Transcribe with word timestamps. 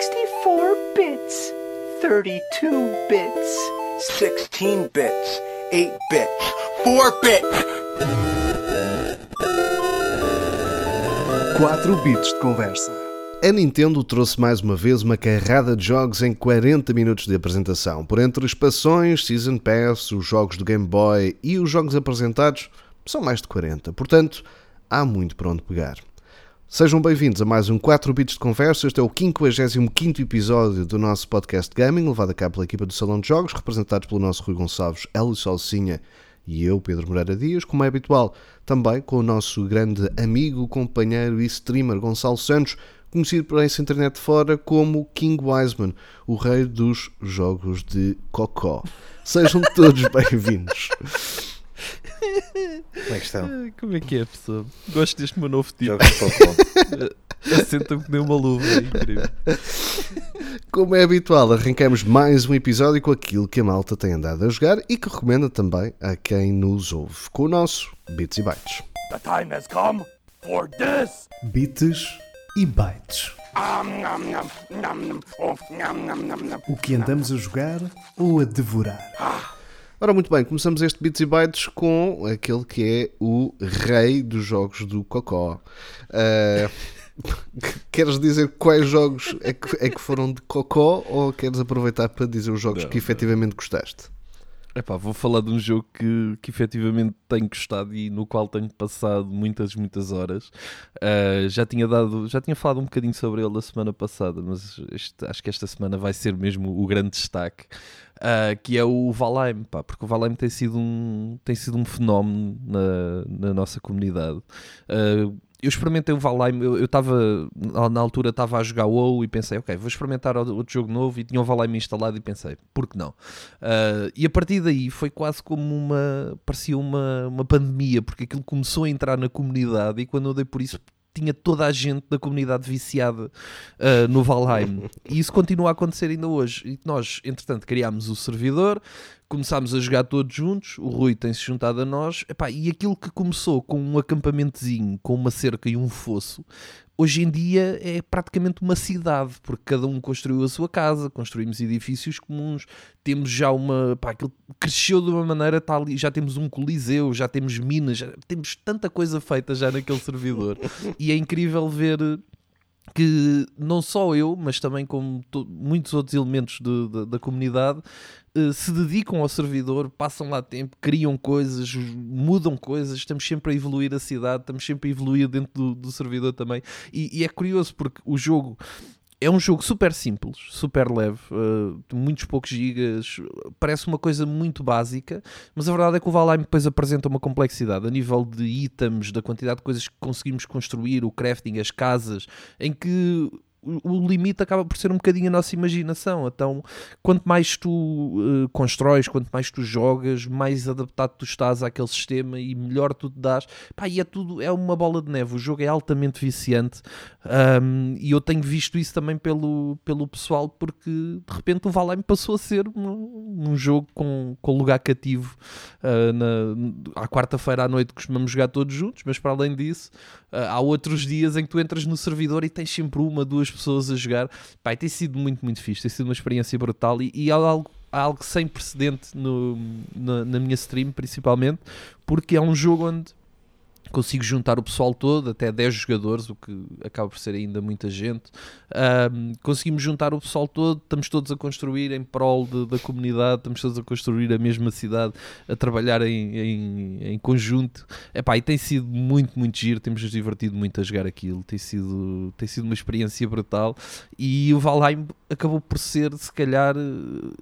64 0.00 0.76
bits, 0.96 1.52
32 2.00 2.96
bits, 3.10 3.50
16 4.18 4.88
bits, 4.94 5.42
8 5.74 5.98
bits, 6.10 6.54
4 6.84 7.20
bits. 7.20 7.66
4 11.58 11.96
bits 11.96 12.28
de 12.32 12.40
conversa. 12.40 12.90
A 13.44 13.52
Nintendo 13.52 14.02
trouxe 14.02 14.40
mais 14.40 14.62
uma 14.62 14.74
vez 14.74 15.02
uma 15.02 15.18
carrada 15.18 15.76
de 15.76 15.84
jogos 15.84 16.22
em 16.22 16.32
40 16.32 16.94
minutos 16.94 17.26
de 17.26 17.34
apresentação. 17.34 18.02
Por 18.02 18.18
entre 18.20 18.46
expansões, 18.46 19.26
Season 19.26 19.58
Pass, 19.58 20.10
os 20.12 20.24
jogos 20.24 20.56
do 20.56 20.64
Game 20.64 20.86
Boy 20.86 21.36
e 21.42 21.58
os 21.58 21.68
jogos 21.68 21.94
apresentados, 21.94 22.70
são 23.04 23.20
mais 23.20 23.42
de 23.42 23.48
40. 23.48 23.92
Portanto, 23.92 24.42
há 24.88 25.04
muito 25.04 25.36
para 25.36 25.50
onde 25.50 25.60
pegar. 25.60 25.98
Sejam 26.72 27.02
bem-vindos 27.02 27.42
a 27.42 27.44
mais 27.44 27.68
um 27.68 27.76
4 27.76 28.14
Bits 28.14 28.34
de 28.34 28.38
Conversa. 28.38 28.86
Este 28.86 29.00
é 29.00 29.02
o 29.02 29.10
55 29.12 30.22
episódio 30.22 30.86
do 30.86 31.00
nosso 31.00 31.26
podcast 31.26 31.74
Gaming, 31.74 32.06
levado 32.06 32.30
a 32.30 32.34
cabo 32.34 32.52
pela 32.52 32.64
equipa 32.64 32.86
do 32.86 32.92
Salão 32.92 33.20
de 33.20 33.26
Jogos, 33.26 33.52
representados 33.52 34.06
pelo 34.06 34.20
nosso 34.20 34.44
Rui 34.44 34.54
Gonçalves, 34.54 35.04
Hélio 35.12 35.34
Salsinha 35.34 36.00
e 36.46 36.62
eu, 36.62 36.80
Pedro 36.80 37.08
Moreira 37.08 37.34
Dias, 37.34 37.64
como 37.64 37.82
é 37.82 37.88
habitual, 37.88 38.36
também 38.64 39.00
com 39.00 39.16
o 39.16 39.22
nosso 39.22 39.64
grande 39.64 40.08
amigo, 40.16 40.68
companheiro 40.68 41.42
e 41.42 41.46
streamer 41.46 41.98
Gonçalo 41.98 42.38
Santos, 42.38 42.76
conhecido 43.10 43.42
por 43.42 43.60
essa 43.60 43.82
internet 43.82 44.16
fora 44.16 44.56
como 44.56 45.08
King 45.12 45.42
Wiseman, 45.42 45.92
o 46.24 46.36
rei 46.36 46.64
dos 46.66 47.10
jogos 47.20 47.82
de 47.82 48.16
cocó. 48.30 48.84
Sejam 49.24 49.60
todos 49.74 50.02
bem-vindos. 50.14 50.90
Como 52.20 53.14
é 53.14 53.18
que 53.18 53.24
estão? 53.24 53.72
Como 53.80 53.96
é 53.96 54.00
que 54.00 54.18
é, 54.18 54.24
pessoal? 54.24 54.66
Gosto 54.90 55.18
deste 55.18 55.38
meu 55.38 55.48
novo 55.48 55.72
tipo. 55.72 55.84
Jogos 55.84 56.06
de 56.06 56.18
Pokémon. 56.18 57.08
Assenta-me 57.60 58.04
que 58.04 58.12
nem 58.12 58.20
uma 58.20 58.34
luva, 58.34 58.66
é 58.66 58.76
incrível. 58.76 59.28
Como 60.70 60.94
é 60.94 61.02
habitual, 61.02 61.50
arrancamos 61.52 62.04
mais 62.04 62.44
um 62.44 62.54
episódio 62.54 63.00
com 63.00 63.10
aquilo 63.10 63.48
que 63.48 63.60
a 63.60 63.64
malta 63.64 63.96
tem 63.96 64.12
andado 64.12 64.44
a 64.44 64.48
jogar 64.50 64.78
e 64.88 64.96
que 64.98 65.08
recomenda 65.08 65.48
também 65.48 65.94
a 66.02 66.14
quem 66.16 66.52
nos 66.52 66.92
ouve, 66.92 67.30
com 67.32 67.44
o 67.44 67.48
nosso 67.48 67.90
Bits 68.10 68.36
e 68.36 68.42
Bytes. 68.42 68.82
The 69.10 69.18
time 69.20 69.54
has 69.54 69.66
come 69.66 70.04
for 70.42 70.68
this. 70.68 71.28
Bits 71.44 72.18
e 72.56 72.66
bytes. 72.66 73.32
O 76.68 76.76
que 76.76 76.94
andamos 76.94 77.32
a 77.32 77.36
jogar 77.36 77.80
ou 78.16 78.40
a 78.40 78.44
devorar? 78.44 79.59
Ora, 80.00 80.14
muito 80.14 80.30
bem, 80.30 80.42
começamos 80.44 80.80
este 80.80 81.02
Bits 81.02 81.20
e 81.20 81.26
Bytes 81.26 81.66
com 81.66 82.24
aquele 82.24 82.64
que 82.64 82.82
é 82.82 83.10
o 83.20 83.54
rei 83.60 84.22
dos 84.22 84.44
jogos 84.44 84.86
do 84.86 85.04
Cocó. 85.04 85.60
Ah, 86.10 86.70
queres 87.92 88.18
dizer 88.18 88.48
quais 88.58 88.86
jogos 88.88 89.36
é 89.42 89.52
que, 89.52 89.76
é 89.78 89.90
que 89.90 90.00
foram 90.00 90.32
de 90.32 90.40
Cocó 90.42 91.04
ou 91.06 91.34
queres 91.34 91.60
aproveitar 91.60 92.08
para 92.08 92.24
dizer 92.26 92.50
os 92.50 92.60
jogos 92.60 92.84
Não, 92.84 92.90
que 92.90 92.96
efetivamente 92.96 93.54
gostaste? 93.54 94.04
Epá, 94.74 94.96
vou 94.96 95.12
falar 95.12 95.40
de 95.40 95.50
um 95.50 95.58
jogo 95.58 95.84
que, 95.92 96.38
que 96.40 96.50
efetivamente 96.50 97.14
tenho 97.28 97.48
gostado 97.48 97.92
e 97.92 98.08
no 98.08 98.24
qual 98.24 98.46
tenho 98.48 98.72
passado 98.72 99.26
muitas, 99.26 99.74
muitas 99.74 100.12
horas. 100.12 100.50
Ah, 101.02 101.46
já 101.48 101.66
tinha 101.66 101.86
dado, 101.86 102.26
já 102.26 102.40
tinha 102.40 102.56
falado 102.56 102.80
um 102.80 102.84
bocadinho 102.84 103.12
sobre 103.12 103.44
ele 103.44 103.58
a 103.58 103.60
semana 103.60 103.92
passada, 103.92 104.40
mas 104.40 104.80
este- 104.92 105.26
acho 105.26 105.42
que 105.42 105.50
esta 105.50 105.66
semana 105.66 105.98
vai 105.98 106.14
ser 106.14 106.34
mesmo 106.34 106.82
o 106.82 106.86
grande 106.86 107.10
destaque. 107.10 107.66
Ah, 108.20 108.54
que 108.62 108.76
é 108.76 108.84
o 108.84 109.10
Valheim, 109.12 109.64
pá, 109.64 109.82
porque 109.82 110.04
o 110.04 110.08
Valheim 110.08 110.34
tem 110.34 110.48
sido 110.48 110.78
um, 110.78 111.38
tem 111.44 111.54
sido 111.54 111.78
um 111.78 111.84
fenómeno 111.84 112.58
na, 112.64 113.48
na 113.48 113.54
nossa 113.54 113.80
comunidade. 113.80 114.40
Ah, 114.88 115.32
eu 115.62 115.68
experimentei 115.68 116.14
o 116.14 116.18
Valheim, 116.18 116.62
eu 116.62 116.84
estava 116.84 117.48
na 117.90 118.00
altura 118.00 118.30
estava 118.30 118.58
a 118.58 118.62
jogar 118.62 118.86
WoW 118.86 119.22
e 119.24 119.28
pensei, 119.28 119.58
ok, 119.58 119.76
vou 119.76 119.88
experimentar 119.88 120.36
outro 120.36 120.72
jogo 120.72 120.90
novo 120.90 121.20
e 121.20 121.24
tinha 121.24 121.40
o 121.40 121.44
Valheim 121.44 121.76
instalado 121.76 122.16
e 122.16 122.20
pensei, 122.20 122.56
por 122.72 122.86
que 122.86 122.96
não? 122.96 123.10
Uh, 123.10 124.10
e 124.16 124.24
a 124.24 124.30
partir 124.30 124.60
daí 124.60 124.88
foi 124.88 125.10
quase 125.10 125.42
como 125.42 125.74
uma. 125.74 126.38
parecia 126.46 126.78
uma, 126.78 127.28
uma 127.28 127.44
pandemia, 127.44 128.00
porque 128.00 128.24
aquilo 128.24 128.42
começou 128.42 128.84
a 128.84 128.88
entrar 128.88 129.18
na 129.18 129.28
comunidade 129.28 130.00
e 130.00 130.06
quando 130.06 130.30
eu 130.30 130.34
dei 130.34 130.44
por 130.44 130.62
isso. 130.62 130.78
Tinha 131.12 131.34
toda 131.34 131.66
a 131.66 131.72
gente 131.72 132.04
da 132.08 132.18
comunidade 132.18 132.68
viciada 132.68 133.24
uh, 133.24 134.08
no 134.08 134.22
Valheim 134.22 134.88
e 135.08 135.18
isso 135.18 135.32
continua 135.32 135.70
a 135.70 135.72
acontecer 135.72 136.06
ainda 136.06 136.28
hoje. 136.28 136.62
E 136.66 136.80
nós, 136.84 137.20
entretanto, 137.24 137.66
criámos 137.66 138.08
o 138.08 138.14
servidor, 138.14 138.80
começámos 139.30 139.72
a 139.74 139.80
jogar 139.80 140.04
todos 140.04 140.34
juntos. 140.34 140.76
O 140.78 140.88
Rui 140.88 141.14
tem-se 141.14 141.40
juntado 141.40 141.80
a 141.80 141.84
nós, 141.84 142.24
Epá, 142.28 142.50
e 142.50 142.68
aquilo 142.68 142.96
que 142.96 143.10
começou 143.10 143.62
com 143.62 143.80
um 143.80 143.96
acampamentozinho, 143.96 144.98
com 145.02 145.14
uma 145.14 145.30
cerca 145.30 145.70
e 145.70 145.76
um 145.76 145.88
fosso, 145.88 146.44
hoje 146.98 147.22
em 147.22 147.30
dia 147.30 147.78
é 147.80 148.02
praticamente 148.02 148.60
uma 148.60 148.74
cidade, 148.74 149.34
porque 149.42 149.62
cada 149.64 149.86
um 149.86 150.00
construiu 150.00 150.42
a 150.42 150.48
sua 150.48 150.68
casa, 150.68 151.08
construímos 151.08 151.60
edifícios 151.60 152.18
comuns, 152.18 152.66
temos 153.04 153.30
já 153.30 153.50
uma. 153.52 153.96
Aquilo 154.02 154.32
cresceu 154.58 155.00
de 155.00 155.10
uma 155.10 155.24
maneira, 155.24 155.60
tá 155.60 155.76
ali, 155.76 155.96
já 155.96 156.10
temos 156.10 156.36
um 156.36 156.48
coliseu, 156.48 157.14
já 157.14 157.28
temos 157.28 157.56
minas, 157.56 157.98
já 157.98 158.12
temos 158.26 158.56
tanta 158.56 158.90
coisa 158.90 159.20
feita 159.20 159.54
já 159.54 159.70
naquele 159.70 160.00
servidor. 160.00 160.58
e 160.98 161.12
é 161.12 161.16
incrível 161.16 161.68
ver 161.68 161.98
que 162.92 163.46
não 163.56 163.80
só 163.80 164.16
eu, 164.16 164.34
mas 164.34 164.58
também 164.58 164.84
como 164.84 165.22
to- 165.30 165.46
muitos 165.48 165.94
outros 165.94 166.12
elementos 166.14 166.58
de- 166.60 166.88
de- 166.88 167.06
da 167.06 167.20
comunidade 167.20 167.80
eh, 168.34 168.52
se 168.52 168.70
dedicam 168.70 169.20
ao 169.20 169.28
servidor, 169.28 169.90
passam 169.90 170.30
lá 170.30 170.40
tempo, 170.40 170.76
criam 170.80 171.16
coisas, 171.16 171.74
mudam 171.74 172.56
coisas, 172.56 172.96
estamos 172.96 173.26
sempre 173.26 173.52
a 173.52 173.56
evoluir 173.56 173.92
a 173.92 173.98
cidade, 173.98 174.42
estamos 174.42 174.64
sempre 174.64 174.88
a 174.88 174.92
evoluir 174.92 175.28
dentro 175.28 175.50
do, 175.52 175.74
do 175.74 175.92
servidor 175.92 176.32
também. 176.32 176.62
E, 176.92 177.20
e 177.20 177.24
é 177.24 177.28
curioso 177.28 177.74
porque 177.74 178.00
o 178.04 178.16
jogo 178.16 178.56
é 179.20 179.30
um 179.30 179.38
jogo 179.38 179.62
super 179.62 179.92
simples, 179.92 180.38
super 180.48 180.90
leve, 180.90 181.20
de 181.88 181.94
muitos 181.94 182.24
poucos 182.24 182.48
gigas, 182.48 183.20
parece 183.58 183.86
uma 183.86 183.98
coisa 183.98 184.24
muito 184.24 184.62
básica, 184.64 185.22
mas 185.54 185.68
a 185.68 185.72
verdade 185.72 185.98
é 185.98 186.00
que 186.00 186.08
o 186.08 186.10
Valheim 186.10 186.38
depois 186.38 186.66
apresenta 186.66 187.06
uma 187.06 187.20
complexidade 187.20 187.86
a 187.86 187.90
nível 187.90 188.24
de 188.24 188.44
itens, 188.44 189.12
da 189.12 189.20
quantidade 189.20 189.58
de 189.58 189.62
coisas 189.62 189.86
que 189.86 189.94
conseguimos 190.00 190.46
construir, 190.46 191.04
o 191.04 191.10
crafting, 191.10 191.58
as 191.58 191.70
casas, 191.70 192.26
em 192.58 192.72
que 192.72 193.30
o 193.62 194.06
limite 194.06 194.42
acaba 194.42 194.64
por 194.64 194.76
ser 194.76 194.90
um 194.90 194.96
bocadinho 194.96 195.28
a 195.28 195.30
nossa 195.30 195.54
imaginação. 195.54 196.26
Então, 196.26 196.62
quanto 197.02 197.22
mais 197.24 197.56
tu 197.56 198.16
eh, 198.18 198.48
constróis, 198.52 199.06
quanto 199.06 199.28
mais 199.32 199.50
tu 199.50 199.62
jogas, 199.62 200.26
mais 200.26 200.68
adaptado 200.68 201.12
tu 201.18 201.24
estás 201.24 201.62
àquele 201.62 201.88
sistema 201.88 202.40
e 202.40 202.54
melhor 202.54 202.94
tu 202.94 203.10
te 203.10 203.18
dás. 203.18 203.46
Pá, 203.76 203.86
e 203.88 204.00
é 204.00 204.04
tudo, 204.04 204.40
é 204.40 204.50
uma 204.50 204.74
bola 204.74 205.02
de 205.02 205.10
neve. 205.10 205.34
O 205.34 205.38
jogo 205.38 205.62
é 205.62 205.66
altamente 205.66 206.24
viciante 206.24 206.80
um, 207.62 207.96
e 207.98 208.10
eu 208.10 208.20
tenho 208.20 208.42
visto 208.42 208.78
isso 208.78 208.94
também 208.94 209.18
pelo, 209.18 209.78
pelo 209.84 210.06
pessoal 210.06 210.48
porque 210.48 210.90
de 210.90 211.32
repente 211.34 211.68
o 211.68 211.70
Valheim 211.70 212.00
passou 212.00 212.34
a 212.36 212.38
ser 212.38 212.66
um, 212.68 213.50
um 213.50 213.56
jogo 213.56 213.88
com, 213.94 214.36
com 214.40 214.56
lugar 214.56 214.78
cativo. 214.78 215.36
Uh, 215.82 216.12
na, 216.12 217.02
à 217.02 217.08
quarta-feira 217.08 217.64
à 217.64 217.68
noite 217.68 217.92
costumamos 217.92 218.30
jogar 218.30 218.48
todos 218.48 218.74
juntos, 218.74 219.02
mas 219.04 219.18
para 219.18 219.32
além 219.32 219.54
disso, 219.54 219.90
uh, 220.32 220.36
há 220.48 220.60
outros 220.60 221.02
dias 221.02 221.36
em 221.36 221.42
que 221.42 221.48
tu 221.50 221.60
entras 221.60 221.84
no 221.84 221.96
servidor 221.96 222.44
e 222.44 222.48
tens 222.48 222.70
sempre 222.70 223.00
uma, 223.00 223.24
duas 223.24 223.49
pessoas 223.50 223.90
a 223.90 223.96
jogar. 223.96 224.30
E 224.64 224.76
tem 224.76 224.88
sido 224.88 225.18
muito, 225.18 225.44
muito 225.44 225.62
fixe, 225.62 225.82
tem 225.82 225.90
sido 225.90 226.06
uma 226.06 226.12
experiência 226.12 226.58
brutal 226.58 227.00
e, 227.02 227.10
e 227.14 227.30
algo, 227.30 227.70
algo 227.90 228.24
sem 228.24 228.46
precedente 228.46 229.16
no, 229.16 229.58
na, 229.94 230.24
na 230.24 230.40
minha 230.40 230.54
stream, 230.54 230.92
principalmente, 230.92 231.58
porque 232.06 232.36
é 232.36 232.40
um 232.40 232.54
jogo 232.54 232.88
onde 232.88 233.14
consigo 233.90 234.22
juntar 234.22 234.58
o 234.58 234.62
pessoal 234.62 234.94
todo, 234.94 235.30
até 235.30 235.50
10 235.52 235.74
jogadores, 235.74 236.28
o 236.30 236.34
que 236.34 236.64
acaba 236.84 237.08
por 237.08 237.18
ser 237.18 237.34
ainda 237.34 237.60
muita 237.60 237.90
gente. 237.90 238.24
Ahm, 238.74 239.32
conseguimos 239.42 239.82
juntar 239.82 240.14
o 240.14 240.20
pessoal 240.20 240.46
todo, 240.46 240.80
estamos 240.82 241.08
todos 241.08 241.30
a 241.32 241.36
construir 241.36 241.92
em 241.92 242.02
prol 242.02 242.46
de- 242.46 242.66
da 242.66 242.78
comunidade, 242.78 243.40
estamos 243.40 243.60
todos 243.60 243.78
a 243.78 243.82
construir 243.82 244.32
a 244.32 244.38
mesma 244.38 244.70
cidade, 244.70 245.12
a 245.48 245.56
trabalhar 245.56 246.02
em, 246.02 246.36
em, 246.38 246.98
em 247.14 247.18
conjunto. 247.18 247.86
Epá, 248.14 248.36
e 248.36 248.42
tem 248.42 248.56
sido 248.56 248.86
muito, 248.86 249.38
muito 249.38 249.58
giro, 249.58 249.80
temos 249.80 250.02
nos 250.02 250.10
divertido 250.10 250.56
muito 250.56 250.80
a 250.80 250.84
jogar 250.84 251.06
aquilo, 251.06 251.42
tem 251.44 251.58
sido, 251.58 252.32
tem 252.36 252.46
sido 252.48 252.64
uma 252.64 252.74
experiência 252.74 253.28
brutal. 253.28 253.76
E 254.18 254.52
o 254.54 254.58
Valheim 254.60 255.06
acabou 255.28 255.60
por 255.60 255.78
ser, 255.78 256.12
se 256.14 256.32
calhar, 256.32 256.74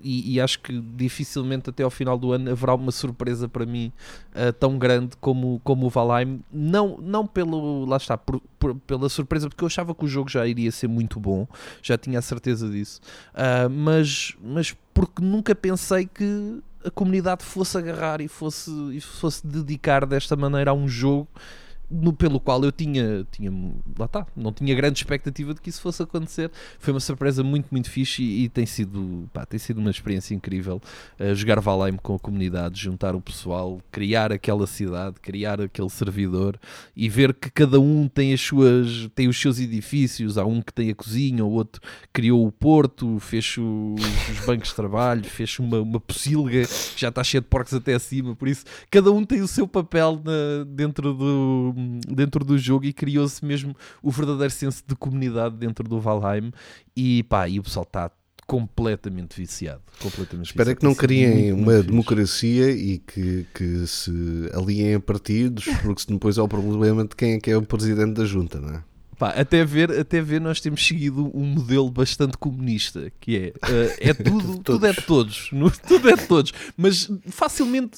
e, 0.03 0.35
e 0.35 0.41
acho 0.41 0.61
que 0.61 0.79
dificilmente 0.97 1.71
até 1.71 1.83
ao 1.83 1.91
final 1.91 2.19
do 2.19 2.33
ano 2.33 2.51
haverá 2.51 2.75
uma 2.75 2.93
surpresa 2.93 3.49
para 3.49 3.67
mim 3.67 3.93
uh, 4.35 4.53
tão 4.53 4.79
grande 4.79 5.17
como, 5.21 5.61
como 5.65 5.87
o 5.87 5.91
Valheim. 5.91 6.38
Não, 6.53 6.99
não 7.01 7.27
pelo, 7.27 7.85
lá 7.85 7.97
está, 7.97 8.17
por- 8.17 8.41
por- 8.59 8.75
pela 8.75 9.09
surpresa, 9.09 9.49
porque 9.49 9.63
eu 9.63 9.67
achava 9.67 9.95
que 9.95 10.05
o 10.05 10.09
jogo 10.09 10.31
já 10.31 10.47
iria 10.47 10.71
ser 10.73 10.89
muito 10.89 11.19
bom, 11.21 11.47
já 11.83 11.97
tinha 11.99 12.19
a 12.19 12.23
certeza 12.23 12.69
disso, 12.69 13.01
Uh, 13.35 13.69
mas, 13.71 14.37
mas 14.43 14.75
porque 14.93 15.23
nunca 15.23 15.55
pensei 15.55 16.07
que 16.07 16.61
a 16.85 16.91
comunidade 16.91 17.45
fosse 17.45 17.77
agarrar 17.79 18.21
e 18.21 18.29
fosse, 18.29 18.71
e 18.93 19.01
fosse 19.01 19.47
dedicar 19.47 20.07
desta 20.07 20.37
maneira 20.37 20.71
a 20.71 20.75
um 20.75 20.89
jogo 20.89 21.29
no, 21.91 22.13
pelo 22.13 22.39
qual 22.39 22.63
eu 22.65 22.71
tinha, 22.71 23.27
tinha, 23.31 23.51
lá 23.99 24.07
está, 24.07 24.27
não 24.37 24.53
tinha 24.53 24.75
grande 24.75 24.99
expectativa 24.99 25.55
de 25.55 25.61
que 25.61 25.71
isso 25.71 25.81
fosse 25.81 26.03
acontecer. 26.03 26.51
Foi 26.79 26.93
uma 26.93 27.01
surpresa 27.01 27.43
muito, 27.43 27.69
muito 27.71 27.91
fixe 27.91 28.23
e, 28.23 28.45
e 28.45 28.49
tem, 28.49 28.67
sido, 28.67 29.29
pá, 29.33 29.47
tem 29.47 29.59
sido 29.59 29.79
uma 29.79 29.91
experiência 29.91 30.35
incrível 30.35 30.81
uh, 31.19 31.35
jogar 31.35 31.61
Valheim 31.61 31.97
com 31.97 32.15
a 32.15 32.19
comunidade, 32.19 32.81
juntar 32.81 33.15
o 33.15 33.21
pessoal, 33.21 33.81
criar 33.91 34.33
aquela 34.33 34.67
cidade, 34.67 35.17
criar 35.21 35.61
aquele 35.61 35.89
servidor 35.89 36.59
e 36.97 37.09
ver 37.09 37.33
que 37.33 37.51
cada 37.51 37.81
um 37.81 38.07
tem 38.07 38.33
as 38.33 38.41
suas, 38.41 39.09
tem 39.15 39.29
os 39.29 39.41
seus 39.41 39.59
edifícios. 39.59 40.37
Há 40.37 40.45
um 40.45 40.61
que 40.61 40.73
tem 40.73 40.91
a 40.91 40.95
cozinha, 40.95 41.45
o 41.45 41.51
outro 41.51 41.81
criou 42.13 42.47
o 42.47 42.53
porto, 42.53 43.19
fez 43.19 43.57
os, 43.57 44.31
os 44.31 44.47
bancos 44.47 44.69
de 44.69 44.75
trabalho, 44.75 45.25
fez 45.25 45.59
uma, 45.59 45.81
uma 45.81 46.01
pocilga 46.01 46.67
que 46.67 47.01
já 47.01 47.09
está 47.09 47.25
cheia 47.25 47.41
de 47.41 47.47
porcos 47.47 47.73
até 47.73 47.95
acima. 47.95 48.37
Por 48.37 48.49
isso, 48.49 48.65
cada 48.91 49.11
um 49.11 49.25
tem 49.25 49.41
o 49.41 49.49
seu 49.49 49.67
papel 49.67 50.21
na, 50.25 50.65
dentro 50.65 51.15
do 51.15 51.78
dentro 52.09 52.45
do 52.45 52.59
jogo 52.59 52.85
e 52.85 52.93
criou-se 52.93 53.45
mesmo 53.45 53.75
o 54.03 54.11
verdadeiro 54.11 54.53
senso 54.53 54.83
de 54.87 54.95
comunidade 54.97 55.57
dentro 55.57 55.89
do 55.89 56.01
Valheim 56.01 56.53
e 56.97 57.23
pá, 57.25 57.49
e 57.49 57.59
o 57.59 57.63
pessoal 57.63 57.85
está 57.85 58.11
completamente 58.47 59.39
viciado. 59.39 59.83
Completamente 60.01 60.47
Espero 60.47 60.71
viciado. 60.71 60.81
que 60.81 60.85
não 60.85 60.93
sido 60.93 61.01
criem 61.01 61.53
uma 61.53 61.73
muito 61.73 61.87
democracia 61.89 62.71
e 62.71 62.99
que, 62.99 63.47
que 63.55 63.87
se 63.87 64.11
aliem 64.55 64.95
a 64.95 65.01
partidos, 65.01 65.65
porque 65.83 66.01
se 66.01 66.09
depois 66.09 66.39
há 66.39 66.43
o 66.43 66.49
problema 66.49 67.05
de 67.05 67.15
quem 67.15 67.35
é 67.35 67.41
que 67.41 67.51
é 67.51 67.57
o 67.57 67.63
presidente 67.63 68.15
da 68.15 68.25
junta, 68.25 68.59
não 68.59 68.71
é? 68.71 68.83
Pá, 69.19 69.31
até 69.31 69.65
ver, 69.65 69.91
até 69.91 70.21
ver, 70.23 70.41
nós 70.41 70.61
temos 70.61 70.87
seguido 70.87 71.29
um 71.35 71.45
modelo 71.45 71.91
bastante 71.91 72.37
comunista, 72.39 73.11
que 73.21 73.37
é, 73.37 73.53
eh, 73.69 73.97
é 74.11 74.15
tudo, 74.15 74.59
tudo 74.59 74.87
é 74.87 74.93
de 74.93 75.03
todos, 75.03 75.49
no- 75.51 75.71
tudo 75.71 76.09
é 76.09 76.15
de 76.15 76.27
todos, 76.27 76.53
mas 76.77 77.11
facilmente 77.27 77.97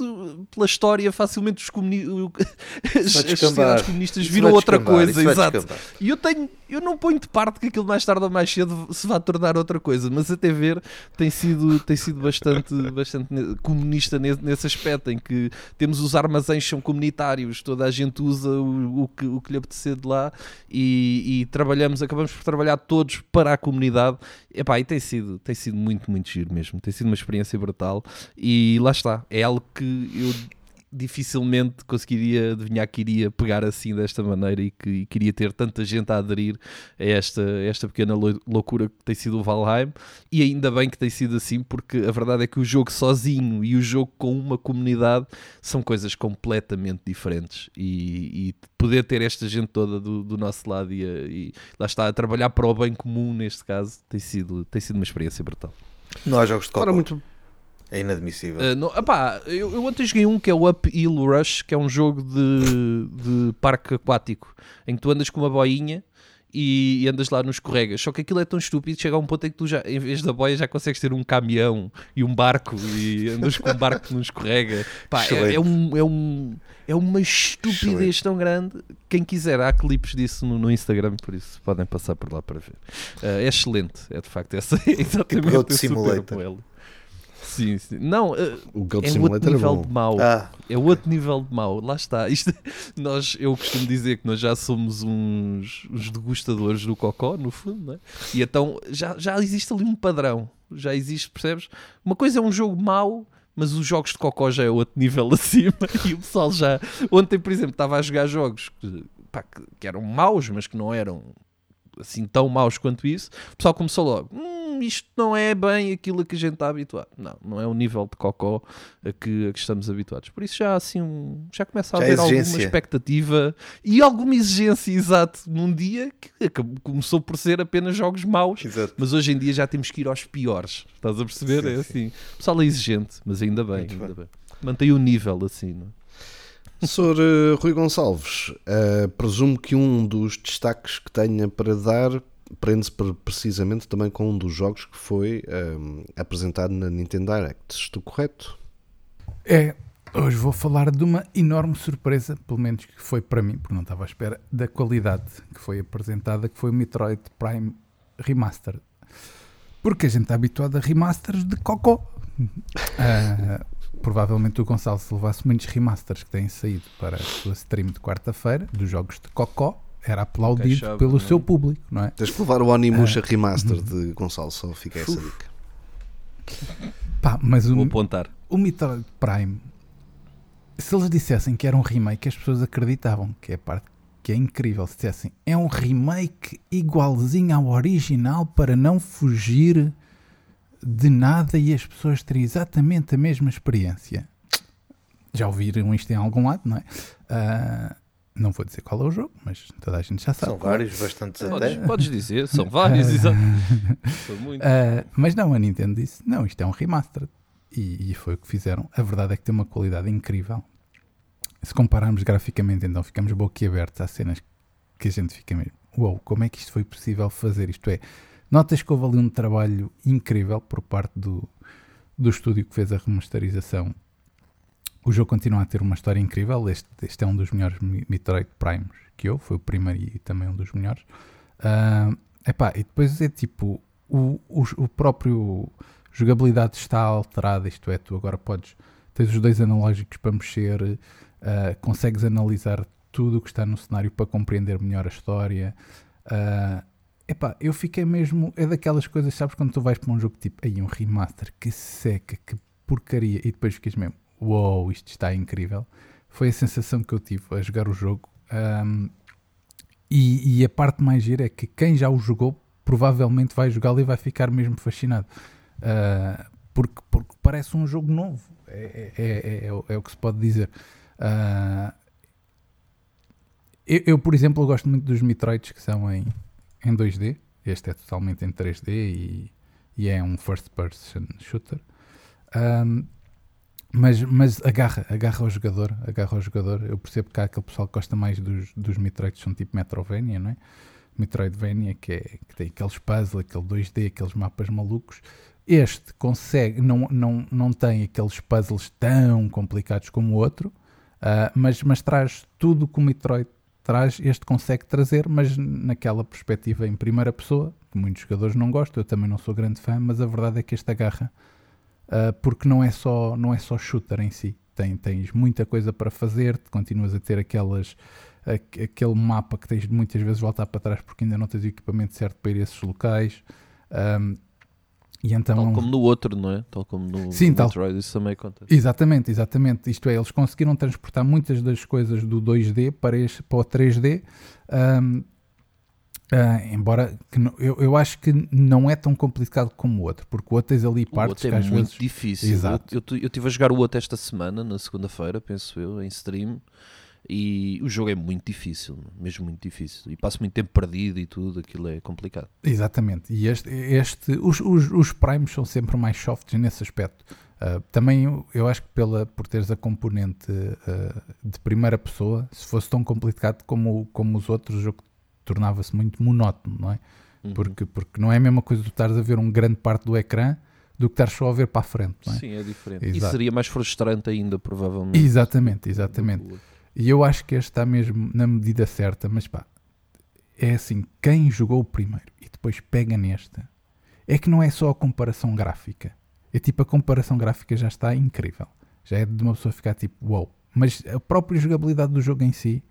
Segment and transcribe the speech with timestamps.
[0.50, 2.04] pela história, facilmente os comuni
[2.98, 5.66] as, sociedades comunistas viram outra coisa, exato.
[6.00, 8.88] E eu tenho, eu não ponho de parte que aquilo mais tarde ou mais cedo
[8.90, 10.82] se vai tornar outra coisa, mas até ver
[11.18, 13.28] tem sido, tem sido bastante, bastante
[13.62, 18.48] comunista nesse, nesse aspecto, em que temos os armazéns são comunitários, toda a gente usa
[18.48, 20.32] o, o que, o que lhe apetecer de lá
[20.70, 24.18] e, e trabalhamos, acabamos por trabalhar todos para a comunidade.
[24.54, 28.02] Epá, e tem sido, tem sido muito, muito giro mesmo, tem sido uma experiência brutal.
[28.36, 30.59] E lá está, é algo que eu
[30.92, 35.84] dificilmente conseguiria adivinhar que iria pegar assim desta maneira e que e queria ter tanta
[35.84, 36.56] gente a aderir
[36.98, 39.92] a esta, esta pequena lou- loucura que tem sido o Valheim
[40.32, 43.64] e ainda bem que tem sido assim porque a verdade é que o jogo sozinho
[43.64, 45.26] e o jogo com uma comunidade
[45.62, 50.92] são coisas completamente diferentes e, e poder ter esta gente toda do, do nosso lado
[50.92, 54.64] e, a- e lá está a trabalhar para o bem comum neste caso tem sido,
[54.64, 55.72] tem sido uma experiência brutal.
[56.26, 56.86] Não há jogos de copa.
[56.86, 57.22] Ora, muito,
[57.90, 58.60] É inadmissível.
[58.60, 61.74] Uh, não, epá, eu, eu ontem joguei um que é o Up Hill Rush, que
[61.74, 64.54] é um jogo de, de parque aquático,
[64.86, 66.04] em que tu andas com uma boinha
[66.52, 68.00] e, e andas lá nos escorregas.
[68.00, 69.98] Só que aquilo é tão estúpido, chega a um ponto em que tu já, em
[69.98, 73.74] vez da boia, já consegues ter um caminhão e um barco e andas com um
[73.74, 74.84] barco que não escorrega.
[75.08, 76.56] Pá, é, é um, é, um,
[76.86, 78.22] é uma estupidez Excelente.
[78.22, 78.78] tão grande.
[79.08, 82.60] Quem quiser, há clipes disso no, no Instagram, por isso podem passar por lá para
[82.60, 82.74] ver.
[83.22, 86.58] Uh, é excelente, é de facto essa, é exatamente esse o Simulator.
[87.50, 87.98] Sim, sim.
[87.98, 89.82] Não, uh, o Goat é outro Simulator é nível bom.
[89.82, 90.20] de mau.
[90.20, 91.80] Ah, É outro nível de mau.
[91.80, 92.28] Lá está.
[92.28, 92.54] Isto,
[92.96, 97.84] nós, eu costumo dizer que nós já somos uns, uns degustadores do cocó, no fundo,
[97.86, 97.98] não é?
[98.32, 100.48] E então já, já existe ali um padrão.
[100.72, 101.68] Já existe, percebes?
[102.04, 103.26] Uma coisa é um jogo mau,
[103.56, 105.74] mas os jogos de cocó já é outro nível acima.
[106.06, 106.80] E o pessoal já.
[107.10, 110.76] Ontem, por exemplo, estava a jogar jogos que, pá, que, que eram maus, mas que
[110.76, 111.22] não eram
[111.98, 113.28] assim tão maus quanto isso.
[113.52, 114.28] O pessoal começou logo.
[114.32, 117.08] Hum, isto não é bem aquilo a que a gente está habituado.
[117.16, 118.62] Não, não é o nível de cocó
[119.04, 120.28] a que, a que estamos habituados.
[120.28, 122.64] Por isso já há assim um, já começa a Já haver alguma exigência.
[122.66, 128.64] expectativa e alguma exigência, exato, num dia que acabou- começou por ser apenas jogos maus.
[128.64, 128.94] exato.
[128.96, 130.84] Mas hoje em dia já temos que ir aos piores.
[130.94, 131.62] Estás a perceber?
[131.62, 131.80] Sim, é sim.
[131.80, 132.06] assim.
[132.34, 134.14] O pessoal é exigente, mas ainda bem, Muito ainda bem.
[134.16, 134.26] bem.
[134.62, 136.00] Mantém o nível assim, não é?
[136.86, 137.16] Sr.
[137.18, 142.22] eh, Rui Gonçalves, eh, presumo que um dos destaques que tenha para dar
[142.60, 147.74] prende-se pre- precisamente também com um dos jogos que foi ehm, apresentado na Nintendo Direct.
[147.74, 148.58] Estou correto?
[149.44, 149.74] É,
[150.14, 153.82] hoje vou falar de uma enorme surpresa, pelo menos que foi para mim, porque não
[153.82, 157.74] estava à espera, da qualidade que foi apresentada, que foi o Metroid Prime
[158.18, 158.80] Remastered.
[159.82, 162.04] Porque a gente está habituado a remasters de cocó.
[162.98, 163.64] Ah,
[164.00, 168.00] provavelmente o Gonçalo, se levasse muitos remasters que têm saído para a sua stream de
[168.00, 171.20] quarta-feira, dos jogos de cocó, era aplaudido Queixava, pelo não é?
[171.20, 172.10] seu público, não é?
[172.10, 175.46] Tens que levar o Onimusha Remaster de Gonçalo, só fica essa dica.
[177.20, 178.28] Pá, mas o, Vou apontar.
[178.48, 179.60] o Metroid Prime,
[180.78, 183.84] se eles dissessem que era um remake, as pessoas acreditavam, que é a parte
[184.22, 184.86] que é incrível.
[184.86, 189.92] Se dissessem é um remake igualzinho ao original para não fugir
[190.82, 194.28] de nada e as pessoas terem exatamente a mesma experiência.
[195.32, 196.84] Já ouviram isto em algum lado, não é?
[197.28, 197.96] Ah,
[198.40, 200.52] não vou dizer qual é o jogo, mas toda a gente já sabe.
[200.52, 201.86] São vários, bastantes Podes, até.
[201.86, 203.36] podes dizer, são vários, exato.
[204.26, 204.66] São muitos.
[204.66, 207.28] Ah, mas não, a Nintendo disse: não, isto é um remaster.
[207.70, 208.88] E, e foi o que fizeram.
[208.92, 210.64] A verdade é que tem uma qualidade incrível.
[211.62, 214.00] Se compararmos graficamente, então ficamos boquiabertos.
[214.00, 214.42] Há cenas
[214.98, 217.68] que a gente fica mesmo: uau, como é que isto foi possível fazer?
[217.68, 218.00] Isto é,
[218.50, 221.48] notas que houve ali um trabalho incrível por parte do,
[222.16, 223.94] do estúdio que fez a remasterização.
[225.04, 226.68] O jogo continua a ter uma história incrível.
[226.68, 229.42] Este, este é um dos melhores Me- Metroid Primes que houve.
[229.44, 231.02] Foi o primeiro e também um dos melhores.
[231.58, 232.10] Ah,
[232.46, 235.68] epá, e depois é tipo o, o, o próprio
[236.12, 238.76] jogabilidade está alterada, isto é, tu agora podes
[239.14, 240.98] tens os dois analógicos para mexer,
[241.42, 245.74] ah, consegues analisar tudo o que está no cenário para compreender melhor a história.
[246.30, 246.84] Ah,
[247.28, 248.52] epá, eu fiquei mesmo.
[248.56, 251.70] É daquelas coisas, sabes, quando tu vais para um jogo tipo, aí um remaster, que
[251.70, 255.86] seca, que porcaria, e depois ficas mesmo, uou, isto está incrível.
[256.28, 258.28] Foi a sensação que eu tive a jogar o jogo.
[258.52, 259.10] Um,
[260.10, 264.00] e, e, a parte mais gira é que quem já o jogou provavelmente vai jogá-lo
[264.00, 265.26] e vai ficar mesmo fascinado.
[265.78, 266.44] Uh,
[266.74, 268.42] porque, porque, parece um jogo novo.
[268.66, 270.68] É, é, é, é, o que se pode dizer.
[271.18, 271.92] Uh,
[273.86, 276.24] eu, eu, por exemplo, gosto muito dos Metroids que são em,
[276.84, 277.36] em 2D.
[277.64, 279.52] Este é totalmente em 3D e,
[279.96, 281.80] e é um first person shooter.
[282.54, 283.04] Um,
[283.92, 286.82] mas, mas agarra, agarra o jogador, agarra o jogador.
[286.84, 290.38] Eu percebo que há aquele pessoal que gosta mais dos, dos Metroids, são tipo Metrovania,
[290.38, 290.56] não é?
[291.18, 295.20] Metroidvania, que, é, que tem aqueles puzzles, aquele 2D, aqueles mapas malucos.
[295.66, 301.82] Este consegue, não, não, não tem aqueles puzzles tão complicados como o outro, uh, mas,
[301.82, 303.48] mas traz tudo que o Metroid
[303.82, 309.00] traz, este consegue trazer, mas naquela perspectiva em primeira pessoa, que muitos jogadores não gostam,
[309.00, 311.30] eu também não sou grande fã, mas a verdade é que este agarra
[312.10, 314.56] uh, porque não é só não é só shooter em si.
[314.74, 317.96] Tem, tens muita coisa para fazer, continuas a ter aquelas
[318.44, 321.66] aquele mapa que tens de muitas vezes voltar para trás porque ainda não tens o
[321.66, 323.42] equipamento certo para ir a esses locais.
[323.90, 324.36] Um,
[325.22, 326.64] e então, tal como no outro, não é?
[326.70, 328.74] Tal como no, sim, no tal, Metroid, isso também acontece.
[328.74, 329.90] Exatamente, exatamente.
[329.90, 334.22] Isto é, eles conseguiram transportar muitas das coisas do 2D para, este, para o 3D.
[334.72, 335.22] Um,
[336.32, 340.46] Uh, embora não, eu, eu acho que não é tão complicado como o outro, porque
[340.50, 341.98] o outro tens ali partes o outro é muito vezes...
[341.98, 342.50] difícil.
[342.50, 342.94] Exato.
[342.94, 346.06] Eu, eu, eu estive a jogar o outro esta semana, na segunda-feira, penso eu, em
[346.06, 346.60] stream,
[347.28, 350.10] e o jogo é muito difícil, mesmo muito difícil.
[350.10, 352.48] E passo muito tempo perdido e tudo, aquilo é complicado.
[352.62, 353.32] Exatamente.
[353.32, 357.24] E este, este os, os, os primes são sempre mais softs nesse aspecto.
[357.60, 362.66] Uh, também eu acho que pela, por teres a componente uh, de primeira pessoa, se
[362.66, 365.04] fosse tão complicado como, como os outros, o jogo
[365.50, 366.98] tornava-se muito monótono, não é?
[367.42, 367.54] Uhum.
[367.54, 370.16] Porque, porque não é a mesma coisa tu estares a ver um grande parte do
[370.16, 370.56] ecrã
[370.96, 372.38] do que estar só a ver para a frente, não é?
[372.38, 373.06] Sim, é diferente.
[373.06, 373.26] Exato.
[373.26, 375.18] E seria mais frustrante ainda, provavelmente.
[375.18, 376.44] Exatamente, exatamente.
[376.94, 379.64] E eu acho que este está mesmo na medida certa, mas pá,
[380.58, 383.68] é assim, quem jogou o primeiro e depois pega nesta,
[384.28, 386.12] é que não é só a comparação gráfica.
[386.52, 388.66] É tipo, a comparação gráfica já está incrível.
[389.02, 390.52] Já é de uma pessoa ficar tipo, wow.
[390.74, 392.82] Mas a própria jogabilidade do jogo em si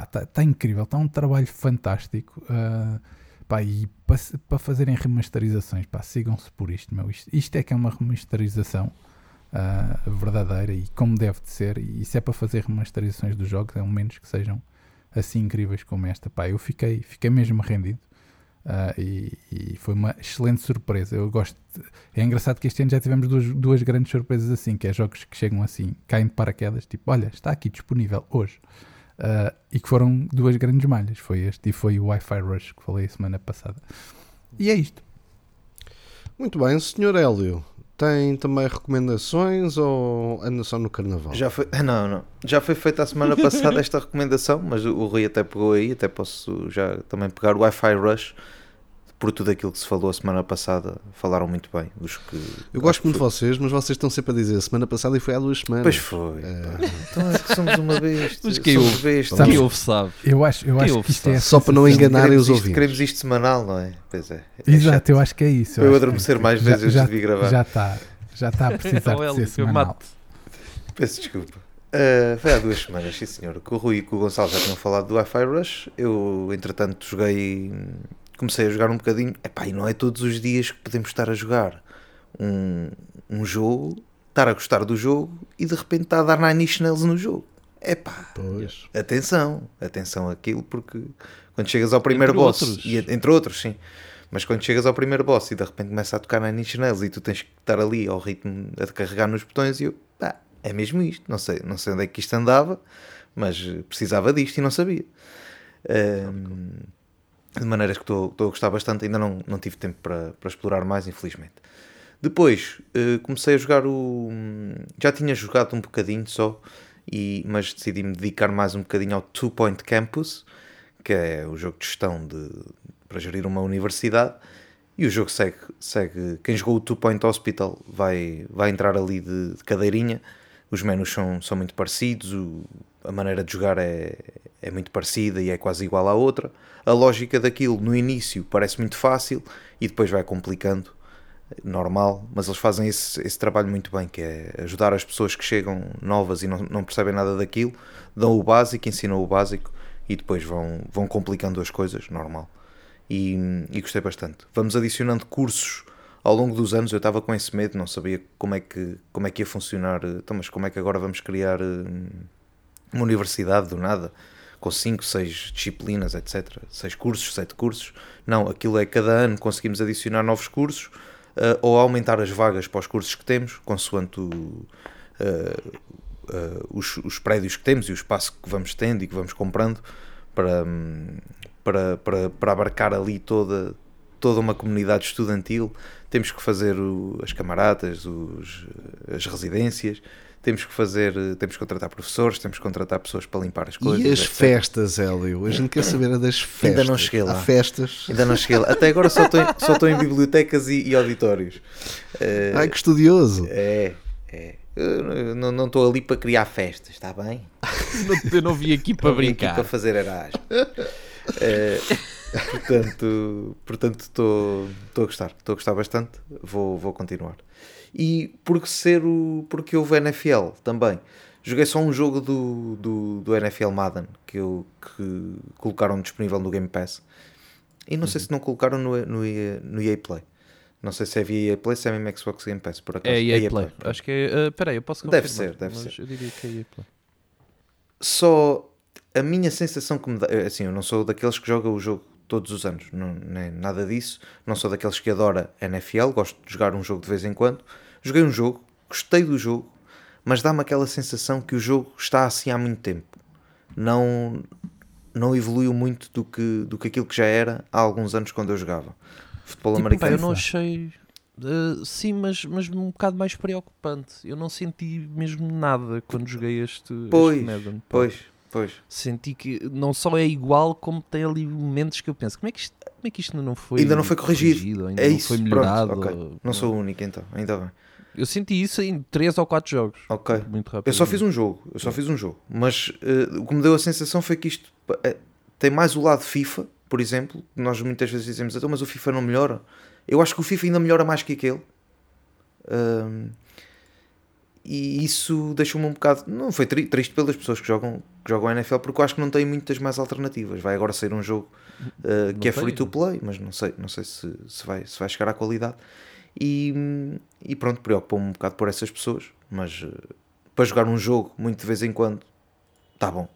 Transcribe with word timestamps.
está 0.00 0.26
tá 0.26 0.42
incrível, 0.42 0.84
está 0.84 0.98
um 0.98 1.08
trabalho 1.08 1.46
fantástico. 1.46 2.42
Uh, 2.44 3.00
pá, 3.46 3.62
e 3.62 3.86
para 4.06 4.18
pa 4.48 4.58
fazerem 4.58 4.94
remasterizações, 4.94 5.86
pá, 5.86 6.02
sigam-se 6.02 6.50
por 6.52 6.70
isto, 6.70 6.94
meu. 6.94 7.10
Isto, 7.10 7.28
isto, 7.32 7.56
é 7.56 7.62
que 7.62 7.72
é 7.72 7.76
uma 7.76 7.90
remasterização 7.90 8.92
uh, 9.52 10.10
verdadeira 10.10 10.72
e 10.72 10.88
como 10.94 11.16
deve 11.16 11.40
de 11.40 11.50
ser. 11.50 11.78
E 11.78 12.04
se 12.04 12.18
é 12.18 12.20
para 12.20 12.32
fazer 12.32 12.64
remasterizações 12.64 13.36
dos 13.36 13.48
jogos, 13.48 13.76
um 13.76 13.86
menos 13.86 14.18
que 14.18 14.28
sejam 14.28 14.60
assim 15.14 15.40
incríveis 15.40 15.82
como 15.82 16.06
esta. 16.06 16.30
Pá, 16.30 16.48
eu 16.48 16.58
fiquei, 16.58 17.02
fiquei 17.02 17.30
mesmo 17.30 17.62
rendido. 17.62 17.98
Uh, 18.64 19.00
e, 19.00 19.38
e, 19.50 19.76
foi 19.76 19.94
uma 19.94 20.14
excelente 20.18 20.60
surpresa. 20.60 21.16
Eu 21.16 21.30
gosto. 21.30 21.58
De... 21.74 21.82
É 22.14 22.22
engraçado 22.22 22.60
que 22.60 22.66
este 22.66 22.82
ano 22.82 22.90
já 22.90 23.00
tivemos 23.00 23.26
duas, 23.28 23.44
duas 23.52 23.82
grandes 23.82 24.10
surpresas 24.10 24.50
assim, 24.50 24.76
que 24.76 24.86
é 24.86 24.92
jogos 24.92 25.24
que 25.24 25.36
chegam 25.36 25.62
assim, 25.62 25.94
caem 26.06 26.26
de 26.26 26.32
paraquedas, 26.32 26.86
tipo, 26.86 27.10
olha, 27.10 27.30
está 27.32 27.50
aqui 27.50 27.68
disponível 27.68 28.24
hoje. 28.30 28.60
Uh, 29.18 29.54
e 29.70 29.78
que 29.78 29.88
foram 29.88 30.26
duas 30.32 30.56
grandes 30.56 30.84
malhas. 30.88 31.18
Foi 31.18 31.40
este 31.40 31.70
e 31.70 31.72
foi 31.72 31.98
o 31.98 32.06
Wi-Fi 32.06 32.40
Rush 32.40 32.72
que 32.72 32.82
falei 32.82 33.06
a 33.06 33.08
semana 33.08 33.38
passada. 33.38 33.76
E 34.58 34.70
é 34.70 34.74
isto. 34.74 35.02
Muito 36.38 36.58
bem, 36.58 36.78
Sr. 36.78 37.16
Hélio. 37.16 37.64
Tem 37.96 38.36
também 38.36 38.66
recomendações 38.66 39.76
ou 39.76 40.42
anda 40.42 40.64
só 40.64 40.78
no 40.78 40.90
carnaval? 40.90 41.34
Já 41.34 41.50
foi, 41.50 41.68
não, 41.84 42.08
não. 42.08 42.24
Já 42.44 42.60
foi 42.60 42.74
feita 42.74 43.02
a 43.02 43.06
semana 43.06 43.36
passada 43.36 43.78
esta 43.80 44.00
recomendação, 44.00 44.60
mas 44.60 44.84
o 44.84 45.06
Rui 45.06 45.24
até 45.24 45.44
pegou 45.44 45.72
aí, 45.72 45.92
até 45.92 46.08
posso 46.08 46.68
já 46.68 46.96
também 47.08 47.30
pegar 47.30 47.54
o 47.54 47.60
Wi-Fi 47.60 47.94
Rush 47.94 48.34
por 49.22 49.30
tudo 49.30 49.52
aquilo 49.52 49.70
que 49.70 49.78
se 49.78 49.86
falou 49.86 50.10
a 50.10 50.12
semana 50.12 50.42
passada, 50.42 50.96
falaram 51.12 51.46
muito 51.46 51.68
bem. 51.72 51.92
Os 52.00 52.16
que, 52.16 52.42
eu 52.74 52.80
gosto 52.80 53.04
muito 53.04 53.14
de 53.14 53.20
vocês, 53.20 53.56
mas 53.56 53.70
vocês 53.70 53.90
estão 53.90 54.10
sempre 54.10 54.32
a 54.32 54.34
dizer 54.34 54.56
a 54.56 54.60
semana 54.60 54.84
passada 54.84 55.16
e 55.16 55.20
foi 55.20 55.32
há 55.32 55.38
duas 55.38 55.60
semanas. 55.60 55.84
Pois 55.84 55.96
foi. 55.96 56.42
É... 56.42 56.90
Então 57.08 57.30
é 57.30 57.38
que 57.38 57.54
somos 57.54 57.78
uma 57.78 58.00
vez. 58.00 58.40
Mas 58.42 58.58
quem 58.58 58.78
ouve, 58.78 59.22
quem 59.22 59.58
ouve 59.58 59.76
sabe. 59.76 60.10
Eu 60.24 60.44
acho, 60.44 60.66
eu 60.66 60.80
acho 60.80 61.00
que 61.04 61.12
isto 61.12 61.30
é 61.30 61.38
Só 61.38 61.60
para 61.60 61.72
não 61.72 61.88
enganarem 61.88 62.36
os 62.36 62.48
ouvintes. 62.48 62.74
Queremos 62.74 62.98
isto 62.98 63.20
semanal, 63.20 63.64
não 63.64 63.78
é? 63.78 63.92
Pois 64.10 64.28
é. 64.28 64.42
é 64.66 64.70
Exato, 64.72 64.94
chato. 64.96 65.08
eu 65.10 65.20
acho 65.20 65.36
que 65.36 65.44
é 65.44 65.50
isso. 65.50 65.80
Eu, 65.80 65.84
eu 65.92 65.94
adormecer 65.94 66.40
mais 66.40 66.60
já, 66.60 66.70
vezes 66.70 66.92
já, 66.92 67.02
antes 67.02 67.14
de 67.14 67.20
gravar. 67.20 67.48
Já 67.48 67.62
está. 67.62 67.98
Já 68.34 68.48
está 68.48 68.66
a 68.66 68.70
precisar 68.76 69.14
de 69.14 69.34
ser 69.36 69.46
semanal. 69.46 69.96
Peço 70.96 71.20
desculpa. 71.20 71.58
Uh, 71.94 72.36
foi 72.40 72.54
há 72.54 72.58
duas 72.58 72.82
semanas, 72.82 73.16
sim 73.16 73.26
senhor, 73.26 73.60
que 73.60 73.72
o 73.72 73.76
Rui 73.76 73.98
e 73.98 74.02
que 74.02 74.14
o 74.16 74.18
Gonçalo 74.18 74.48
já 74.48 74.58
tinham 74.58 74.76
falado 74.76 75.06
do 75.06 75.14
Wi-Fi 75.14 75.44
Rush. 75.44 75.88
Eu, 75.96 76.48
entretanto, 76.52 77.06
joguei 77.06 77.70
comecei 78.42 78.66
a 78.66 78.70
jogar 78.70 78.90
um 78.90 78.96
bocadinho. 78.96 79.34
Epá, 79.44 79.68
e 79.68 79.72
não 79.72 79.86
é 79.86 79.92
todos 79.92 80.20
os 80.22 80.40
dias 80.40 80.72
que 80.72 80.78
podemos 80.80 81.08
estar 81.08 81.30
a 81.30 81.34
jogar 81.34 81.80
um, 82.40 82.90
um 83.30 83.44
jogo, 83.44 84.02
estar 84.30 84.48
a 84.48 84.52
gostar 84.52 84.84
do 84.84 84.96
jogo 84.96 85.38
e 85.56 85.64
de 85.64 85.74
repente 85.76 86.02
está 86.02 86.18
a 86.18 86.22
dar 86.24 86.40
Nine 86.40 86.68
Nails 86.80 87.04
no 87.04 87.16
jogo. 87.16 87.46
Epá, 87.80 88.32
pois. 88.34 88.88
atenção, 88.92 89.68
atenção 89.80 90.28
àquilo, 90.28 90.62
porque 90.62 91.02
quando 91.54 91.68
chegas 91.68 91.92
ao 91.92 92.00
primeiro 92.00 92.32
entre 92.32 92.42
boss, 92.42 92.62
outros. 92.62 92.84
E, 92.84 92.96
entre 92.96 93.30
outros, 93.30 93.60
sim, 93.60 93.76
mas 94.28 94.44
quando 94.44 94.62
chegas 94.62 94.86
ao 94.86 94.94
primeiro 94.94 95.22
boss 95.22 95.50
e 95.52 95.54
de 95.54 95.62
repente 95.62 95.88
começa 95.88 96.16
a 96.16 96.18
tocar 96.18 96.40
Nine 96.40 96.66
Nails 96.78 97.02
e 97.02 97.10
tu 97.10 97.20
tens 97.20 97.42
que 97.42 97.50
estar 97.60 97.78
ali 97.78 98.08
ao 98.08 98.18
ritmo 98.18 98.70
a 98.76 98.86
carregar 98.88 99.28
nos 99.28 99.44
botões 99.44 99.80
e 99.80 99.84
eu, 99.84 99.94
pá, 100.18 100.36
é 100.64 100.72
mesmo 100.72 101.00
isto, 101.00 101.24
não 101.28 101.38
sei, 101.38 101.60
não 101.64 101.78
sei 101.78 101.92
onde 101.92 102.04
é 102.04 102.06
que 102.08 102.18
isto 102.18 102.34
andava, 102.34 102.80
mas 103.36 103.60
precisava 103.88 104.32
disto 104.32 104.58
e 104.58 104.60
não 104.60 104.70
sabia. 104.70 105.04
Um, 105.88 106.70
de 107.58 107.66
maneiras 107.66 107.96
que 107.96 108.02
estou, 108.02 108.28
estou 108.28 108.46
a 108.46 108.50
gostar 108.50 108.70
bastante. 108.70 109.04
Ainda 109.04 109.18
não, 109.18 109.40
não 109.46 109.58
tive 109.58 109.76
tempo 109.76 109.96
para, 110.02 110.32
para 110.40 110.48
explorar 110.48 110.84
mais, 110.84 111.06
infelizmente. 111.06 111.54
Depois 112.20 112.80
uh, 112.96 113.18
comecei 113.20 113.54
a 113.54 113.58
jogar 113.58 113.86
o. 113.86 114.30
Já 115.00 115.10
tinha 115.10 115.34
jogado 115.34 115.74
um 115.74 115.80
bocadinho 115.80 116.26
só, 116.26 116.60
e, 117.10 117.44
mas 117.46 117.74
decidi 117.74 118.02
me 118.02 118.12
dedicar 118.12 118.50
mais 118.52 118.74
um 118.74 118.80
bocadinho 118.80 119.16
ao 119.16 119.22
Two 119.22 119.50
Point 119.50 119.82
Campus, 119.82 120.46
que 121.02 121.12
é 121.12 121.46
o 121.46 121.56
jogo 121.56 121.76
de 121.80 121.86
gestão 121.86 122.24
de, 122.24 122.48
para 123.08 123.18
gerir 123.18 123.46
uma 123.46 123.60
universidade. 123.60 124.34
E 124.96 125.06
o 125.06 125.10
jogo 125.10 125.30
segue, 125.30 125.56
segue. 125.80 126.38
Quem 126.44 126.56
jogou 126.56 126.76
o 126.76 126.80
Two 126.80 126.96
Point 126.96 127.24
Hospital 127.26 127.80
vai, 127.88 128.46
vai 128.48 128.70
entrar 128.70 128.96
ali 128.96 129.20
de, 129.20 129.54
de 129.54 129.64
cadeirinha. 129.64 130.20
Os 130.70 130.82
menus 130.82 131.12
são, 131.12 131.42
são 131.42 131.56
muito 131.56 131.74
parecidos, 131.74 132.32
o, 132.32 132.62
a 133.02 133.10
maneira 133.10 133.42
de 133.42 133.52
jogar 133.52 133.78
é, 133.78 134.16
é 134.62 134.70
muito 134.70 134.90
parecida 134.90 135.42
e 135.42 135.50
é 135.50 135.58
quase 135.58 135.84
igual 135.84 136.08
à 136.08 136.14
outra. 136.14 136.50
A 136.86 136.92
lógica 136.92 137.38
daquilo 137.38 137.80
no 137.80 137.94
início 137.94 138.44
parece 138.44 138.78
muito 138.80 138.96
fácil 138.96 139.42
e 139.80 139.88
depois 139.88 140.10
vai 140.10 140.22
complicando 140.22 140.90
normal, 141.62 142.26
mas 142.34 142.46
eles 142.46 142.58
fazem 142.58 142.88
esse, 142.88 143.20
esse 143.20 143.38
trabalho 143.38 143.68
muito 143.68 143.90
bem, 143.90 144.08
que 144.08 144.22
é 144.22 144.54
ajudar 144.58 144.94
as 144.94 145.04
pessoas 145.04 145.36
que 145.36 145.44
chegam 145.44 145.84
novas 146.00 146.42
e 146.42 146.48
não, 146.48 146.58
não 146.70 146.84
percebem 146.84 147.12
nada 147.12 147.36
daquilo, 147.36 147.72
dão 148.16 148.38
o 148.38 148.42
básico, 148.42 148.88
ensinam 148.88 149.22
o 149.22 149.26
básico 149.26 149.70
e 150.08 150.16
depois 150.16 150.42
vão, 150.42 150.80
vão 150.90 151.06
complicando 151.06 151.60
as 151.60 151.70
coisas, 151.70 152.08
normal. 152.08 152.48
E, 153.10 153.36
e 153.70 153.80
gostei 153.80 154.00
bastante. 154.00 154.46
Vamos 154.54 154.74
adicionando 154.74 155.26
cursos 155.26 155.84
ao 156.24 156.34
longo 156.34 156.54
dos 156.54 156.72
anos, 156.72 156.92
eu 156.92 156.98
estava 156.98 157.20
com 157.20 157.34
esse 157.34 157.54
medo, 157.54 157.76
não 157.76 157.86
sabia 157.86 158.22
como 158.38 158.54
é 158.54 158.60
que, 158.60 158.96
como 159.12 159.26
é 159.26 159.30
que 159.30 159.42
ia 159.42 159.46
funcionar, 159.46 160.04
então, 160.04 160.36
mas 160.36 160.48
como 160.48 160.66
é 160.66 160.70
que 160.70 160.78
agora 160.78 160.98
vamos 160.98 161.20
criar 161.20 161.60
hum, 161.60 162.06
uma 162.92 163.02
universidade 163.02 163.68
do 163.68 163.76
nada? 163.76 164.12
Com 164.62 164.70
5, 164.70 165.04
6 165.04 165.50
disciplinas, 165.52 166.14
etc. 166.14 166.56
6 166.70 166.94
cursos, 166.94 167.34
7 167.34 167.52
cursos. 167.52 167.92
Não, 168.24 168.48
aquilo 168.48 168.78
é 168.78 168.86
cada 168.86 169.10
ano 169.10 169.36
conseguimos 169.36 169.80
adicionar 169.80 170.22
novos 170.22 170.46
cursos 170.46 170.86
uh, 171.36 171.58
ou 171.60 171.76
aumentar 171.76 172.20
as 172.20 172.30
vagas 172.30 172.68
para 172.68 172.78
os 172.78 172.86
cursos 172.86 173.12
que 173.16 173.24
temos, 173.24 173.60
consoante 173.64 174.20
o, 174.20 174.28
uh, 174.30 174.64
uh, 175.20 176.68
os, 176.70 176.96
os, 176.98 177.18
prédios 177.18 177.56
que 177.56 177.64
temos 177.64 177.88
e 177.88 177.90
o 177.90 177.94
espaço 177.94 178.38
que 178.40 178.48
vamos 178.48 178.72
tendo 178.72 179.02
e 179.02 179.08
que 179.08 179.14
vamos 179.16 179.32
comprando 179.32 179.80
para, 180.32 180.64
para, 181.64 181.96
para, 181.96 182.30
para 182.30 182.52
abarcar 182.52 182.94
ali 182.94 183.18
toda, 183.18 183.74
toda 184.20 184.38
uma 184.38 184.54
comunidade 184.54 185.06
estudantil. 185.06 185.72
Temos 186.08 186.30
que 186.30 186.40
fazer 186.40 186.78
o, 186.78 187.18
as 187.20 187.32
camaradas, 187.32 188.06
os, 188.06 188.64
as 189.12 189.26
residências, 189.26 190.00
temos 190.42 190.64
que 190.64 190.72
fazer, 190.72 191.14
temos 191.36 191.54
que 191.54 191.60
contratar 191.60 191.88
professores, 191.88 192.38
temos 192.40 192.58
que 192.58 192.62
contratar 192.62 192.98
pessoas 192.98 193.24
para 193.24 193.40
limpar 193.40 193.68
as 193.68 193.76
coisas. 193.76 194.04
E 194.04 194.10
as 194.10 194.18
etc. 194.18 194.30
festas, 194.32 194.98
Hélio? 194.98 195.46
A 195.46 195.50
gente 195.50 195.68
quer 195.68 195.84
saber 195.84 196.18
das 196.18 196.40
festas. 196.40 196.70
Ainda 196.80 196.84
não 196.84 196.98
cheguei 196.98 197.22
lá. 197.22 197.32
Há 197.32 197.42
festas. 197.42 198.06
Ainda 198.08 198.26
não 198.26 198.36
cheguei 198.36 198.58
lá. 198.58 198.66
Até 198.68 198.88
agora 198.88 199.08
só 199.08 199.24
estou 199.24 199.40
em, 199.40 199.46
só 199.58 199.72
estou 199.74 199.88
em 199.88 199.96
bibliotecas 199.96 200.68
e, 200.68 200.82
e 200.88 200.96
auditórios. 200.96 201.56
Uh, 202.16 202.56
Ai, 202.56 202.68
que 202.68 202.76
estudioso. 202.76 203.46
É, 203.48 203.92
é. 204.32 204.56
Eu 204.74 205.34
não, 205.36 205.52
não 205.52 205.66
estou 205.66 205.88
ali 205.88 206.00
para 206.00 206.16
criar 206.16 206.46
festas, 206.46 206.94
está 206.94 207.12
bem? 207.12 207.46
eu 208.32 208.42
não 208.42 208.54
vim 208.54 208.72
aqui 208.72 208.94
para 208.94 209.12
brincar. 209.12 209.48
Aqui 209.48 209.54
para 209.56 209.64
fazer 209.64 209.94
Erasmus. 209.94 210.42
uh, 210.50 211.96
portanto, 212.50 213.56
portanto 213.64 214.00
estou, 214.00 214.68
estou 214.88 215.04
a 215.04 215.06
gostar. 215.06 215.32
Estou 215.38 215.52
a 215.52 215.56
gostar 215.56 215.74
bastante. 215.74 216.18
Vou, 216.42 216.76
vou 216.78 216.92
continuar 216.92 217.36
e 217.94 218.34
porque 218.44 218.66
ser 218.66 219.04
o. 219.04 219.46
porque 219.48 219.76
houve 219.76 219.96
NFL 219.96 220.50
também. 220.64 220.98
Joguei 221.42 221.66
só 221.66 221.80
um 221.80 221.92
jogo 221.92 222.20
do, 222.20 222.76
do, 222.76 223.20
do 223.20 223.36
NFL 223.36 223.70
Madden 223.70 224.06
que, 224.24 224.38
eu, 224.38 224.64
que 224.80 225.34
colocaram 225.58 226.00
disponível 226.00 226.38
no 226.38 226.50
Game 226.50 226.68
Pass. 226.68 227.02
E 227.88 227.96
não 227.96 228.02
uhum. 228.04 228.08
sei 228.08 228.20
se 228.20 228.30
não 228.30 228.38
colocaram 228.38 228.78
no, 228.78 228.96
no, 229.04 229.20
no 229.62 229.82
EA 229.82 229.98
Play. 229.98 230.22
Não 230.80 230.92
sei 230.92 231.04
se 231.04 231.18
é 231.18 231.24
via 231.24 231.52
EA 231.52 231.56
Play, 231.56 231.76
se 231.76 231.88
é 231.88 231.98
mesmo 231.98 232.16
Xbox 232.16 232.44
Game 232.44 232.60
Pass, 232.60 232.80
por 232.80 232.96
acaso. 232.96 233.14
É 233.14 233.20
EA, 233.20 233.38
EA 233.38 233.50
Play. 233.50 233.66
Play. 233.66 233.90
Acho 233.90 234.02
que 234.04 234.10
é. 234.10 234.48
Uh, 234.48 234.52
peraí, 234.52 234.76
eu 234.76 234.82
posso 234.82 235.02
confirmar. 235.02 235.22
Deve 235.22 235.32
ser, 235.32 235.56
deve 235.56 235.76
ser. 235.76 236.00
Eu 236.00 236.06
diria 236.06 236.30
que 236.30 236.46
é 236.46 236.50
EA 236.50 236.66
Play. 236.74 236.86
Só 238.00 238.72
a 239.14 239.22
minha 239.22 239.50
sensação 239.50 239.98
que 239.98 240.10
me 240.10 240.18
dá. 240.18 240.28
Assim, 240.46 240.64
eu 240.64 240.72
não 240.72 240.82
sou 240.82 241.04
daqueles 241.04 241.38
que 241.38 241.46
jogam 241.46 241.74
o 241.74 241.80
jogo 241.80 242.04
todos 242.32 242.50
os 242.50 242.64
anos, 242.64 242.86
não, 242.94 243.12
nem 243.12 243.50
nada 243.50 243.84
disso. 243.84 244.18
Não 244.46 244.56
sou 244.56 244.70
daqueles 244.70 244.98
que 244.98 245.10
adora 245.10 245.52
NFL, 245.60 246.12
gosto 246.12 246.34
de 246.46 246.50
jogar 246.50 246.74
um 246.74 246.82
jogo 246.82 247.02
de 247.02 247.08
vez 247.10 247.26
em 247.26 247.34
quando. 247.34 247.58
Joguei 248.00 248.22
um 248.22 248.30
jogo, 248.30 248.64
gostei 248.88 249.22
do 249.22 249.36
jogo, 249.36 249.70
mas 250.24 250.40
dá-me 250.40 250.62
aquela 250.62 250.86
sensação 250.86 251.42
que 251.42 251.54
o 251.54 251.58
jogo 251.58 251.92
está 251.98 252.24
assim 252.24 252.50
há 252.50 252.56
muito 252.56 252.80
tempo. 252.80 253.18
Não, 253.76 254.42
não 255.12 255.36
evoluiu 255.36 255.74
muito 255.74 256.08
do 256.10 256.24
que, 256.24 256.64
do 256.66 256.78
que 256.78 256.88
aquilo 256.88 257.04
que 257.04 257.14
já 257.14 257.26
era 257.26 257.66
há 257.70 257.78
alguns 257.78 258.14
anos 258.14 258.32
quando 258.32 258.48
eu 258.48 258.56
jogava. 258.56 258.96
Futebol 259.44 259.74
tipo, 259.74 259.86
americano. 259.86 260.10
Pá, 260.10 260.16
eu 260.16 260.22
não 260.22 260.32
achei. 260.32 260.90
Uh, 261.36 261.84
sim, 261.84 262.14
mas, 262.14 262.46
mas 262.46 262.66
um 262.70 262.86
bocado 262.86 263.14
mais 263.14 263.36
preocupante. 263.36 264.14
Eu 264.24 264.36
não 264.36 264.48
senti 264.48 265.06
mesmo 265.14 265.52
nada 265.52 266.02
quando 266.06 266.26
joguei 266.26 266.62
este, 266.62 266.94
pois, 267.10 267.36
este 267.36 267.44
Madden. 267.44 267.82
Pois, 267.90 268.14
Pois. 268.52 268.70
Senti 268.86 269.34
que 269.34 269.58
não 269.72 269.94
só 269.94 270.16
é 270.18 270.26
igual, 270.26 270.74
como 270.74 271.00
tem 271.00 271.24
ali 271.24 271.46
momentos 271.46 272.02
que 272.02 272.10
eu 272.10 272.14
penso: 272.14 272.38
como 272.38 272.48
é 272.48 272.52
que 272.52 272.60
isto, 272.60 272.76
como 272.84 273.06
é 273.06 273.10
que 273.10 273.20
isto 273.22 273.40
não 273.40 273.54
foi 273.54 273.80
Ainda 273.80 273.96
não 273.96 274.04
foi 274.04 274.14
corrigido. 274.14 274.60
corrigido 274.60 274.86
ainda 274.88 275.02
é 275.02 275.08
não 275.08 275.16
isso. 275.16 275.28
foi 275.28 275.38
melhorado. 275.38 275.98
Pronto, 275.98 276.08
okay. 276.08 276.38
Não 276.44 276.52
sou 276.52 276.74
o 276.74 276.76
único 276.76 277.02
então, 277.02 277.24
ainda 277.32 277.56
bem. 277.56 277.70
Eu 278.14 278.26
senti 278.26 278.60
isso 278.60 278.82
em 278.82 279.02
3 279.10 279.38
ou 279.38 279.46
4 279.46 279.70
jogos. 279.70 280.00
Ok. 280.06 280.44
Muito 280.46 280.68
rápido. 280.68 280.86
Eu 280.86 280.92
só 280.92 281.06
fiz 281.06 281.22
um 281.22 281.32
jogo. 281.32 281.62
Eu 281.72 281.80
só 281.80 281.90
fiz 281.90 282.06
um 282.08 282.16
jogo. 282.16 282.38
Mas 282.46 282.88
uh, 282.88 283.40
o 283.40 283.46
que 283.46 283.54
me 283.54 283.62
deu 283.62 283.74
a 283.74 283.78
sensação 283.78 284.20
foi 284.20 284.36
que 284.36 284.48
isto 284.48 284.70
uh, 284.90 285.16
tem 285.58 285.70
mais 285.70 285.96
o 285.96 286.02
lado 286.02 286.20
FIFA, 286.20 286.66
por 286.90 287.00
exemplo. 287.00 287.42
Nós 287.56 287.80
muitas 287.80 288.10
vezes 288.10 288.26
dizemos, 288.26 288.54
então, 288.54 288.68
mas 288.68 288.82
o 288.82 288.86
FIFA 288.86 289.12
não 289.12 289.22
melhora. 289.22 289.62
Eu 290.06 290.20
acho 290.20 290.34
que 290.34 290.40
o 290.40 290.44
FIFA 290.44 290.66
ainda 290.66 290.78
melhora 290.78 291.06
mais 291.06 291.22
que 291.22 291.32
aquele. 291.32 291.62
Uh, 292.64 293.30
e 294.64 295.04
isso 295.04 295.54
deixou-me 295.54 295.86
um 295.86 295.92
bocado. 295.92 296.24
Não 296.26 296.52
foi 296.52 296.66
tri 296.66 296.86
triste 296.86 297.14
pelas 297.14 297.34
pessoas 297.34 297.60
que 297.60 297.66
jogam, 297.66 298.02
que 298.24 298.30
jogam 298.30 298.48
a 298.48 298.52
NFL, 298.52 298.76
porque 298.76 299.00
eu 299.00 299.04
acho 299.04 299.14
que 299.16 299.20
não 299.20 299.30
tem 299.30 299.44
muitas 299.44 299.78
mais 299.78 299.98
alternativas. 299.98 300.60
Vai 300.60 300.74
agora 300.74 300.92
sair 300.92 301.12
um 301.12 301.22
jogo 301.22 301.50
uh, 302.00 302.38
que 302.38 302.48
é 302.48 302.52
free 302.52 302.72
to 302.72 302.86
play, 302.86 303.18
mas 303.22 303.38
não 303.38 303.50
sei, 303.50 303.74
não 303.76 303.88
sei 303.88 304.04
se, 304.04 304.32
se, 304.46 304.66
vai, 304.66 304.86
se 304.86 304.98
vai 304.98 305.08
chegar 305.08 305.28
à 305.28 305.34
qualidade. 305.34 305.74
E, 306.40 306.72
e 307.44 307.56
pronto, 307.56 307.80
preocupa-me 307.80 308.28
um 308.28 308.32
bocado 308.32 308.54
por 308.54 308.68
essas 308.68 308.90
pessoas, 308.90 309.24
mas 309.50 309.82
uh, 309.82 309.92
para 310.54 310.64
jogar 310.64 310.86
um 310.86 310.96
jogo 310.96 311.32
muito 311.36 311.60
de 311.60 311.66
vez 311.66 311.82
em 311.82 311.92
quando, 311.92 312.20
está 312.94 313.10
bom, 313.10 313.28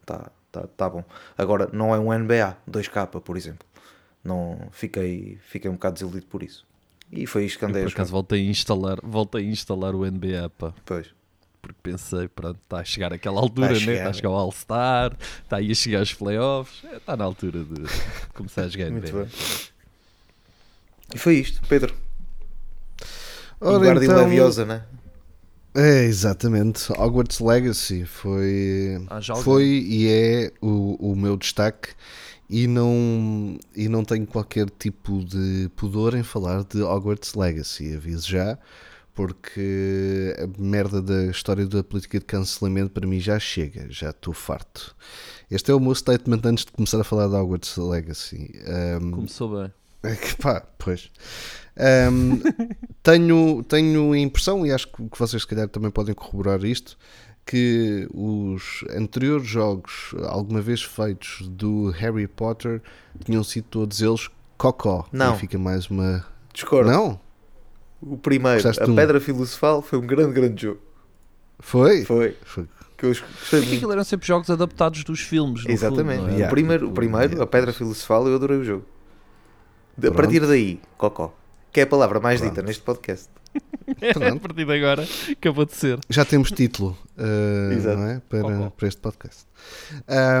está 0.00 0.30
tá, 0.50 0.66
tá 0.76 0.90
bom. 0.90 1.04
Agora, 1.36 1.68
não 1.72 1.94
é 1.94 1.98
um 1.98 2.16
NBA 2.16 2.56
2K, 2.70 3.20
por 3.20 3.36
exemplo. 3.36 3.66
Não, 4.22 4.68
fiquei, 4.70 5.38
fiquei 5.48 5.70
um 5.70 5.74
bocado 5.74 5.94
desiludido 5.94 6.26
por 6.26 6.42
isso. 6.42 6.66
E 7.12 7.26
foi 7.26 7.44
isto 7.44 7.58
que 7.58 7.64
andei 7.66 7.82
eu, 7.82 7.86
por 7.86 7.92
acaso 7.92 8.10
voltei 8.10 8.40
a 8.40 8.50
instalar, 8.50 8.98
voltei 9.02 9.42
a 9.42 9.50
instalar 9.50 9.94
o 9.94 10.10
NBA, 10.10 10.48
pá. 10.56 10.72
Pois. 10.86 11.08
Porque 11.60 11.78
pensei, 11.82 12.26
pronto, 12.26 12.58
está 12.62 12.78
a 12.78 12.84
chegar 12.84 13.12
aquela 13.12 13.38
altura, 13.38 13.78
né? 13.78 13.94
Está 13.94 14.08
a 14.08 14.12
chegar 14.14 14.30
o 14.30 14.34
All-Star, 14.34 15.16
está 15.42 15.58
aí 15.58 15.70
a 15.70 15.74
chegar 15.74 16.02
os 16.02 16.14
playoffs, 16.14 16.82
é, 16.90 16.96
está 16.96 17.16
na 17.16 17.24
altura 17.24 17.62
de 17.62 17.84
começar 18.32 18.62
a 18.62 18.68
jogar 18.68 18.90
Muito 18.90 19.12
NBA. 19.12 19.24
Bem. 19.24 19.32
E 21.14 21.18
foi 21.18 21.34
isto, 21.36 21.60
Pedro. 21.68 21.94
Ora, 23.60 23.78
Guarda 23.78 24.04
então... 24.04 24.16
Leviosa, 24.16 24.64
né? 24.64 24.82
É, 25.74 26.04
exatamente. 26.04 26.92
Hogwarts 26.92 27.40
Legacy 27.40 28.04
foi, 28.04 29.06
ah, 29.08 29.20
foi 29.36 29.64
e 29.64 30.08
é 30.08 30.52
o, 30.60 31.12
o 31.12 31.16
meu 31.16 31.36
destaque 31.36 31.90
e 32.52 32.66
não, 32.66 33.58
e 33.74 33.88
não 33.88 34.04
tenho 34.04 34.26
qualquer 34.26 34.68
tipo 34.68 35.24
de 35.24 35.70
pudor 35.74 36.14
em 36.14 36.22
falar 36.22 36.64
de 36.64 36.82
Hogwarts 36.82 37.32
Legacy, 37.32 37.96
aviso 37.96 38.28
já, 38.28 38.58
porque 39.14 40.36
a 40.38 40.60
merda 40.60 41.00
da 41.00 41.24
história 41.24 41.66
da 41.66 41.82
política 41.82 42.18
de 42.18 42.26
cancelamento 42.26 42.90
para 42.90 43.06
mim 43.06 43.18
já 43.18 43.38
chega, 43.38 43.86
já 43.88 44.10
estou 44.10 44.34
farto. 44.34 44.94
Este 45.50 45.70
é 45.70 45.74
o 45.74 45.80
meu 45.80 45.94
statement 45.94 46.42
antes 46.44 46.66
de 46.66 46.72
começar 46.72 47.00
a 47.00 47.04
falar 47.04 47.26
de 47.28 47.36
Hogwarts 47.36 47.74
Legacy. 47.78 48.52
Um, 49.00 49.10
Começou 49.12 49.58
bem. 49.58 49.72
É 50.02 50.14
que 50.14 50.36
pá, 50.36 50.60
pois. 50.76 51.10
Um, 52.12 52.38
tenho, 53.02 53.62
tenho 53.62 54.12
a 54.12 54.18
impressão, 54.18 54.66
e 54.66 54.72
acho 54.72 54.88
que 54.88 55.18
vocês 55.18 55.40
se 55.40 55.48
calhar 55.48 55.70
também 55.70 55.90
podem 55.90 56.14
corroborar 56.14 56.62
isto, 56.66 56.98
que 57.44 58.08
os 58.12 58.84
anteriores 58.90 59.46
jogos, 59.46 60.14
alguma 60.24 60.60
vez 60.60 60.82
feitos 60.82 61.46
do 61.48 61.90
Harry 61.90 62.26
Potter, 62.26 62.80
tinham 63.24 63.42
sido 63.42 63.66
todos 63.68 64.00
eles 64.00 64.30
cocó. 64.56 65.06
Não. 65.12 65.34
E 65.34 65.38
fica 65.38 65.58
mais 65.58 65.88
uma. 65.90 66.24
Discordo. 66.52 66.90
Não? 66.90 67.20
O 68.00 68.16
primeiro, 68.16 68.62
Gostaste 68.62 68.82
a 68.82 68.92
um? 68.92 68.96
Pedra 68.96 69.20
Filosofal, 69.20 69.82
foi 69.82 69.98
um 69.98 70.06
grande, 70.06 70.32
grande 70.32 70.62
jogo. 70.62 70.80
Foi? 71.58 72.04
Foi. 72.04 72.36
foi. 72.44 72.68
Que 72.96 73.06
eu 73.06 73.12
aquilo 73.58 73.92
eram 73.92 74.04
sempre 74.04 74.26
jogos 74.26 74.48
adaptados 74.48 75.02
dos 75.02 75.20
filmes. 75.20 75.64
Exatamente. 75.66 76.20
Fundo, 76.20 76.30
é? 76.30 76.34
yeah. 76.34 76.46
o 76.46 76.50
primeiro, 76.50 76.88
o 76.88 76.92
primeiro 76.92 77.32
yeah. 77.32 77.42
a 77.42 77.46
Pedra 77.46 77.72
Filosofal, 77.72 78.28
eu 78.28 78.36
adorei 78.36 78.58
o 78.58 78.64
jogo. 78.64 78.84
A 80.04 80.10
partir 80.12 80.40
daí, 80.40 80.80
cocó. 80.96 81.34
Que 81.72 81.80
é 81.80 81.82
a 81.84 81.86
palavra 81.86 82.20
mais 82.20 82.40
Pronto. 82.40 82.52
dita 82.52 82.66
neste 82.66 82.82
podcast. 82.82 83.30
a 83.54 84.36
partir 84.36 84.64
de 84.64 84.72
agora 84.72 85.06
acabou 85.30 85.64
de 85.64 85.74
ser. 85.74 85.98
Já 86.08 86.24
temos 86.24 86.50
título 86.50 86.96
uh, 87.16 87.96
não 87.96 88.06
é? 88.08 88.22
para, 88.28 88.70
para 88.70 88.88
este 88.88 89.00
podcast. 89.00 89.46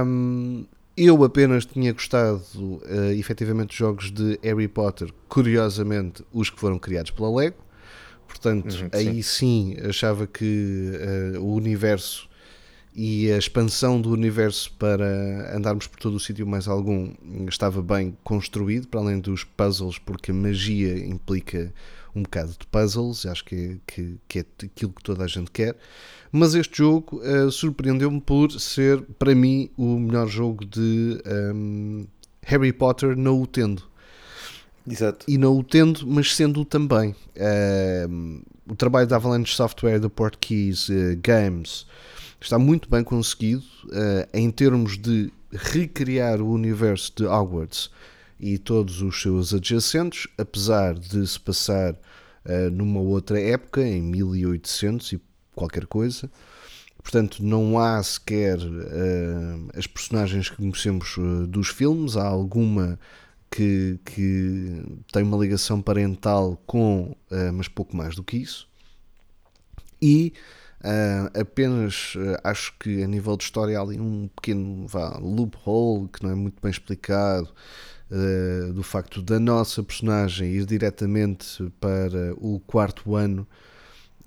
Um, 0.04 0.66
eu 0.94 1.24
apenas 1.24 1.64
tinha 1.64 1.92
gostado 1.92 2.42
uh, 2.54 3.12
efetivamente 3.18 3.68
dos 3.68 3.76
jogos 3.76 4.10
de 4.10 4.38
Harry 4.42 4.68
Potter, 4.68 5.10
curiosamente, 5.28 6.22
os 6.32 6.50
que 6.50 6.60
foram 6.60 6.78
criados 6.78 7.10
pela 7.10 7.34
Lego. 7.34 7.56
Portanto, 8.28 8.70
uhum, 8.70 8.88
aí 8.92 9.22
sim. 9.22 9.74
sim 9.74 9.88
achava 9.88 10.26
que 10.26 10.92
uh, 11.34 11.40
o 11.40 11.54
universo 11.54 12.28
e 12.94 13.30
a 13.32 13.38
expansão 13.38 14.00
do 14.00 14.10
universo 14.10 14.72
para 14.78 15.56
andarmos 15.56 15.86
por 15.86 15.98
todo 15.98 16.16
o 16.16 16.20
sítio 16.20 16.46
mais 16.46 16.68
algum 16.68 17.14
estava 17.48 17.82
bem 17.82 18.16
construído, 18.22 18.86
para 18.86 19.00
além 19.00 19.18
dos 19.18 19.44
puzzles, 19.44 19.98
porque 19.98 20.30
a 20.30 20.34
magia 20.34 20.98
implica 21.06 21.72
um 22.14 22.22
bocado 22.22 22.50
de 22.50 22.66
puzzles, 22.66 23.24
acho 23.24 23.44
que 23.44 23.54
é, 23.54 23.76
que, 23.86 24.16
que 24.28 24.38
é 24.40 24.44
aquilo 24.64 24.92
que 24.92 25.02
toda 25.02 25.24
a 25.24 25.26
gente 25.26 25.50
quer. 25.50 25.76
Mas 26.30 26.54
este 26.54 26.78
jogo 26.78 27.20
uh, 27.22 27.50
surpreendeu-me 27.50 28.20
por 28.20 28.50
ser, 28.52 29.00
para 29.18 29.34
mim, 29.34 29.70
o 29.76 29.98
melhor 29.98 30.28
jogo 30.28 30.64
de 30.64 31.18
um, 31.54 32.06
Harry 32.42 32.72
Potter 32.72 33.16
não 33.16 33.40
o 33.40 33.46
tendo. 33.46 33.90
Exato. 34.84 35.24
e 35.28 35.38
não 35.38 35.56
o 35.56 35.62
tendo, 35.62 36.04
mas 36.06 36.34
sendo-o 36.34 36.64
também. 36.64 37.14
Uh, 37.36 38.42
o 38.68 38.74
trabalho 38.74 39.06
da 39.06 39.16
Avalanche 39.16 39.54
Software 39.54 40.00
da 40.00 40.10
Portkeys 40.10 40.88
uh, 40.88 41.16
Games 41.22 41.86
está 42.44 42.58
muito 42.58 42.90
bem 42.90 43.04
conseguido 43.04 43.62
uh, 43.84 44.28
em 44.34 44.50
termos 44.50 44.98
de 44.98 45.32
recriar 45.52 46.40
o 46.40 46.50
universo 46.50 47.12
de 47.14 47.24
Hogwarts 47.24 47.90
e 48.38 48.58
todos 48.58 49.00
os 49.00 49.20
seus 49.22 49.54
adjacentes, 49.54 50.26
apesar 50.36 50.94
de 50.94 51.24
se 51.26 51.38
passar 51.38 51.94
uh, 51.94 52.70
numa 52.72 53.00
outra 53.00 53.40
época, 53.40 53.86
em 53.86 54.02
1800 54.02 55.12
e 55.12 55.20
qualquer 55.54 55.86
coisa. 55.86 56.30
Portanto, 57.00 57.42
não 57.44 57.78
há 57.78 58.02
sequer 58.02 58.58
uh, 58.58 59.70
as 59.76 59.86
personagens 59.86 60.50
que 60.50 60.56
conhecemos 60.56 61.16
dos 61.48 61.68
filmes, 61.68 62.16
há 62.16 62.26
alguma 62.26 62.98
que, 63.50 64.00
que, 64.04 64.82
tem 65.12 65.22
uma 65.22 65.36
ligação 65.36 65.80
parental 65.80 66.60
com, 66.66 67.14
mas 67.52 67.68
pouco 67.68 67.94
mais 67.94 68.16
do 68.16 68.24
que 68.24 68.38
isso. 68.38 68.66
E 70.00 70.32
apenas 71.38 72.14
acho 72.42 72.74
que 72.78 73.02
a 73.02 73.06
nível 73.06 73.36
de 73.36 73.44
história 73.44 73.78
há 73.78 73.82
ali 73.82 74.00
um 74.00 74.28
pequeno 74.28 74.86
vá, 74.88 75.16
loophole 75.18 76.08
que 76.08 76.22
não 76.22 76.30
é 76.30 76.34
muito 76.34 76.60
bem 76.60 76.70
explicado 76.70 77.48
uh, 78.12 78.72
do 78.72 78.82
facto 78.82 79.22
da 79.22 79.40
nossa 79.40 79.82
personagem 79.82 80.50
ir 80.50 80.66
diretamente 80.66 81.72
para 81.80 82.34
o 82.36 82.60
quarto 82.60 83.16
ano 83.16 83.46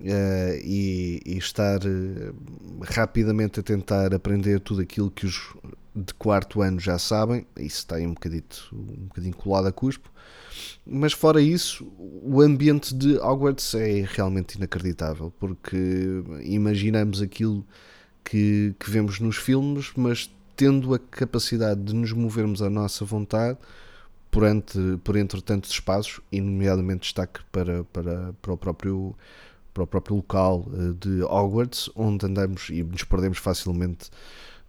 uh, 0.00 0.56
e, 0.62 1.22
e, 1.24 1.38
estar 1.38 1.80
uh, 1.84 2.34
rapidamente 2.82 3.60
a 3.60 3.62
tentar 3.62 4.12
aprender 4.12 4.60
tudo 4.60 4.82
aquilo 4.82 5.10
que 5.10 5.26
os 5.26 5.54
de 5.94 6.12
quarto 6.12 6.60
ano 6.60 6.78
já 6.78 6.98
sabem, 6.98 7.46
isso 7.56 7.78
está 7.78 7.96
aí 7.96 8.06
um 8.06 8.12
bocadito, 8.12 8.68
um 8.70 9.06
bocadinho 9.06 9.34
colado 9.34 9.68
a 9.68 9.72
cuspo, 9.72 10.10
mas 10.86 11.12
fora 11.12 11.40
isso, 11.40 11.86
o 11.98 12.40
ambiente 12.40 12.94
de 12.94 13.16
Hogwarts 13.18 13.74
é 13.74 14.04
realmente 14.06 14.56
inacreditável, 14.56 15.32
porque 15.38 15.76
imaginamos 16.44 17.20
aquilo 17.20 17.66
que, 18.24 18.74
que 18.78 18.90
vemos 18.90 19.20
nos 19.20 19.36
filmes, 19.36 19.92
mas 19.96 20.30
tendo 20.56 20.94
a 20.94 20.98
capacidade 20.98 21.80
de 21.82 21.94
nos 21.94 22.12
movermos 22.12 22.62
à 22.62 22.70
nossa 22.70 23.04
vontade 23.04 23.58
por 24.30 24.44
entre, 24.44 24.96
por 24.98 25.16
entre 25.16 25.40
tantos 25.40 25.70
espaços, 25.70 26.20
e 26.30 26.40
nomeadamente 26.40 27.02
destaque 27.02 27.40
para, 27.52 27.84
para, 27.84 28.32
para, 28.40 28.52
o 28.52 28.56
próprio, 28.56 29.14
para 29.72 29.84
o 29.84 29.86
próprio 29.86 30.16
local 30.16 30.66
eh, 30.72 30.94
de 30.98 31.22
Hogwarts, 31.22 31.90
onde 31.94 32.26
andamos 32.26 32.68
e 32.68 32.82
nos 32.82 33.04
perdemos 33.04 33.38
facilmente 33.38 34.10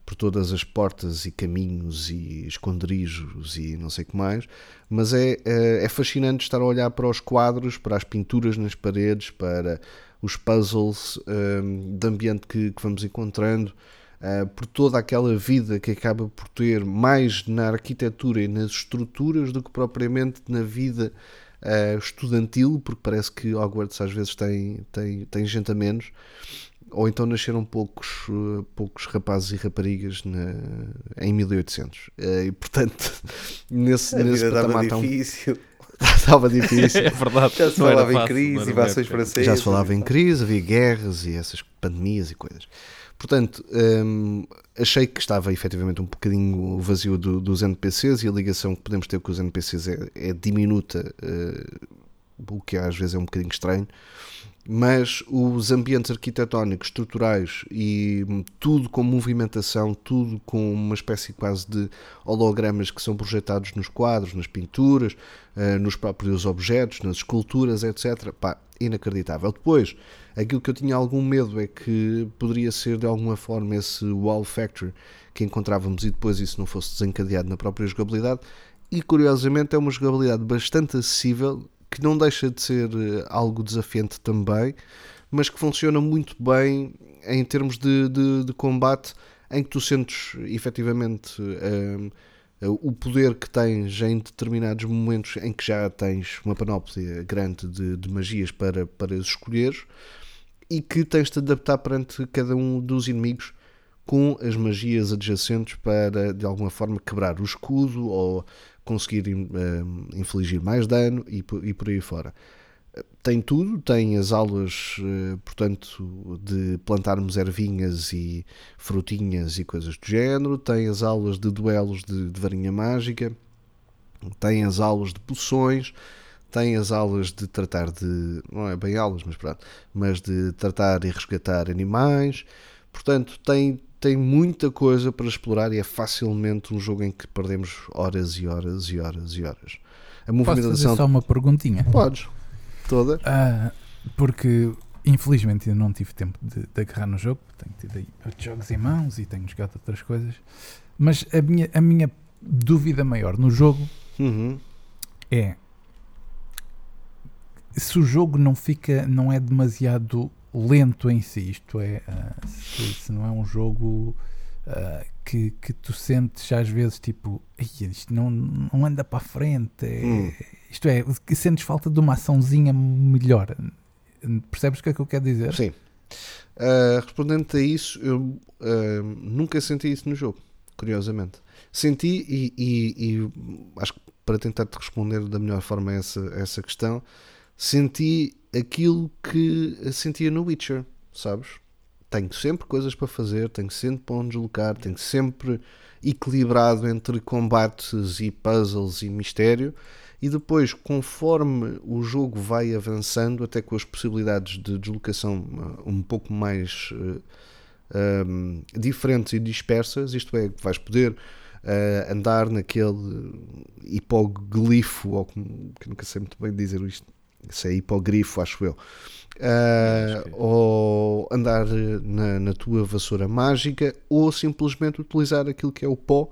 por 0.08 0.16
todas 0.16 0.54
as 0.54 0.64
portas 0.64 1.26
e 1.26 1.32
caminhos 1.32 2.10
e 2.10 2.48
esconderijos 2.48 3.58
e 3.58 3.76
não 3.76 3.90
sei 3.90 4.06
o 4.06 4.08
que 4.08 4.16
mais, 4.16 4.48
mas 4.90 5.14
é, 5.14 5.36
é, 5.44 5.84
é 5.84 5.90
fascinante 5.90 6.46
estar 6.46 6.62
a 6.62 6.64
olhar 6.64 6.90
para 6.92 7.10
os 7.10 7.20
quadros, 7.20 7.78
para 7.78 7.98
as 7.98 8.06
pinturas 8.06 8.56
nas 8.56 8.74
paredes, 8.74 9.32
para 9.32 9.82
os 10.22 10.38
puzzles 10.38 11.18
um, 11.18 11.22
eh, 11.28 11.98
de 12.00 12.08
ambiente 12.08 12.48
que, 12.48 12.72
que 12.72 12.82
vamos 12.82 13.04
encontrando, 13.04 13.74
Uh, 14.20 14.48
por 14.48 14.66
toda 14.66 14.98
aquela 14.98 15.38
vida 15.38 15.80
que 15.80 15.92
acaba 15.92 16.28
por 16.28 16.48
ter 16.48 16.84
mais 16.84 17.46
na 17.48 17.68
arquitetura 17.68 18.42
e 18.42 18.48
nas 18.48 18.72
estruturas 18.72 19.52
do 19.52 19.62
que 19.62 19.70
propriamente 19.70 20.42
na 20.50 20.64
vida 20.64 21.14
uh, 21.62 22.00
estudantil, 22.00 22.82
porque 22.84 23.02
parece 23.04 23.32
que 23.32 23.54
Hogwarts 23.54 24.02
às 24.02 24.12
vezes 24.12 24.34
tem, 24.34 24.80
tem, 24.92 25.26
tem 25.26 25.46
gente 25.46 25.72
a 25.72 25.76
menos, 25.76 26.12
ou 26.92 27.08
então 27.08 27.26
nasceram 27.26 27.64
poucos, 27.64 28.28
uh, 28.30 28.66
poucos 28.76 29.06
rapazes 29.06 29.52
e 29.52 29.56
raparigas 29.56 30.24
na, 30.24 30.56
em 31.20 31.34
1800. 31.34 32.10
e 32.46 32.52
portanto, 32.52 33.14
nesse, 33.70 34.16
a 34.16 34.24
nesse 34.24 34.46
vida 34.46 34.62
patamar 34.62 34.88
tão 34.88 35.02
difícil. 35.02 35.58
estava 36.16 36.50
difícil. 36.50 37.02
é 37.06 37.10
verdade. 37.10 37.56
Já 37.58 37.70
se 37.70 37.78
falava 37.78 38.14
em 38.14 38.26
crise, 38.26 38.72
invasões 38.72 39.08
francesas. 39.08 39.46
Já 39.46 39.56
se 39.56 39.64
falava 39.64 39.94
em 39.94 40.02
crise, 40.02 40.44
havia 40.44 40.62
guerras 40.62 41.26
e 41.26 41.36
essas 41.36 41.62
pandemias 41.82 42.32
e 42.32 42.36
coisas. 42.36 42.68
Portanto, 43.18 43.66
hum, 43.74 44.46
achei 44.78 45.08
que 45.08 45.20
estava 45.20 45.52
efetivamente 45.52 46.02
um 46.02 46.06
bocadinho 46.06 46.80
vazio 46.80 47.18
do, 47.18 47.42
dos 47.42 47.64
NPCs 47.64 48.22
e 48.24 48.28
a 48.28 48.32
ligação 48.32 48.76
que 48.76 48.82
podemos 48.84 49.08
ter 49.08 49.20
com 49.20 49.32
os 49.32 49.40
NPCs 49.40 49.88
é, 49.88 50.10
é 50.14 50.34
diminuta, 50.34 51.14
uh, 51.24 51.88
o 52.52 52.62
que 52.62 52.78
às 52.78 52.96
vezes 52.96 53.16
é 53.16 53.18
um 53.18 53.26
bocadinho 53.26 53.52
estranho. 53.52 53.88
Mas 54.70 55.24
os 55.30 55.72
ambientes 55.72 56.12
arquitetónicos, 56.12 56.90
estruturais 56.90 57.64
e 57.72 58.26
tudo 58.60 58.90
com 58.90 59.02
movimentação, 59.02 59.94
tudo 59.94 60.42
com 60.46 60.74
uma 60.74 60.94
espécie 60.94 61.32
quase 61.32 61.66
de 61.70 61.90
hologramas 62.26 62.92
que 62.92 63.02
são 63.02 63.16
projetados 63.16 63.74
nos 63.76 63.88
quadros, 63.88 64.34
nas 64.34 64.46
pinturas, 64.46 65.16
uh, 65.56 65.80
nos 65.80 65.96
próprios 65.96 66.46
objetos, 66.46 67.02
nas 67.02 67.18
esculturas, 67.18 67.84
etc. 67.84 68.34
Pá, 68.34 68.58
inacreditável. 68.80 69.54
Depois, 69.54 69.96
Aquilo 70.38 70.62
que 70.62 70.70
eu 70.70 70.74
tinha 70.76 70.96
algum 70.96 71.20
medo 71.20 71.60
é 71.60 71.66
que 71.66 72.28
poderia 72.38 72.72
ser 72.72 73.00
de 73.00 73.08
alguma 73.08 73.36
forma 73.36 73.76
esse 73.76 74.06
wall 74.06 74.44
factor 74.44 74.94
que 75.34 75.44
encontrávamos 75.44 76.04
e 76.04 76.12
depois 76.12 76.40
isso 76.40 76.60
não 76.60 76.68
fosse 76.68 76.92
desencadeado 76.92 77.50
na 77.50 77.58
própria 77.58 77.88
jogabilidade. 77.88 78.42
E 78.92 79.02
curiosamente 79.02 79.76
é 79.76 79.80
uma 79.80 79.90
jogabilidade 79.90 80.44
bastante 80.44 80.96
acessível, 80.96 81.68
que 81.90 82.02
não 82.02 82.18
deixa 82.18 82.50
de 82.50 82.62
ser 82.62 82.90
eh, 82.90 83.26
algo 83.30 83.64
desafiante 83.64 84.20
também, 84.20 84.76
mas 85.32 85.50
que 85.50 85.60
funciona 85.60 86.00
muito 86.02 86.36
bem 86.42 86.94
em 87.26 87.44
termos 87.44 87.78
de, 87.78 88.10
de, 88.10 88.46
de 88.46 88.54
combate, 88.54 89.14
em 89.52 89.64
que 89.64 89.70
tu 89.70 89.82
sentes 89.82 90.36
efetivamente. 90.46 91.42
Um, 91.42 92.10
eh, 92.60 92.68
o 92.68 92.92
poder 92.92 93.36
que 93.36 93.50
tens 93.50 94.02
em 94.02 94.18
determinados 94.18 94.84
momentos 94.86 95.38
em 95.38 95.54
que 95.54 95.64
já 95.64 95.90
tens 95.90 96.42
uma 96.44 96.56
panóplia 96.56 97.24
grande 97.24 97.68
de, 97.68 97.96
de 97.96 98.10
magias 98.10 98.52
para, 98.52 98.86
para 98.86 99.16
escolheres, 99.16 99.86
e 100.70 100.82
que 100.82 101.06
tens 101.06 101.30
de 101.30 101.40
adaptar 101.40 101.78
perante 101.78 102.26
cada 102.28 102.56
um 102.56 102.80
dos 102.80 103.08
inimigos 103.08 103.54
com 104.06 104.38
as 104.42 104.56
magias 104.56 105.12
adjacentes 105.12 105.76
para 105.76 106.34
de 106.34 106.46
alguma 106.46 106.70
forma 106.70 107.00
quebrar 107.00 107.40
o 107.40 107.44
escudo 107.44 108.08
ou 108.08 108.46
conseguir 108.88 109.28
uh, 109.34 110.18
infligir 110.18 110.62
mais 110.62 110.88
dano 110.88 111.26
e, 111.28 111.44
e, 111.64 111.74
por 111.74 111.90
aí 111.90 112.02
fora. 112.02 112.34
Tem 113.22 113.42
tudo, 113.42 113.80
tem 113.80 114.18
as 114.18 114.32
aulas, 114.32 114.96
uh, 115.00 115.38
portanto, 115.40 116.40
de 116.42 116.80
plantarmos 116.80 117.38
ervinhas 117.38 118.12
e 118.14 118.46
frutinhas 118.78 119.60
e 119.60 119.66
coisas 119.66 119.98
do 119.98 120.08
género, 120.08 120.58
tem 120.58 120.88
as 120.88 121.04
aulas 121.04 121.38
de 121.38 121.52
duelos 121.52 122.02
de, 122.04 122.30
de 122.30 122.40
varinha 122.40 122.72
mágica, 122.72 123.32
tem 124.40 124.64
as 124.64 124.80
aulas 124.80 125.14
de 125.14 125.20
poções, 125.20 125.94
tem 126.50 126.76
as 126.76 126.92
aulas 126.92 127.32
de 127.32 127.46
tratar 127.48 127.92
de, 127.92 128.42
não 128.52 128.68
é 128.68 128.76
bem 128.76 128.98
aulas, 128.98 129.24
mas 129.24 129.36
pronto, 129.36 129.66
mas 129.94 130.22
de 130.22 130.54
tratar 130.54 131.04
e 131.04 131.12
resgatar 131.12 131.70
animais. 131.70 132.46
Portanto, 132.92 133.40
tem, 133.46 133.80
tem 134.00 134.16
muita 134.16 134.70
coisa 134.70 135.12
para 135.12 135.28
explorar 135.28 135.74
e 135.74 135.80
é 135.80 135.84
facilmente 135.84 136.74
um 136.74 136.80
jogo 136.80 137.04
em 137.04 137.12
que 137.12 137.28
perdemos 137.28 137.88
horas 137.94 138.34
e 138.34 138.48
horas 138.48 138.86
e 138.86 139.00
horas 139.00 139.32
e 139.34 139.44
horas. 139.44 139.78
A 140.28 140.32
movimentação. 140.32 140.72
Posso 140.72 140.84
fazer 140.84 140.98
só 140.98 141.06
uma 141.06 141.22
perguntinha? 141.22 141.84
Podes. 141.86 142.28
Toda. 142.88 143.20
Ah, 143.26 143.72
porque 144.16 144.72
infelizmente 145.06 145.70
ainda 145.70 145.84
não 145.84 145.92
tive 145.92 146.14
tempo 146.14 146.38
de, 146.42 146.62
de 146.62 146.82
agarrar 146.82 147.08
no 147.08 147.18
jogo. 147.18 147.42
Tenho 147.58 147.76
tido 147.80 147.98
aí 147.98 148.08
jogos 148.38 148.70
em 148.70 148.78
mãos 148.78 149.18
e 149.20 149.26
tenho 149.26 149.48
jogado 149.48 149.72
outras 149.76 150.02
coisas. 150.02 150.36
Mas 150.98 151.26
a 151.34 151.42
minha, 151.42 151.70
a 151.74 151.82
minha 151.82 152.12
dúvida 152.42 153.04
maior 153.04 153.38
no 153.38 153.50
jogo 153.50 153.88
uhum. 154.20 154.60
é 155.32 155.56
se 157.72 158.00
o 158.00 158.04
jogo 158.04 158.38
não 158.38 158.56
fica, 158.56 159.06
não 159.08 159.32
é 159.32 159.40
demasiado 159.40 160.32
lento 160.60 161.10
em 161.10 161.22
si, 161.22 161.52
isto 161.52 161.80
é, 161.80 162.02
uh, 162.08 162.48
se, 162.48 162.94
se, 162.94 163.12
não 163.12 163.26
é 163.26 163.32
um 163.32 163.46
jogo 163.46 164.16
uh, 164.66 165.06
que, 165.26 165.52
que 165.62 165.74
tu 165.74 165.94
sentes 165.94 166.52
às 166.52 166.70
vezes 166.70 167.00
tipo, 167.00 167.42
isto 167.60 168.14
não, 168.14 168.30
não 168.30 168.86
anda 168.86 169.04
para 169.04 169.18
a 169.18 169.22
frente, 169.22 169.86
é, 169.86 170.06
hum. 170.06 170.34
isto 170.70 170.88
é, 170.88 171.04
que 171.26 171.36
sentes 171.36 171.64
falta 171.64 171.90
de 171.90 172.00
uma 172.00 172.14
açãozinha 172.14 172.74
melhor. 172.74 173.56
Percebes 174.50 174.80
o 174.80 174.84
que 174.84 174.90
é 174.90 174.94
que 174.94 175.00
eu 175.00 175.06
quero 175.06 175.26
dizer? 175.26 175.54
Sim. 175.54 175.70
Uh, 176.56 177.02
respondendo 177.04 177.56
a 177.56 177.62
isso, 177.62 178.00
eu 178.00 178.40
nunca 179.22 179.62
senti 179.62 179.92
isso 179.92 180.10
no 180.10 180.16
jogo, 180.16 180.40
curiosamente. 180.76 181.40
Senti 181.72 182.26
e, 182.28 182.54
e, 182.58 182.96
e 182.98 183.32
acho 183.80 183.94
que 183.94 184.00
para 184.28 184.38
tentar 184.38 184.66
te 184.66 184.76
responder 184.76 185.24
da 185.30 185.40
melhor 185.40 185.62
forma 185.62 185.94
essa, 185.94 186.20
a 186.36 186.40
essa 186.40 186.62
questão, 186.62 187.02
senti 187.58 188.38
aquilo 188.56 189.12
que 189.24 189.92
sentia 189.92 190.30
no 190.30 190.44
Witcher, 190.44 190.86
sabes? 191.12 191.48
Tenho 192.10 192.32
sempre 192.34 192.66
coisas 192.66 192.96
para 192.96 193.08
fazer, 193.08 193.50
tenho 193.50 193.72
sempre 193.72 194.04
para 194.06 194.16
onde 194.16 194.30
deslocar, 194.30 194.78
tenho 194.78 194.98
sempre 194.98 195.60
equilibrado 196.04 196.88
entre 196.88 197.20
combates 197.20 198.20
e 198.20 198.32
puzzles 198.32 199.02
e 199.02 199.10
mistério. 199.10 199.74
E 200.22 200.30
depois, 200.30 200.74
conforme 200.74 201.80
o 201.84 202.02
jogo 202.02 202.40
vai 202.40 202.74
avançando, 202.74 203.44
até 203.44 203.62
com 203.62 203.76
as 203.76 203.84
possibilidades 203.84 204.58
de 204.58 204.78
deslocação 204.78 205.38
uh, 205.38 205.90
um 205.90 206.02
pouco 206.02 206.34
mais 206.34 206.90
uh, 206.94 207.22
um, 208.26 208.64
diferentes 208.74 209.34
e 209.34 209.40
dispersas, 209.40 210.14
isto 210.14 210.36
é, 210.36 210.50
vais 210.62 210.78
poder 210.80 211.12
uh, 211.12 212.12
andar 212.12 212.50
naquele 212.50 213.40
hipoglifo, 213.84 215.10
ou 215.12 215.26
que 215.26 215.88
nunca 215.88 216.04
sei 216.04 216.22
muito 216.22 216.38
bem 216.40 216.52
dizer 216.52 216.82
isto, 216.82 217.06
se 217.50 217.68
é 217.68 217.74
hipogrifo, 217.74 218.42
acho 218.42 218.66
eu. 218.66 218.78
Uh, 219.38 220.30
ou 220.34 221.28
andar 221.32 221.66
na, 221.68 222.40
na, 222.40 222.54
tua 222.54 222.84
vassoura 222.84 223.28
mágica, 223.28 223.96
ou 224.10 224.32
simplesmente 224.32 225.00
utilizar 225.00 225.48
aquilo 225.48 225.72
que 225.72 225.86
é 225.86 225.88
o 225.88 225.96
pó 225.96 226.28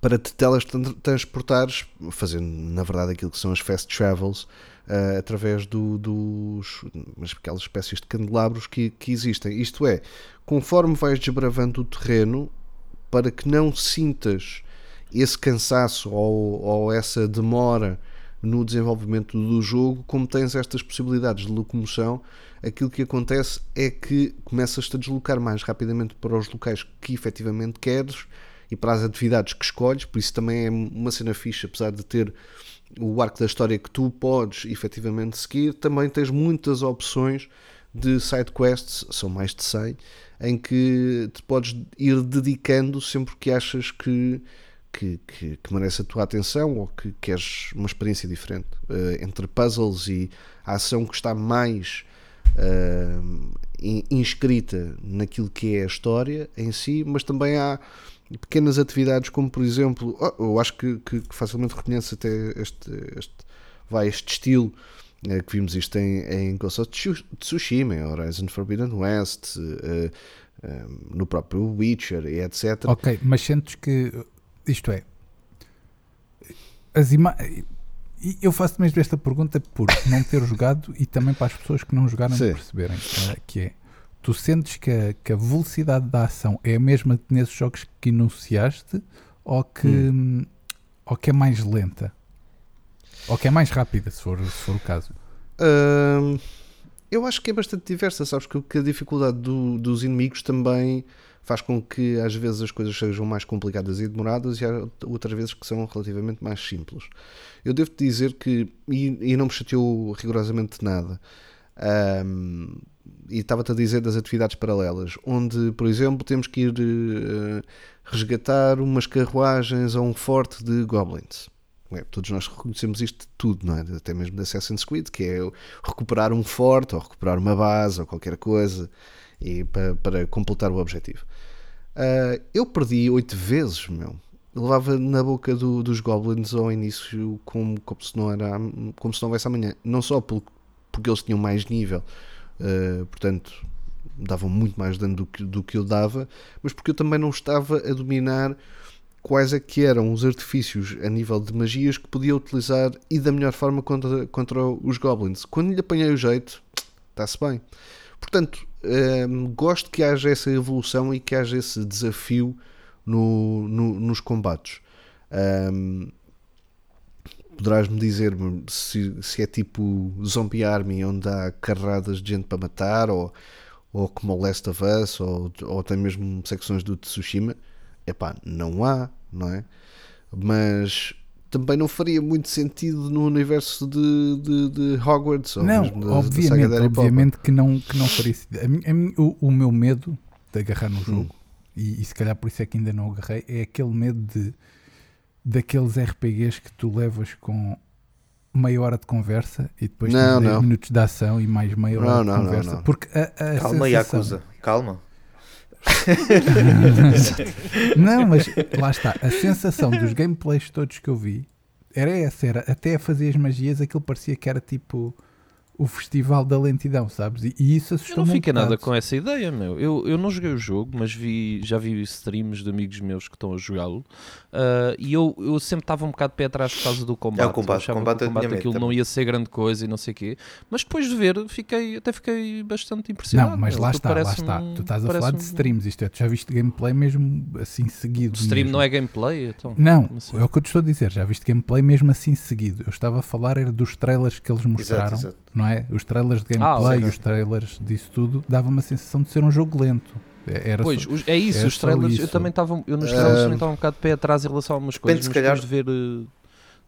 para 0.00 0.18
te 0.18 0.34
teletransportares, 0.34 1.86
fazendo 2.10 2.44
na 2.44 2.82
verdade 2.82 3.12
aquilo 3.12 3.30
que 3.30 3.38
são 3.38 3.52
as 3.52 3.58
fast 3.58 3.94
travels, 3.94 4.42
uh, 4.42 5.18
através 5.18 5.64
do, 5.64 5.96
dos 5.96 6.84
aquelas 7.38 7.62
espécies 7.62 8.00
de 8.00 8.06
candelabros 8.06 8.66
que, 8.66 8.90
que 8.90 9.10
existem. 9.10 9.58
Isto 9.60 9.86
é, 9.86 10.02
conforme 10.44 10.94
vais 10.94 11.18
desbravando 11.18 11.80
o 11.80 11.84
terreno, 11.84 12.50
para 13.10 13.30
que 13.30 13.48
não 13.48 13.74
sintas 13.74 14.62
esse 15.12 15.36
cansaço 15.36 16.10
ou, 16.10 16.62
ou 16.62 16.92
essa 16.92 17.26
demora 17.26 17.98
no 18.42 18.64
desenvolvimento 18.64 19.38
do 19.38 19.60
jogo, 19.60 20.02
como 20.06 20.26
tens 20.26 20.54
estas 20.54 20.82
possibilidades 20.82 21.46
de 21.46 21.52
locomoção, 21.52 22.22
aquilo 22.62 22.90
que 22.90 23.02
acontece 23.02 23.60
é 23.74 23.90
que 23.90 24.34
começas-te 24.44 24.96
a 24.96 24.98
deslocar 24.98 25.40
mais 25.40 25.62
rapidamente 25.62 26.14
para 26.14 26.36
os 26.36 26.48
locais 26.50 26.86
que 27.00 27.14
efetivamente 27.14 27.78
queres 27.78 28.26
e 28.70 28.76
para 28.76 28.92
as 28.92 29.02
atividades 29.02 29.52
que 29.52 29.64
escolhes, 29.64 30.04
por 30.04 30.18
isso 30.18 30.32
também 30.32 30.66
é 30.66 30.70
uma 30.70 31.10
cena 31.10 31.34
fixa, 31.34 31.66
apesar 31.66 31.90
de 31.90 32.04
ter 32.04 32.32
o 32.98 33.20
arco 33.20 33.38
da 33.38 33.46
história 33.46 33.78
que 33.78 33.90
tu 33.90 34.10
podes 34.10 34.64
efetivamente 34.64 35.36
seguir, 35.36 35.74
também 35.74 36.08
tens 36.08 36.30
muitas 36.30 36.82
opções 36.82 37.48
de 37.94 38.20
side 38.20 38.52
quests, 38.52 39.04
são 39.10 39.28
mais 39.28 39.54
de 39.54 39.64
100, 39.64 39.96
em 40.40 40.56
que 40.56 41.28
te 41.32 41.42
podes 41.42 41.76
ir 41.98 42.22
dedicando 42.22 43.00
sempre 43.00 43.34
que 43.36 43.50
achas 43.50 43.90
que, 43.90 44.40
que, 44.92 45.18
que, 45.26 45.56
que 45.56 45.74
merece 45.74 46.02
a 46.02 46.04
tua 46.04 46.22
atenção 46.24 46.76
ou 46.78 46.86
que 46.88 47.14
queres 47.20 47.72
uma 47.74 47.86
experiência 47.86 48.28
diferente. 48.28 48.66
Uh, 48.88 49.22
entre 49.22 49.46
puzzles 49.46 50.08
e 50.08 50.30
a 50.64 50.74
ação 50.74 51.06
que 51.06 51.14
está 51.14 51.34
mais 51.34 52.04
uh, 52.56 53.52
inscrita 54.10 54.96
naquilo 55.02 55.48
que 55.48 55.76
é 55.76 55.84
a 55.84 55.86
história 55.86 56.50
em 56.56 56.72
si, 56.72 57.04
mas 57.04 57.22
também 57.22 57.56
há 57.56 57.78
pequenas 58.40 58.78
atividades 58.78 59.30
como 59.30 59.50
por 59.50 59.64
exemplo, 59.64 60.16
oh, 60.20 60.44
eu 60.44 60.60
acho 60.60 60.76
que, 60.76 60.98
que, 60.98 61.22
facilmente 61.30 61.74
reconhece 61.74 62.14
até 62.14 62.28
este, 62.60 62.90
este, 63.16 63.34
vai, 63.88 64.06
este 64.06 64.32
estilo 64.32 64.72
eh, 65.28 65.42
que 65.42 65.52
vimos 65.52 65.74
isto 65.74 65.96
em, 65.98 66.20
em 66.20 66.56
Ghost 66.56 66.80
of 66.80 66.90
Tsushima, 67.38 67.94
em 67.94 68.04
Horizon 68.04 68.48
Forbidden 68.48 68.92
West, 68.92 69.56
uh, 69.56 70.10
no 71.10 71.26
próprio 71.26 71.74
Witcher 71.74 72.26
e 72.26 72.40
etc. 72.40 72.84
Ok, 72.86 73.18
mas 73.22 73.40
sentes 73.40 73.74
que 73.76 74.12
isto 74.66 74.90
é 74.90 75.02
as 76.94 77.12
imagens 77.12 77.64
eu 78.42 78.52
faço 78.52 78.80
mesmo 78.80 79.00
esta 79.00 79.16
pergunta 79.16 79.58
por 79.58 79.86
não 80.06 80.22
ter 80.22 80.42
jogado 80.44 80.94
e 80.98 81.06
também 81.06 81.32
para 81.32 81.46
as 81.46 81.54
pessoas 81.54 81.82
que 81.82 81.94
não 81.94 82.06
jogaram 82.08 82.36
perceberem 82.36 82.98
que 83.46 83.60
é 83.60 83.72
tu 84.22 84.34
sentes 84.34 84.76
que 84.76 84.90
a, 84.90 85.14
que 85.24 85.32
a, 85.32 85.36
velocidade 85.36 86.06
da 86.08 86.24
ação 86.24 86.60
é 86.62 86.76
a 86.76 86.80
mesma 86.80 87.18
nesses 87.30 87.54
jogos 87.54 87.86
que 88.00 88.10
enunciaste 88.10 89.02
ou 89.44 89.64
que, 89.64 89.88
hum. 89.88 90.44
ou 91.04 91.16
que 91.16 91.30
é 91.30 91.32
mais 91.32 91.64
lenta? 91.64 92.12
Ou 93.28 93.36
que 93.36 93.48
é 93.48 93.50
mais 93.50 93.70
rápida, 93.70 94.10
se 94.10 94.22
for, 94.22 94.38
se 94.38 94.50
for 94.50 94.76
o 94.76 94.80
caso? 94.80 95.12
Hum, 95.60 96.38
eu 97.10 97.26
acho 97.26 97.40
que 97.42 97.50
é 97.50 97.52
bastante 97.52 97.84
diversa, 97.86 98.24
sabes? 98.24 98.46
Que 98.46 98.78
a 98.78 98.82
dificuldade 98.82 99.38
do, 99.38 99.78
dos 99.78 100.04
inimigos 100.04 100.42
também 100.42 101.04
faz 101.42 101.60
com 101.60 101.80
que 101.80 102.18
às 102.20 102.34
vezes 102.34 102.62
as 102.62 102.70
coisas 102.70 102.96
sejam 102.96 103.24
mais 103.24 103.44
complicadas 103.44 104.00
e 104.00 104.08
demoradas 104.08 104.60
e 104.60 104.64
há 104.64 104.86
outras 105.06 105.32
vezes 105.34 105.54
que 105.54 105.66
são 105.66 105.84
relativamente 105.84 106.42
mais 106.42 106.60
simples. 106.60 107.04
Eu 107.64 107.72
devo 107.72 107.90
dizer 107.96 108.34
que, 108.34 108.72
e, 108.88 109.32
e 109.32 109.36
não 109.36 109.46
me 109.46 109.52
chateou 109.52 110.12
rigorosamente 110.12 110.84
nada, 110.84 111.20
um, 112.24 112.76
e 113.28 113.38
estava-te 113.38 113.72
a 113.72 113.74
dizer 113.74 114.00
das 114.00 114.16
atividades 114.16 114.56
paralelas, 114.56 115.14
onde, 115.24 115.72
por 115.72 115.86
exemplo, 115.86 116.24
temos 116.24 116.46
que 116.46 116.62
ir 116.62 116.70
uh, 116.70 117.62
resgatar 118.04 118.80
umas 118.80 119.06
carruagens 119.06 119.94
a 119.94 120.00
um 120.00 120.12
forte 120.12 120.62
de 120.64 120.84
goblins. 120.84 121.48
É, 121.92 122.04
todos 122.04 122.30
nós 122.30 122.46
reconhecemos 122.46 123.00
isto 123.00 123.20
de 123.20 123.28
tudo, 123.36 123.66
não 123.66 123.76
é? 123.76 123.80
até 123.96 124.14
mesmo 124.14 124.36
da 124.36 124.42
Assassin's 124.42 124.84
Creed, 124.84 125.08
que 125.08 125.24
é 125.24 125.38
recuperar 125.84 126.32
um 126.32 126.44
forte 126.44 126.94
ou 126.94 127.00
recuperar 127.00 127.36
uma 127.38 127.56
base 127.56 128.00
ou 128.00 128.06
qualquer 128.06 128.36
coisa 128.36 128.88
e 129.40 129.64
para, 129.64 129.96
para 129.96 130.26
completar 130.26 130.70
o 130.70 130.76
objetivo. 130.76 131.24
Uh, 132.00 132.42
eu 132.54 132.64
perdi 132.64 133.10
oito 133.10 133.36
vezes, 133.36 133.86
meu. 133.88 134.16
Eu 134.54 134.62
levava 134.62 134.98
na 134.98 135.22
boca 135.22 135.54
do, 135.54 135.82
dos 135.82 136.00
goblins 136.00 136.54
ao 136.54 136.72
início 136.72 137.38
como, 137.44 137.78
como, 137.82 138.02
se 138.02 138.16
não 138.16 138.32
era, 138.32 138.58
como 138.96 139.12
se 139.12 139.20
não 139.20 139.28
houvesse 139.28 139.46
amanhã. 139.46 139.74
Não 139.84 140.00
só 140.00 140.18
porque, 140.18 140.48
porque 140.90 141.10
eles 141.10 141.22
tinham 141.22 141.38
mais 141.38 141.66
nível, 141.66 142.02
uh, 142.58 143.04
portanto 143.06 143.52
davam 144.16 144.48
muito 144.48 144.78
mais 144.78 144.96
dano 144.98 145.14
do 145.14 145.26
que, 145.26 145.44
do 145.44 145.62
que 145.62 145.76
eu 145.76 145.84
dava, 145.84 146.28
mas 146.62 146.72
porque 146.72 146.90
eu 146.90 146.94
também 146.94 147.18
não 147.18 147.30
estava 147.30 147.78
a 147.78 147.92
dominar 147.92 148.56
quais 149.22 149.52
é 149.52 149.60
que 149.60 149.84
eram 149.84 150.12
os 150.12 150.24
artifícios 150.24 150.96
a 151.02 151.08
nível 151.08 151.38
de 151.38 151.54
magias 151.54 151.98
que 151.98 152.08
podia 152.08 152.34
utilizar 152.34 152.92
e 153.10 153.18
da 153.18 153.30
melhor 153.30 153.52
forma 153.52 153.82
contra, 153.82 154.26
contra 154.26 154.64
os 154.64 154.98
goblins. 154.98 155.44
Quando 155.44 155.72
lhe 155.72 155.80
apanhei 155.80 156.10
o 156.10 156.16
jeito, 156.16 156.62
está-se 157.10 157.38
bem. 157.38 157.60
Portanto, 158.20 158.66
um, 158.84 158.88
ehm, 158.88 159.54
gosto 159.54 159.90
que 159.90 160.02
haja 160.02 160.30
essa 160.30 160.50
evolução 160.50 161.14
e 161.14 161.20
que 161.20 161.34
haja 161.34 161.56
esse 161.56 161.84
desafio 161.84 162.56
no, 163.04 163.66
no, 163.68 163.98
nos 164.00 164.20
combates. 164.20 164.80
Um, 165.30 166.02
ehm, 166.06 166.12
Poderás-me 167.56 167.98
dizer 168.00 168.34
se, 168.68 169.22
se 169.22 169.42
é 169.42 169.46
tipo 169.46 170.10
Zombie 170.24 170.64
Army, 170.64 171.04
onde 171.04 171.28
há 171.28 171.52
carradas 171.52 172.22
de 172.22 172.30
gente 172.32 172.46
para 172.46 172.56
matar, 172.56 173.10
ou, 173.10 173.34
ou 173.92 174.08
como 174.08 174.32
o 174.32 174.40
Last 174.40 174.70
of 174.70 174.82
Us, 174.82 175.20
ou, 175.20 175.52
ou 175.62 175.80
até 175.80 175.94
mesmo 175.94 176.42
secções 176.46 176.82
do 176.82 176.96
Tsushima 176.96 177.54
Epá, 178.06 178.34
não 178.44 178.84
há, 178.84 179.08
não 179.32 179.48
é? 179.52 179.64
Mas 180.32 181.14
também 181.50 181.76
não 181.76 181.88
faria 181.88 182.22
muito 182.22 182.48
sentido 182.48 183.10
no 183.10 183.26
universo 183.26 183.86
de, 183.86 184.40
de, 184.40 184.70
de 184.70 185.02
Hogwarts 185.02 185.56
ou 185.56 185.64
não, 185.64 185.82
da, 185.82 186.12
obviamente, 186.12 186.68
da 186.68 186.84
obviamente 186.84 187.38
que 187.38 187.50
não, 187.50 187.80
que 187.80 187.98
não 187.98 188.06
faria 188.06 188.34
sentido. 188.34 188.64
A 188.64 188.68
mim, 188.68 188.80
a 188.86 188.94
mim, 188.94 189.14
o, 189.18 189.36
o, 189.40 189.50
meu 189.50 189.72
medo 189.72 190.16
de 190.52 190.60
agarrar 190.60 190.88
no 190.88 191.02
jogo, 191.02 191.22
hum. 191.22 191.28
e, 191.76 192.00
e, 192.00 192.04
se 192.04 192.14
calhar 192.14 192.36
por 192.36 192.46
isso 192.46 192.62
é 192.62 192.66
que 192.66 192.78
ainda 192.78 192.92
não 192.92 193.10
agarrei, 193.10 193.44
é 193.48 193.62
aquele 193.62 193.90
medo 193.90 194.20
de 194.32 194.54
daqueles 195.44 195.98
RPGs 195.98 196.60
que 196.60 196.72
tu 196.72 196.94
levas 196.94 197.34
com 197.34 197.76
meia 198.54 198.80
hora 198.80 198.98
de 198.98 199.06
conversa 199.06 199.70
e 199.80 199.88
depois 199.88 200.12
não, 200.12 200.40
10 200.40 200.60
minutos 200.60 200.90
de 200.90 200.98
ação 200.98 201.40
e 201.40 201.46
mais 201.46 201.74
meia 201.74 201.98
hora 202.00 202.24
não, 202.24 202.38
de 202.38 202.44
conversa. 202.44 202.76
Porque 202.82 203.08
a, 203.16 203.22
a 203.22 203.58
Calma, 203.58 203.86
sensação... 203.86 203.86
Yakuza, 203.86 204.42
calma. 204.62 205.00
não, 207.96 208.26
mas 208.26 208.46
lá 208.78 208.90
está. 208.90 209.16
A 209.22 209.30
sensação 209.30 209.90
dos 209.90 210.12
gameplays 210.12 210.70
todos 210.70 210.98
que 210.98 211.08
eu 211.08 211.16
vi 211.16 211.48
era 211.94 212.10
essa: 212.10 212.46
era 212.46 212.60
até 212.60 212.96
a 212.96 212.98
fazer 212.98 213.30
as 213.30 213.36
magias, 213.36 213.80
aquilo 213.80 214.00
parecia 214.00 214.36
que 214.36 214.48
era 214.48 214.60
tipo 214.60 215.14
o 215.80 215.86
festival 215.86 216.44
da 216.44 216.60
lentidão, 216.60 217.08
sabes? 217.08 217.42
E, 217.42 217.54
e 217.58 217.76
isso 217.76 217.94
assustou-me. 217.94 218.22
Eu 218.22 218.26
não 218.26 218.34
fiquei 218.34 218.52
um 218.52 218.56
nada 218.56 218.76
com 218.76 218.94
essa 218.94 219.16
ideia, 219.16 219.50
meu. 219.50 219.80
Eu, 219.80 220.06
eu 220.06 220.18
não 220.18 220.30
joguei 220.30 220.52
o 220.52 220.58
jogo, 220.58 220.90
mas 220.92 221.14
vi, 221.14 221.62
já 221.64 221.78
vi 221.78 222.02
streams 222.02 222.62
de 222.62 222.68
amigos 222.68 223.00
meus 223.00 223.28
que 223.28 223.34
estão 223.34 223.54
a 223.54 223.56
jogá-lo 223.56 224.04
uh, 224.52 224.94
e 224.98 225.14
eu, 225.14 225.34
eu 225.38 225.58
sempre 225.58 225.84
estava 225.84 226.04
um 226.04 226.10
bocado 226.10 226.32
de 226.32 226.36
pé 226.36 226.44
atrás 226.44 226.74
por 226.74 226.84
causa 226.84 227.06
do 227.06 227.16
combate. 227.16 227.40
É 227.40 227.46
o 227.46 227.50
combate, 227.50 227.88
eu 227.88 227.94
combate, 227.94 228.18
que 228.18 228.24
o 228.24 228.26
combate 228.28 228.54
aquilo 228.54 228.78
não 228.78 228.92
ia 228.92 229.06
ser 229.06 229.24
grande 229.24 229.48
coisa 229.48 229.86
e 229.86 229.88
não 229.88 229.96
sei 229.96 230.12
o 230.12 230.14
quê. 230.14 230.36
Mas 230.68 230.84
depois 230.84 231.08
de 231.08 231.16
ver, 231.16 231.48
fiquei, 231.48 231.96
até 231.96 232.12
fiquei 232.12 232.62
bastante 232.62 233.10
impressionado. 233.10 233.52
Não, 233.52 233.56
mas 233.56 233.74
lá 233.78 233.90
está, 233.90 234.12
lá 234.12 234.20
está. 234.20 234.60
Tu 234.74 234.82
estás 234.82 235.02
a 235.02 235.10
falar 235.10 235.30
de 235.30 235.40
streams, 235.40 235.88
isto 235.88 236.04
é, 236.04 236.10
tu 236.10 236.18
já 236.18 236.28
viste 236.28 236.52
gameplay 236.52 236.92
mesmo 236.92 237.58
assim 237.58 237.88
seguido. 237.88 238.34
O 238.34 238.38
stream 238.38 238.64
mesmo. 238.64 238.72
não 238.72 238.82
é 238.82 238.88
gameplay? 238.90 239.48
Então, 239.48 239.74
não, 239.78 240.10
assim? 240.14 240.36
é 240.36 240.44
o 240.44 240.48
que 240.48 240.58
eu 240.58 240.62
te 240.62 240.66
estou 240.66 240.80
a 240.80 240.84
dizer, 240.84 241.10
já 241.10 241.24
viste 241.24 241.46
gameplay 241.46 241.80
mesmo 241.80 242.10
assim 242.10 242.34
seguido. 242.34 242.84
Eu 242.86 242.90
estava 242.90 243.20
a 243.20 243.22
falar 243.22 243.56
era 243.56 243.72
dos 243.72 243.96
trailers 243.96 244.38
que 244.38 244.52
eles 244.52 244.66
mostraram. 244.66 245.16
Exato, 245.16 245.28
exato 245.28 245.50
não 245.54 245.66
é? 245.66 245.69
Os 245.90 246.04
trailers 246.04 246.42
de 246.42 246.54
gameplay, 246.54 247.02
ah, 247.02 247.06
os 247.06 247.18
trailers 247.18 247.80
disso 247.80 248.10
tudo, 248.12 248.44
dava 248.48 248.68
uma 248.68 248.82
sensação 248.82 249.22
de 249.22 249.30
ser 249.30 249.42
um 249.44 249.50
jogo 249.50 249.82
lento. 249.82 250.14
É, 250.46 250.70
era 250.70 250.82
pois, 250.82 251.02
só, 251.02 251.10
é 251.26 251.36
isso, 251.36 251.66
os 251.66 251.78
trailers, 251.78 252.14
isso. 252.14 252.22
eu 252.22 252.28
também 252.28 252.50
estava, 252.50 252.82
eu 252.86 252.96
nos 252.96 253.10
trailers 253.10 253.42
também 253.42 253.54
estava 253.54 253.72
um 253.72 253.74
bocado 253.74 253.96
de 253.96 254.02
pé 254.02 254.12
atrás 254.12 254.44
em 254.44 254.48
relação 254.48 254.74
a 254.74 254.76
algumas 254.76 254.98
coisas, 254.98 255.26
mas 255.26 255.34
calhar... 255.34 255.54
depois 255.54 255.68
de 255.68 255.76
ver, 255.76 255.84
de 255.84 256.26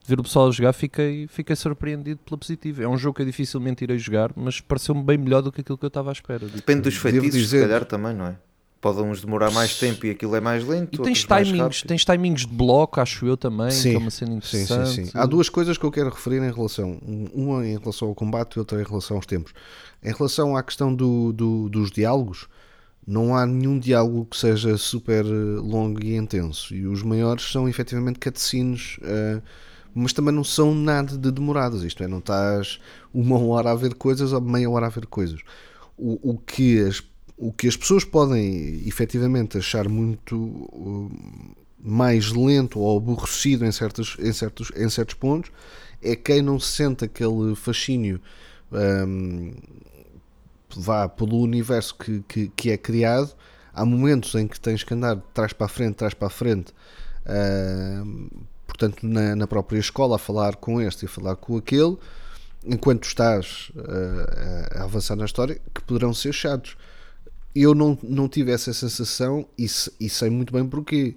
ver 0.07 0.21
o 0.21 0.23
pessoal 0.23 0.49
a 0.49 0.51
jogar, 0.51 0.73
fiquei, 0.73 1.27
fiquei 1.29 1.55
surpreendido 1.55 2.21
pela 2.25 2.39
positiva. 2.39 2.83
É 2.83 2.89
um 2.89 2.97
jogo 2.97 3.17
que 3.17 3.23
eu 3.23 3.27
dificilmente 3.27 3.85
irei 3.85 3.99
jogar, 3.99 4.33
mas 4.35 4.61
pareceu-me 4.61 5.03
bem 5.03 5.19
melhor 5.19 5.43
do 5.43 5.53
que 5.53 5.61
aquilo 5.61 5.77
que 5.77 5.85
eu 5.85 5.89
estava 5.89 6.11
à 6.11 6.13
espera. 6.13 6.47
Depende 6.47 6.83
dos 6.83 6.97
feitiços, 6.97 7.33
dizer... 7.33 7.61
se 7.61 7.67
calhar 7.67 7.85
também, 7.85 8.15
não 8.15 8.27
é? 8.27 8.37
Podem 8.83 9.05
uns 9.05 9.21
demorar 9.21 9.53
mais 9.53 9.79
tempo 9.79 10.05
e 10.07 10.11
aquilo 10.11 10.35
é 10.35 10.41
mais 10.41 10.67
lento. 10.67 11.01
E 11.01 11.05
tens 11.05 11.25
timings, 11.25 11.83
tens 11.83 12.05
timings 12.05 12.41
de 12.41 12.49
bloco, 12.49 13.01
acho 13.01 13.25
eu 13.25 13.37
também, 13.37 13.71
sim, 13.71 13.91
que 13.91 13.95
é 13.95 13.99
uma 13.99 14.11
cena 14.11 14.35
interessante. 14.35 14.89
Sim, 14.89 14.95
sim, 14.95 15.05
sim. 15.07 15.11
Há 15.15 15.25
duas 15.25 15.49
coisas 15.49 15.79
que 15.79 15.85
eu 15.85 15.91
quero 15.93 16.11
referir 16.11 16.43
em 16.43 16.53
relação. 16.53 16.99
Uma 17.33 17.65
em 17.65 17.79
relação 17.79 18.09
ao 18.09 18.15
combate 18.15 18.57
e 18.57 18.59
outra 18.59 18.83
em 18.83 18.85
relação 18.85 19.17
aos 19.17 19.25
tempos. 19.25 19.55
Em 20.03 20.13
relação 20.13 20.57
à 20.57 20.63
questão 20.65 20.93
do, 20.93 21.33
do, 21.33 21.69
dos 21.69 21.93
diálogos, 21.93 22.49
não 23.07 23.37
há 23.37 23.47
nenhum 23.47 23.79
diálogo 23.79 24.27
que 24.27 24.37
seja 24.37 24.77
super 24.77 25.25
eh, 25.25 25.61
longo 25.61 26.03
e 26.03 26.17
intenso. 26.17 26.75
E 26.75 26.85
os 26.85 27.05
maiores 27.05 27.51
são 27.51 27.69
efetivamente 27.69 28.19
cutscenes, 28.19 28.97
uh, 28.99 29.41
mas 29.95 30.13
também 30.13 30.35
não 30.35 30.43
são 30.45 30.75
nada 30.75 31.17
de 31.17 31.31
demoradas. 31.31 31.83
Isto 31.83 32.03
é, 32.03 32.09
não 32.09 32.19
estás 32.19 32.81
uma 33.15 33.39
hora 33.39 33.71
a 33.71 33.75
ver 33.75 33.95
coisas 33.95 34.33
ou 34.33 34.41
meia 34.41 34.69
hora 34.69 34.87
a 34.87 34.91
ver 34.91 35.07
coisas. 35.07 35.41
O, 35.97 36.31
o, 36.31 36.39
que, 36.39 36.81
as, 36.81 37.03
o 37.43 37.53
que 37.53 37.67
as 37.67 37.77
pessoas 37.77 38.05
podem 38.05 38.87
efetivamente 38.87 39.59
achar 39.59 39.89
muito 39.89 40.37
uh, 40.37 41.11
mais 41.77 42.31
lento 42.31 42.79
ou 42.79 42.97
aborrecido 42.97 43.67
em, 43.67 43.73
certos, 43.73 44.17
em, 44.21 44.33
certos, 44.33 44.71
em 44.77 44.89
certos 44.89 45.17
pontos 45.17 45.51
é 46.01 46.15
quem 46.15 46.41
não 46.41 46.61
sente 46.61 47.05
aquele 47.05 47.57
fascínio. 47.57 48.21
Um, 48.71 49.55
vá 50.77 51.09
pelo 51.09 51.41
universo 51.41 51.97
que, 51.97 52.23
que, 52.29 52.49
que, 52.55 52.71
é 52.71 52.77
criado, 52.77 53.35
há 53.75 53.85
momentos 53.85 54.37
em 54.37 54.47
que 54.47 54.61
tens 54.61 54.85
que 54.85 54.95
andar 54.95 55.17
de 55.17 55.23
trás 55.35 55.53
para 55.53 55.67
a 55.67 55.69
frente, 55.69 55.97
trás 55.97 56.15
para 56.15 56.29
a 56.29 56.31
frente, 56.31 56.73
uh, 57.27 58.31
portanto, 58.69 59.05
na, 59.05 59.35
na, 59.35 59.49
própria 59.49 59.81
escola, 59.81 60.15
a 60.15 60.19
falar 60.19 60.55
com 60.55 60.81
este 60.81 61.03
e 61.03 61.07
a 61.07 61.09
falar 61.09 61.35
com 61.35 61.57
aquele, 61.57 61.99
enquanto 62.65 63.03
estás 63.03 63.73
uh, 63.75 64.79
a 64.79 64.85
avançar 64.85 65.17
na 65.17 65.25
história, 65.25 65.61
que 65.75 65.83
poderão 65.83 66.15
ser 66.15 66.33
chatos. 66.33 66.77
Eu 67.55 67.75
não, 67.75 67.99
não 68.03 68.29
tive 68.29 68.51
essa 68.53 68.73
sensação 68.73 69.47
e, 69.59 69.67
e 70.01 70.09
sei 70.09 70.31
muito 70.31 70.53
bem 70.53 70.67
porquê. 70.67 71.15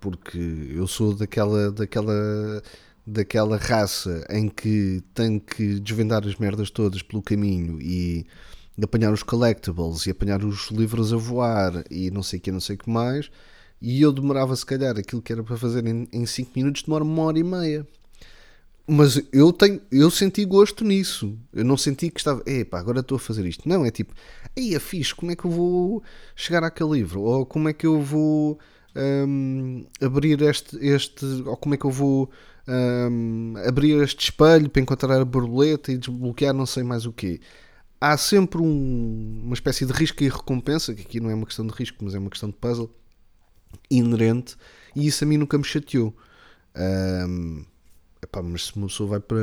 Porque 0.00 0.38
eu 0.74 0.86
sou 0.86 1.14
daquela, 1.14 1.70
daquela, 1.72 2.62
daquela 3.06 3.56
raça 3.56 4.26
em 4.30 4.48
que 4.48 5.02
tenho 5.14 5.40
que 5.40 5.80
desvendar 5.80 6.26
as 6.26 6.36
merdas 6.36 6.70
todas 6.70 7.02
pelo 7.02 7.22
caminho 7.22 7.80
e 7.80 8.26
apanhar 8.82 9.12
os 9.12 9.22
collectibles 9.22 10.06
e 10.06 10.10
apanhar 10.10 10.44
os 10.44 10.70
livros 10.70 11.12
a 11.12 11.16
voar 11.16 11.84
e 11.90 12.10
não 12.10 12.22
sei 12.22 12.38
o 12.38 12.42
que, 12.42 12.52
não 12.52 12.60
sei 12.60 12.76
o 12.76 12.78
que 12.78 12.90
mais. 12.90 13.30
E 13.80 14.00
eu 14.00 14.12
demorava, 14.12 14.56
se 14.56 14.64
calhar, 14.64 14.96
aquilo 14.96 15.20
que 15.22 15.32
era 15.32 15.42
para 15.42 15.56
fazer 15.56 15.84
em 15.86 16.26
5 16.26 16.52
minutos, 16.56 16.82
demora 16.82 17.04
uma 17.04 17.22
hora 17.22 17.38
e 17.38 17.44
meia. 17.44 17.86
Mas 18.88 19.20
eu 19.32 19.52
tenho, 19.52 19.80
eu 19.90 20.10
senti 20.10 20.44
gosto 20.44 20.84
nisso. 20.84 21.36
Eu 21.52 21.64
não 21.64 21.76
senti 21.76 22.10
que 22.10 22.20
estava, 22.20 22.42
epá, 22.46 22.78
agora 22.78 23.00
estou 23.00 23.16
a 23.16 23.18
fazer 23.18 23.44
isto. 23.46 23.68
Não, 23.68 23.84
é 23.84 23.90
tipo, 23.90 24.14
ei, 24.54 24.74
é 24.74 24.78
fixe, 24.78 25.14
como 25.14 25.32
é 25.32 25.36
que 25.36 25.44
eu 25.44 25.50
vou 25.50 26.02
chegar 26.36 26.62
àquele 26.62 26.90
livro? 26.92 27.22
Ou 27.22 27.44
como 27.44 27.68
é 27.68 27.72
que 27.72 27.86
eu 27.86 28.00
vou 28.00 28.58
um, 28.94 29.84
abrir 30.00 30.40
este, 30.42 30.76
este, 30.80 31.24
ou 31.44 31.56
como 31.56 31.74
é 31.74 31.78
que 31.78 31.84
eu 31.84 31.90
vou 31.90 32.30
um, 32.68 33.54
abrir 33.66 34.00
este 34.02 34.24
espelho 34.30 34.70
para 34.70 34.82
encontrar 34.82 35.20
a 35.20 35.24
borboleta 35.24 35.90
e 35.90 35.98
desbloquear 35.98 36.54
não 36.54 36.66
sei 36.66 36.84
mais 36.84 37.06
o 37.06 37.12
quê 37.12 37.40
há 38.00 38.16
sempre 38.16 38.60
um, 38.60 39.42
uma 39.44 39.54
espécie 39.54 39.86
de 39.86 39.92
risco 39.92 40.22
e 40.22 40.28
recompensa, 40.28 40.94
que 40.94 41.02
aqui 41.02 41.20
não 41.20 41.30
é 41.30 41.34
uma 41.34 41.46
questão 41.46 41.66
de 41.66 41.72
risco, 41.72 41.98
mas 42.04 42.14
é 42.14 42.18
uma 42.18 42.30
questão 42.30 42.48
de 42.48 42.56
puzzle 42.56 42.90
inerente, 43.90 44.56
e 44.94 45.06
isso 45.06 45.24
a 45.24 45.26
mim 45.26 45.36
nunca 45.36 45.58
me 45.58 45.64
chateou. 45.64 46.14
Um, 46.76 47.64
epá, 48.26 48.42
mas 48.42 48.66
se 48.66 48.76
uma 48.76 48.86
pessoa 48.88 49.10
vai 49.10 49.20
para, 49.20 49.38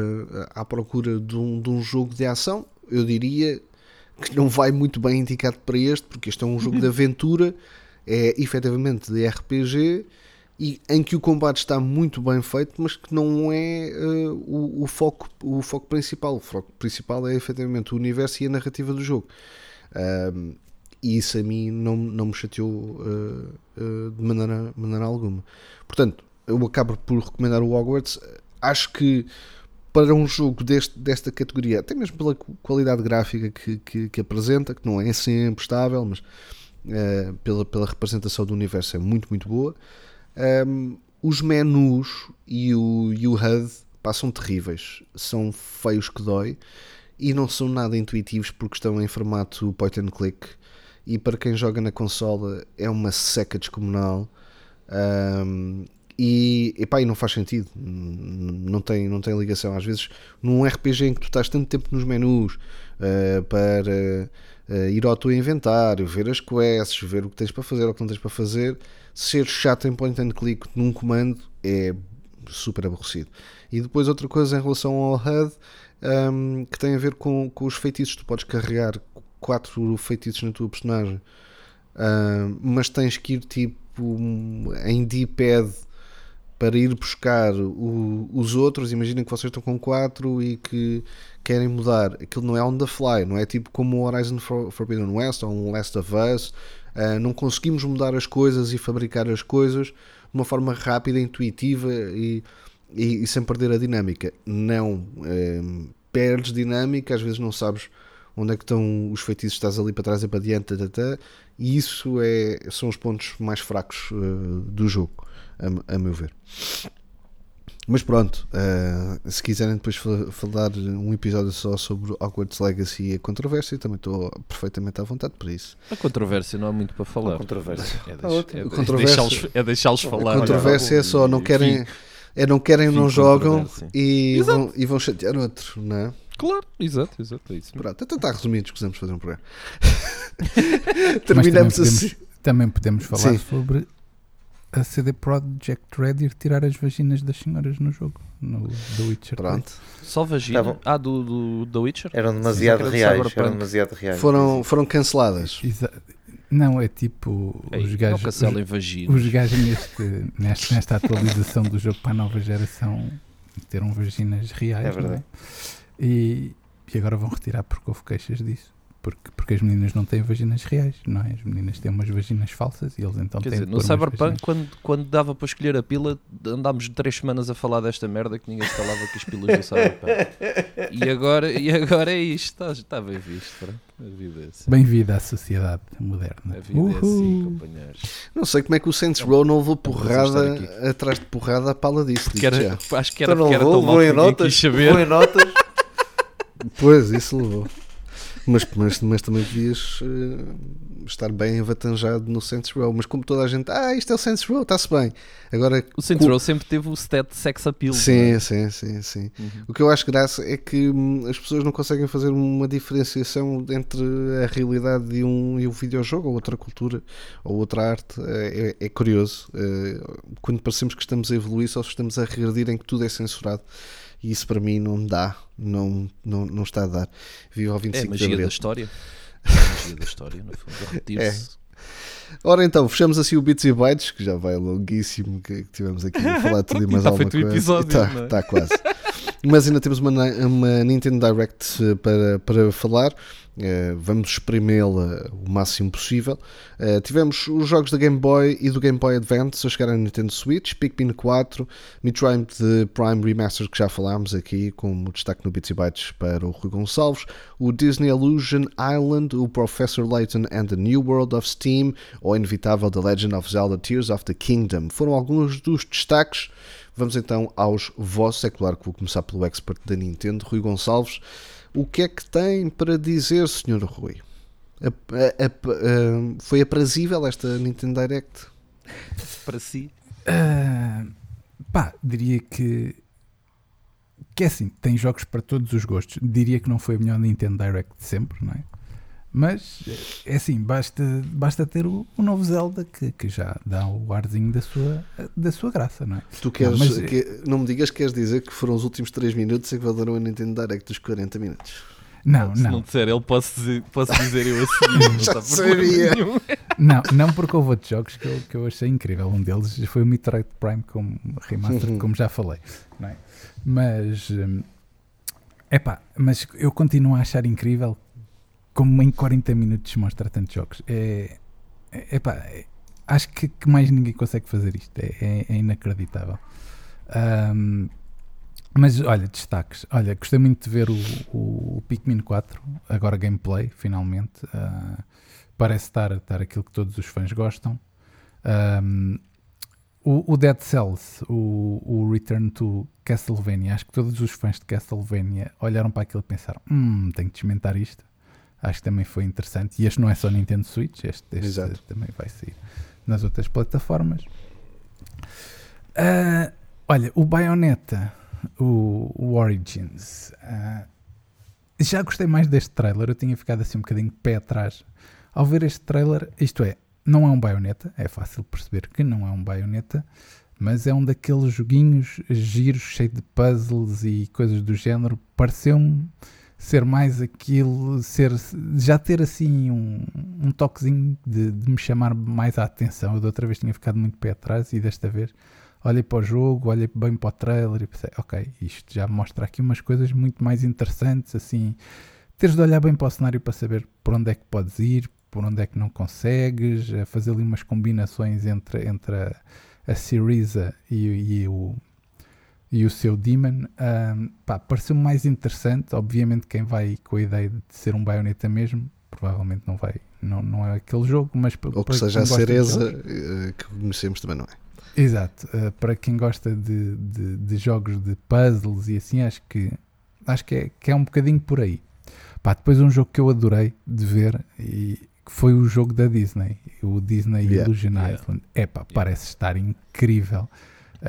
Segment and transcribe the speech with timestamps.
[0.53, 3.59] à procura de um, de um jogo de ação, eu diria
[4.21, 7.55] que não vai muito bem indicado para este, porque este é um jogo de aventura,
[8.05, 10.05] é efetivamente de RPG
[10.59, 14.83] e em que o combate está muito bem feito, mas que não é uh, o,
[14.83, 16.35] o, foco, o foco principal.
[16.35, 19.27] O foco principal é efetivamente o universo e a narrativa do jogo.
[20.33, 20.55] Um,
[21.01, 25.43] e isso a mim não, não me chateou uh, uh, de maneira, maneira alguma.
[25.87, 28.19] Portanto, eu acabo por recomendar o Hogwarts.
[28.63, 29.25] Acho que
[29.91, 34.73] para um jogo deste, desta categoria, até mesmo pela qualidade gráfica que, que, que apresenta,
[34.73, 39.47] que não é sempre estável, mas uh, pela, pela representação do universo é muito, muito
[39.47, 39.75] boa.
[40.65, 43.71] Um, os menus e o, e o HUD
[44.01, 46.57] passam terríveis, são feios que dói
[47.17, 50.47] e não são nada intuitivos porque estão em formato point and click
[51.05, 54.27] e para quem joga na consola é uma seca descomunal
[55.45, 55.85] um,
[56.17, 60.09] e, epá, e não faz sentido não tem, não tem ligação às vezes
[60.41, 62.55] num RPG em que tu estás tanto tempo nos menus
[62.99, 64.29] uh, para
[64.69, 67.91] uh, ir ao teu inventário, ver as quests, ver o que tens para fazer ou
[67.91, 68.77] o que não tens para fazer
[69.13, 71.93] ser chato em point and click num comando é
[72.47, 73.29] super aborrecido.
[73.71, 75.53] E depois outra coisa em relação ao HUD
[76.31, 78.15] um, que tem a ver com, com os feitiços.
[78.15, 78.99] Tu podes carregar
[79.39, 81.21] quatro feitiços na tua personagem,
[81.95, 84.27] um, mas tens que ir tipo
[84.85, 85.71] em D-pad
[86.63, 88.93] para ir buscar o, os outros.
[88.93, 91.03] Imaginem que vocês estão com quatro e que
[91.43, 92.13] querem mudar.
[92.13, 95.51] Aquilo não é on the fly, não é tipo como o Horizon Forbidden West ou
[95.51, 96.53] um Last of Us
[96.95, 99.93] Uh, não conseguimos mudar as coisas e fabricar as coisas de
[100.31, 102.43] uma forma rápida, intuitiva e,
[102.93, 104.31] e, e sem perder a dinâmica.
[104.45, 105.03] Não.
[105.17, 107.89] Uh, perdes dinâmica, às vezes não sabes
[108.37, 111.19] onde é que estão os feitiços, estás ali para trás e para diante, tata,
[111.57, 115.27] e isso é, são os pontos mais fracos uh, do jogo,
[115.63, 116.33] a, a meu ver.
[117.85, 123.19] Mas pronto, uh, se quiserem depois falar um episódio só sobre Hogwarts Legacy e a
[123.19, 125.77] controvérsia, também estou perfeitamente à vontade para isso.
[125.91, 127.35] A controvérsia não há muito para falar.
[127.35, 127.99] A controvérsia.
[128.07, 128.15] É,
[128.95, 130.37] deixá-los é deixá falar.
[130.37, 131.85] A controvérsia é só não querem,
[132.35, 136.13] é não querem, não jogam e vão, e vão chatear outro, não é?
[136.37, 137.53] Claro, exato, exato.
[137.53, 139.43] É isso Pronto, a tentar resumir, escusamos fazer um programa.
[141.27, 142.09] Terminamos também assim.
[142.09, 143.37] Podemos, também podemos falar Sim.
[143.37, 143.87] sobre
[144.73, 149.37] a CD Projekt Red ir tirar as vaginas das senhoras no jogo, no The Witcher.
[149.37, 149.71] Pronto.
[150.01, 150.77] Só vagina?
[150.83, 152.11] ah, do, do The Witcher?
[152.13, 153.37] Eram demasiado Sim, reais.
[153.37, 154.19] Eram demasiado reais.
[154.19, 155.61] Foram, foram canceladas.
[155.63, 155.91] Exa
[156.49, 158.41] não, é tipo Ei, os gajos.
[158.41, 160.03] Os, os gajos neste,
[160.37, 163.11] nesta, nesta atualização do jogo para a nova geração
[163.57, 164.85] meteram vaginas reais.
[164.85, 165.23] É verdade.
[165.99, 166.05] É?
[166.05, 166.51] E,
[166.93, 168.72] e agora vão retirar porque houve queixas disso
[169.03, 171.33] porque, porque as meninas não têm vaginas reais, não é?
[171.33, 174.69] As meninas têm umas vaginas falsas e eles então Quer têm dizer, no Cyberpunk, quando,
[174.81, 178.65] quando dava para escolher a pila, andámos três semanas a falar desta merda que ninguém
[178.65, 180.11] se calava com as pilas do Cyberpunk.
[180.93, 183.65] e, agora, e agora é isto, está, está bem visto.
[183.99, 184.71] É assim.
[184.71, 186.55] Bem-vinda à sociedade moderna.
[186.55, 186.93] A vida Uhul.
[186.93, 188.01] é assim, companheiros.
[188.33, 190.57] Não sei como é que o Saints Row não levou porrada
[190.89, 192.31] atrás de porrada a pala disso.
[192.41, 194.93] Era, acho que era, então porque era tão mal que notas, saber.
[194.93, 195.43] Vou em notas.
[196.79, 197.67] Pois, isso levou.
[198.45, 202.91] Mas, mas, mas também devias uh, estar bem avantajado no Saints Row.
[202.93, 205.13] Mas como toda a gente, ah, isto é o Saints Row, está-se bem.
[205.51, 207.93] Agora, o Saints Row sempre teve o stat sex appeal.
[207.93, 208.39] Sim, é?
[208.39, 209.31] sim, sim, sim.
[209.39, 209.63] Uhum.
[209.67, 213.65] O que eu acho graça é que hum, as pessoas não conseguem fazer uma diferenciação
[213.69, 214.01] entre
[214.43, 217.01] a realidade de um, e um videojogo ou outra cultura
[217.43, 218.21] ou outra arte.
[218.21, 219.47] É, é, é curioso.
[219.53, 223.09] Uh, quando parecemos que estamos a evoluir, só estamos a regredir em que tudo é
[223.09, 223.63] censurado
[224.23, 227.09] e isso para mim não dá, não, não, não está a dar.
[227.51, 228.89] Vivo ao 25 é a magia de da história.
[229.45, 231.57] É a magia da história, no fundo, repetir-se.
[231.59, 231.63] É.
[232.45, 236.25] Ora então, fechamos assim o Bits e Bytes, que já vai longuíssimo, que tivemos aqui
[236.25, 237.49] a falar tudo e mais alguma coisa.
[237.49, 238.23] Episódio, está, é?
[238.23, 238.69] está quase.
[239.45, 243.13] Mas ainda temos uma, uma Nintendo Direct eh, para, para falar.
[243.55, 246.39] Uh, vamos espremê-la o máximo possível.
[246.79, 249.95] Uh, tivemos os jogos da Game Boy e do Game Boy Advance a chegar à
[249.95, 251.67] Nintendo Switch, Pikmin 4,
[252.01, 252.47] Metroid
[252.95, 256.71] Prime Remastered que já falámos aqui, com o destaque no Bits Bytes para o Rui
[256.71, 257.25] Gonçalves,
[257.59, 262.89] o Disney Illusion Island, o Professor Layton and the New World of Steam, ou inevitável
[262.89, 264.89] The Legend of Zelda Tears of the Kingdom.
[264.89, 266.49] Foram alguns dos destaques.
[266.95, 268.43] Vamos então aos vossos.
[268.43, 271.19] É claro que vou começar pelo expert da Nintendo, Rui Gonçalves.
[271.73, 273.83] O que é que tem para dizer, Sr.
[273.83, 274.21] Rui?
[274.81, 278.47] A, a, a, foi aprazível esta Nintendo Direct?
[279.45, 279.89] Para si?
[280.27, 281.11] Uh,
[281.71, 282.95] pá, diria que.
[284.35, 286.17] Que é assim, tem jogos para todos os gostos.
[286.21, 288.63] Diria que não foi a melhor Nintendo Direct de sempre, não é?
[289.35, 289.81] Mas
[290.27, 294.51] é assim, basta, basta ter o, o novo Zelda que, que já dá o arzinho
[294.51, 295.03] da sua,
[295.35, 296.21] da sua graça, não é?
[296.39, 299.09] Tu queres, não, mas, que, não me digas que queres dizer que foram os últimos
[299.09, 301.83] 3 minutos em que valeram a Nintendo Direct dos 40 minutos.
[302.23, 302.71] Não, Se não.
[302.71, 305.17] não disser ele, posso dizer, posso dizer eu assim.
[305.19, 306.11] Já sabia.
[306.77, 309.27] Não, não porque houve outros jogos que eu, que eu achei incrível.
[309.27, 311.99] Um deles foi o Metroid Prime como remaster, uhum.
[311.99, 312.59] como já falei.
[312.99, 313.17] Não é?
[313.65, 317.97] Mas, é hum, pá, mas eu continuo a achar incrível
[318.73, 320.81] como em 40 minutos mostra tantos jogos.
[320.87, 321.37] É,
[321.91, 322.65] é, é,
[323.07, 324.97] acho que, que, mais ninguém consegue fazer isto.
[324.99, 326.37] É, é, é inacreditável.
[327.55, 327.89] Um,
[328.75, 329.85] mas olha, destaques.
[329.91, 330.95] Olha, gostei muito de ver o,
[331.31, 334.43] o, o Pikmin 4, agora gameplay, finalmente.
[334.45, 335.03] Uh,
[335.57, 337.79] parece estar, estar aquilo que todos os fãs gostam.
[338.83, 339.19] Um,
[340.03, 344.65] o, o, Dead Cells, o, o, Return to Castlevania, acho que todos os fãs de
[344.65, 348.03] Castlevania olharam para aquilo e pensaram: hum, tenho que desmentar isto.
[348.63, 349.81] Acho que também foi interessante.
[349.81, 352.55] E este não é só Nintendo Switch, este, este também vai sair
[353.05, 354.23] nas outras plataformas.
[355.91, 356.49] Uh,
[356.87, 358.13] olha, o Bayonetta,
[358.57, 360.31] o, o Origins.
[360.41, 360.87] Uh,
[361.77, 363.09] já gostei mais deste trailer.
[363.09, 364.85] Eu tinha ficado assim um bocadinho de pé atrás
[365.33, 366.29] ao ver este trailer.
[366.39, 370.05] Isto é, não é um Bayonetta, é fácil perceber que não é um Bayonetta,
[370.57, 375.19] mas é um daqueles joguinhos giros, cheio de puzzles e coisas do género.
[375.35, 376.09] Pareceu-me
[376.63, 378.31] ser mais aquilo, ser,
[378.77, 380.05] já ter assim um,
[380.41, 383.15] um toquezinho de, de, me chamar mais a atenção.
[383.15, 385.33] Eu da outra vez tinha ficado muito pé atrás e desta vez
[385.83, 389.43] olhei para o jogo, olhei bem para o trailer e pensei, ok, isto já mostra
[389.43, 391.75] aqui umas coisas muito mais interessantes, assim,
[392.37, 395.09] teres de olhar bem para o cenário para saber por onde é que podes ir,
[395.29, 399.35] por onde é que não consegues, fazer ali umas combinações entre, entre a,
[399.85, 401.75] a Syriza e, e o
[402.73, 403.65] e o seu Demon,
[404.17, 404.29] um,
[404.67, 405.93] pareceu mais interessante.
[405.93, 410.41] Obviamente, quem vai com a ideia de ser um baioneta mesmo, provavelmente não vai, não,
[410.41, 414.45] não é aquele jogo, mas ou que seja a cereza eh, que conhecemos também não
[414.45, 414.99] é.
[414.99, 419.71] Exato, uh, para quem gosta de, de, de, jogos de puzzles e assim, acho que
[420.25, 421.79] acho que é, que é um bocadinho por aí.
[422.41, 426.07] Pá, depois um jogo que eu adorei de ver e que foi o jogo da
[426.07, 428.13] Disney, o Disney yeah, Illusion yeah.
[428.13, 428.41] Island.
[428.55, 428.93] É pá, yeah.
[428.95, 430.49] parece estar incrível.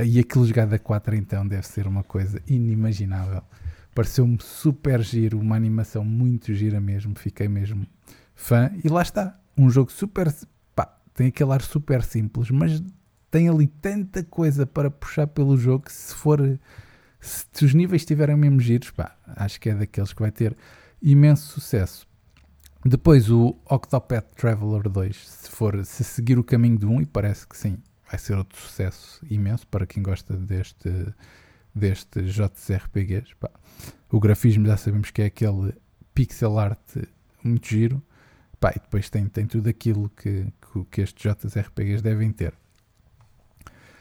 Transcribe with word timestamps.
E 0.03 0.19
aquilo 0.19 0.47
jogado 0.47 0.73
a 0.73 0.79
4 0.79 1.15
então 1.15 1.47
deve 1.47 1.67
ser 1.67 1.87
uma 1.87 2.03
coisa 2.03 2.41
inimaginável. 2.47 3.43
Pareceu-me 3.95 4.39
super 4.41 5.01
giro, 5.01 5.39
uma 5.39 5.55
animação 5.55 6.05
muito 6.05 6.53
gira 6.53 6.81
mesmo, 6.81 7.15
fiquei 7.17 7.47
mesmo 7.47 7.87
fã. 8.35 8.73
E 8.83 8.89
lá 8.89 9.03
está, 9.03 9.39
um 9.57 9.71
jogo 9.71 9.93
super. 9.93 10.35
Pá, 10.75 10.99
tem 11.15 11.29
aquele 11.29 11.53
ar 11.53 11.63
super 11.63 12.03
simples, 12.03 12.51
mas 12.51 12.83
tem 13.31 13.49
ali 13.49 13.69
tanta 13.69 14.25
coisa 14.25 14.67
para 14.67 14.91
puxar 14.91 15.29
pelo 15.29 15.57
jogo 15.57 15.85
que 15.85 15.93
se 15.93 16.15
for. 16.15 16.59
Se 17.21 17.65
os 17.65 17.73
níveis 17.73 18.03
estiverem 18.03 18.37
mesmo 18.37 18.61
giros, 18.61 18.91
pá, 18.91 19.17
acho 19.37 19.61
que 19.61 19.71
é 19.71 19.75
daqueles 19.75 20.13
que 20.13 20.21
vai 20.21 20.33
ter 20.33 20.57
imenso 21.01 21.53
sucesso. 21.53 22.07
Depois 22.85 23.31
o 23.31 23.57
Octopath 23.65 24.35
Traveler 24.37 24.89
2, 24.89 25.29
se 25.29 25.51
for 25.51 25.85
se 25.87 26.05
seguir 26.05 26.39
o 26.39 26.45
caminho 26.45 26.79
do 26.79 26.91
1, 26.91 27.03
e 27.03 27.07
parece 27.07 27.47
que 27.47 27.57
sim, 27.57 27.79
vai 28.15 28.19
ser 28.19 28.37
outro 28.37 28.61
sucesso 28.61 29.21
imenso 29.29 29.67
para 29.67 29.87
quem 29.87 30.03
gosta 30.03 30.37
deste, 30.37 30.89
deste 31.75 32.23
JRPGs. 32.23 33.35
Pá. 33.41 33.51
O 34.11 34.21
grafismo 34.21 34.67
já 34.67 34.77
sabemos 34.77 35.11
que 35.11 35.23
é 35.23 35.27
aquele 35.27 35.75
pixel 36.15 36.59
art 36.59 36.97
muito 37.43 37.67
giro. 37.67 38.01
Pá, 38.61 38.71
e 38.71 38.79
depois 38.79 39.11
tem, 39.11 39.27
tem 39.27 39.47
tudo 39.47 39.69
aquilo 39.69 40.09
que, 40.11 40.47
que, 40.73 40.85
que 40.85 41.01
estes 41.01 41.23
JRPGs 41.23 42.03
devem 42.03 42.31
ter. 42.31 42.55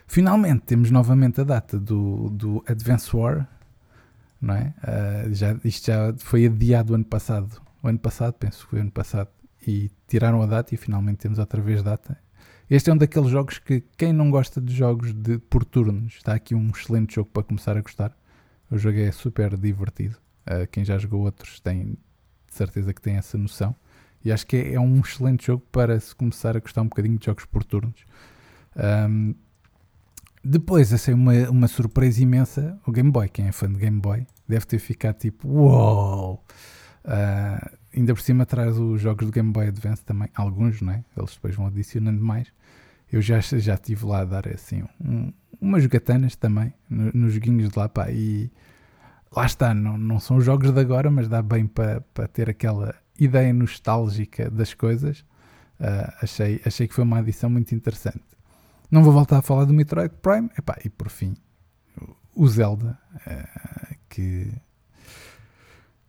Finalmente 0.05 0.61
temos 0.65 0.91
novamente 0.91 1.41
a 1.41 1.43
data 1.43 1.79
do, 1.79 2.29
do 2.29 2.63
Advance 2.67 3.15
War, 3.15 3.49
não 4.39 4.53
é? 4.53 4.73
Uh, 4.83 5.33
já, 5.33 5.57
isto 5.63 5.87
já 5.87 6.13
foi 6.19 6.45
adiado 6.45 6.93
ano 6.93 7.05
passado, 7.05 7.59
o 7.81 7.87
ano 7.87 7.97
passado, 7.97 8.33
penso 8.33 8.63
que 8.63 8.69
foi 8.69 8.81
ano 8.81 8.91
passado, 8.91 9.29
e 9.65 9.89
tiraram 10.07 10.41
a 10.43 10.45
data 10.45 10.75
e 10.75 10.77
finalmente 10.77 11.17
temos 11.17 11.39
outra 11.39 11.59
vez 11.61 11.81
data. 11.81 12.15
Este 12.69 12.89
é 12.89 12.93
um 12.93 12.97
daqueles 12.97 13.29
jogos 13.29 13.59
que 13.59 13.83
quem 13.97 14.13
não 14.13 14.31
gosta 14.31 14.61
de 14.61 14.73
jogos 14.73 15.13
de, 15.13 15.37
por 15.37 15.65
turnos, 15.65 16.15
está 16.15 16.33
aqui 16.33 16.55
um 16.55 16.69
excelente 16.69 17.15
jogo 17.15 17.29
para 17.31 17.43
começar 17.43 17.77
a 17.77 17.81
gostar. 17.81 18.15
O 18.71 18.77
jogo 18.77 18.97
é 18.97 19.11
super 19.11 19.55
divertido. 19.57 20.17
Uh, 20.47 20.67
quem 20.71 20.83
já 20.83 20.97
jogou 20.97 21.21
outros 21.21 21.59
tem 21.59 21.97
de 22.47 22.55
certeza 22.55 22.93
que 22.93 23.01
tem 23.01 23.15
essa 23.15 23.37
noção. 23.37 23.75
E 24.23 24.31
acho 24.31 24.47
que 24.47 24.55
é, 24.55 24.73
é 24.73 24.79
um 24.79 24.99
excelente 24.99 25.47
jogo 25.47 25.63
para 25.71 25.99
se 25.99 26.15
começar 26.15 26.55
a 26.55 26.59
gostar 26.59 26.81
um 26.81 26.87
bocadinho 26.87 27.17
de 27.17 27.25
jogos 27.25 27.45
por 27.45 27.63
turnos. 27.63 28.05
Um, 28.75 29.35
depois, 30.43 30.91
assim, 30.93 31.13
uma, 31.13 31.33
uma 31.49 31.67
surpresa 31.67 32.21
imensa, 32.21 32.79
o 32.85 32.91
Game 32.91 33.11
Boy, 33.11 33.29
quem 33.29 33.47
é 33.47 33.51
fã 33.51 33.71
de 33.71 33.79
Game 33.79 33.99
Boy, 33.99 34.25
deve 34.47 34.65
ter 34.65 34.79
ficado 34.79 35.17
tipo, 35.17 35.47
uou! 35.47 36.43
Uh, 37.05 37.82
ainda 37.95 38.13
por 38.13 38.21
cima 38.21 38.45
traz 38.45 38.77
os 38.77 39.01
jogos 39.01 39.25
do 39.25 39.31
Game 39.31 39.51
Boy 39.51 39.67
Advance 39.67 40.03
também, 40.03 40.29
alguns, 40.35 40.81
não 40.81 40.93
é? 40.93 41.03
Eles 41.15 41.33
depois 41.33 41.55
vão 41.55 41.67
adicionando 41.67 42.21
mais. 42.21 42.47
Eu 43.11 43.21
já, 43.21 43.39
já 43.39 43.75
estive 43.75 44.05
lá 44.05 44.21
a 44.21 44.25
dar 44.25 44.47
assim 44.47 44.83
um, 44.99 45.31
umas 45.61 45.85
gatanas 45.85 46.35
também 46.35 46.73
no, 46.89 47.11
nos 47.13 47.33
joguinhos 47.33 47.69
de 47.69 47.77
lá, 47.77 47.87
pá, 47.87 48.09
e 48.09 48.51
lá 49.31 49.45
está, 49.45 49.73
não, 49.73 49.97
não 49.97 50.19
são 50.19 50.41
jogos 50.41 50.71
de 50.71 50.79
agora, 50.79 51.11
mas 51.11 51.27
dá 51.27 51.41
bem 51.41 51.67
para 51.67 52.01
pa 52.13 52.27
ter 52.27 52.49
aquela 52.49 52.95
ideia 53.19 53.53
nostálgica 53.53 54.49
das 54.49 54.73
coisas. 54.73 55.19
Uh, 55.79 56.11
achei, 56.21 56.61
achei 56.65 56.87
que 56.87 56.93
foi 56.93 57.03
uma 57.03 57.19
adição 57.19 57.49
muito 57.49 57.73
interessante. 57.75 58.23
Não 58.89 59.03
vou 59.03 59.13
voltar 59.13 59.37
a 59.39 59.41
falar 59.41 59.65
do 59.65 59.73
Metroid 59.73 60.13
Prime. 60.21 60.49
Epá, 60.57 60.77
e 60.83 60.89
por 60.89 61.09
fim, 61.09 61.35
o 62.35 62.47
Zelda, 62.47 62.97
uh, 63.27 63.95
que 64.09 64.51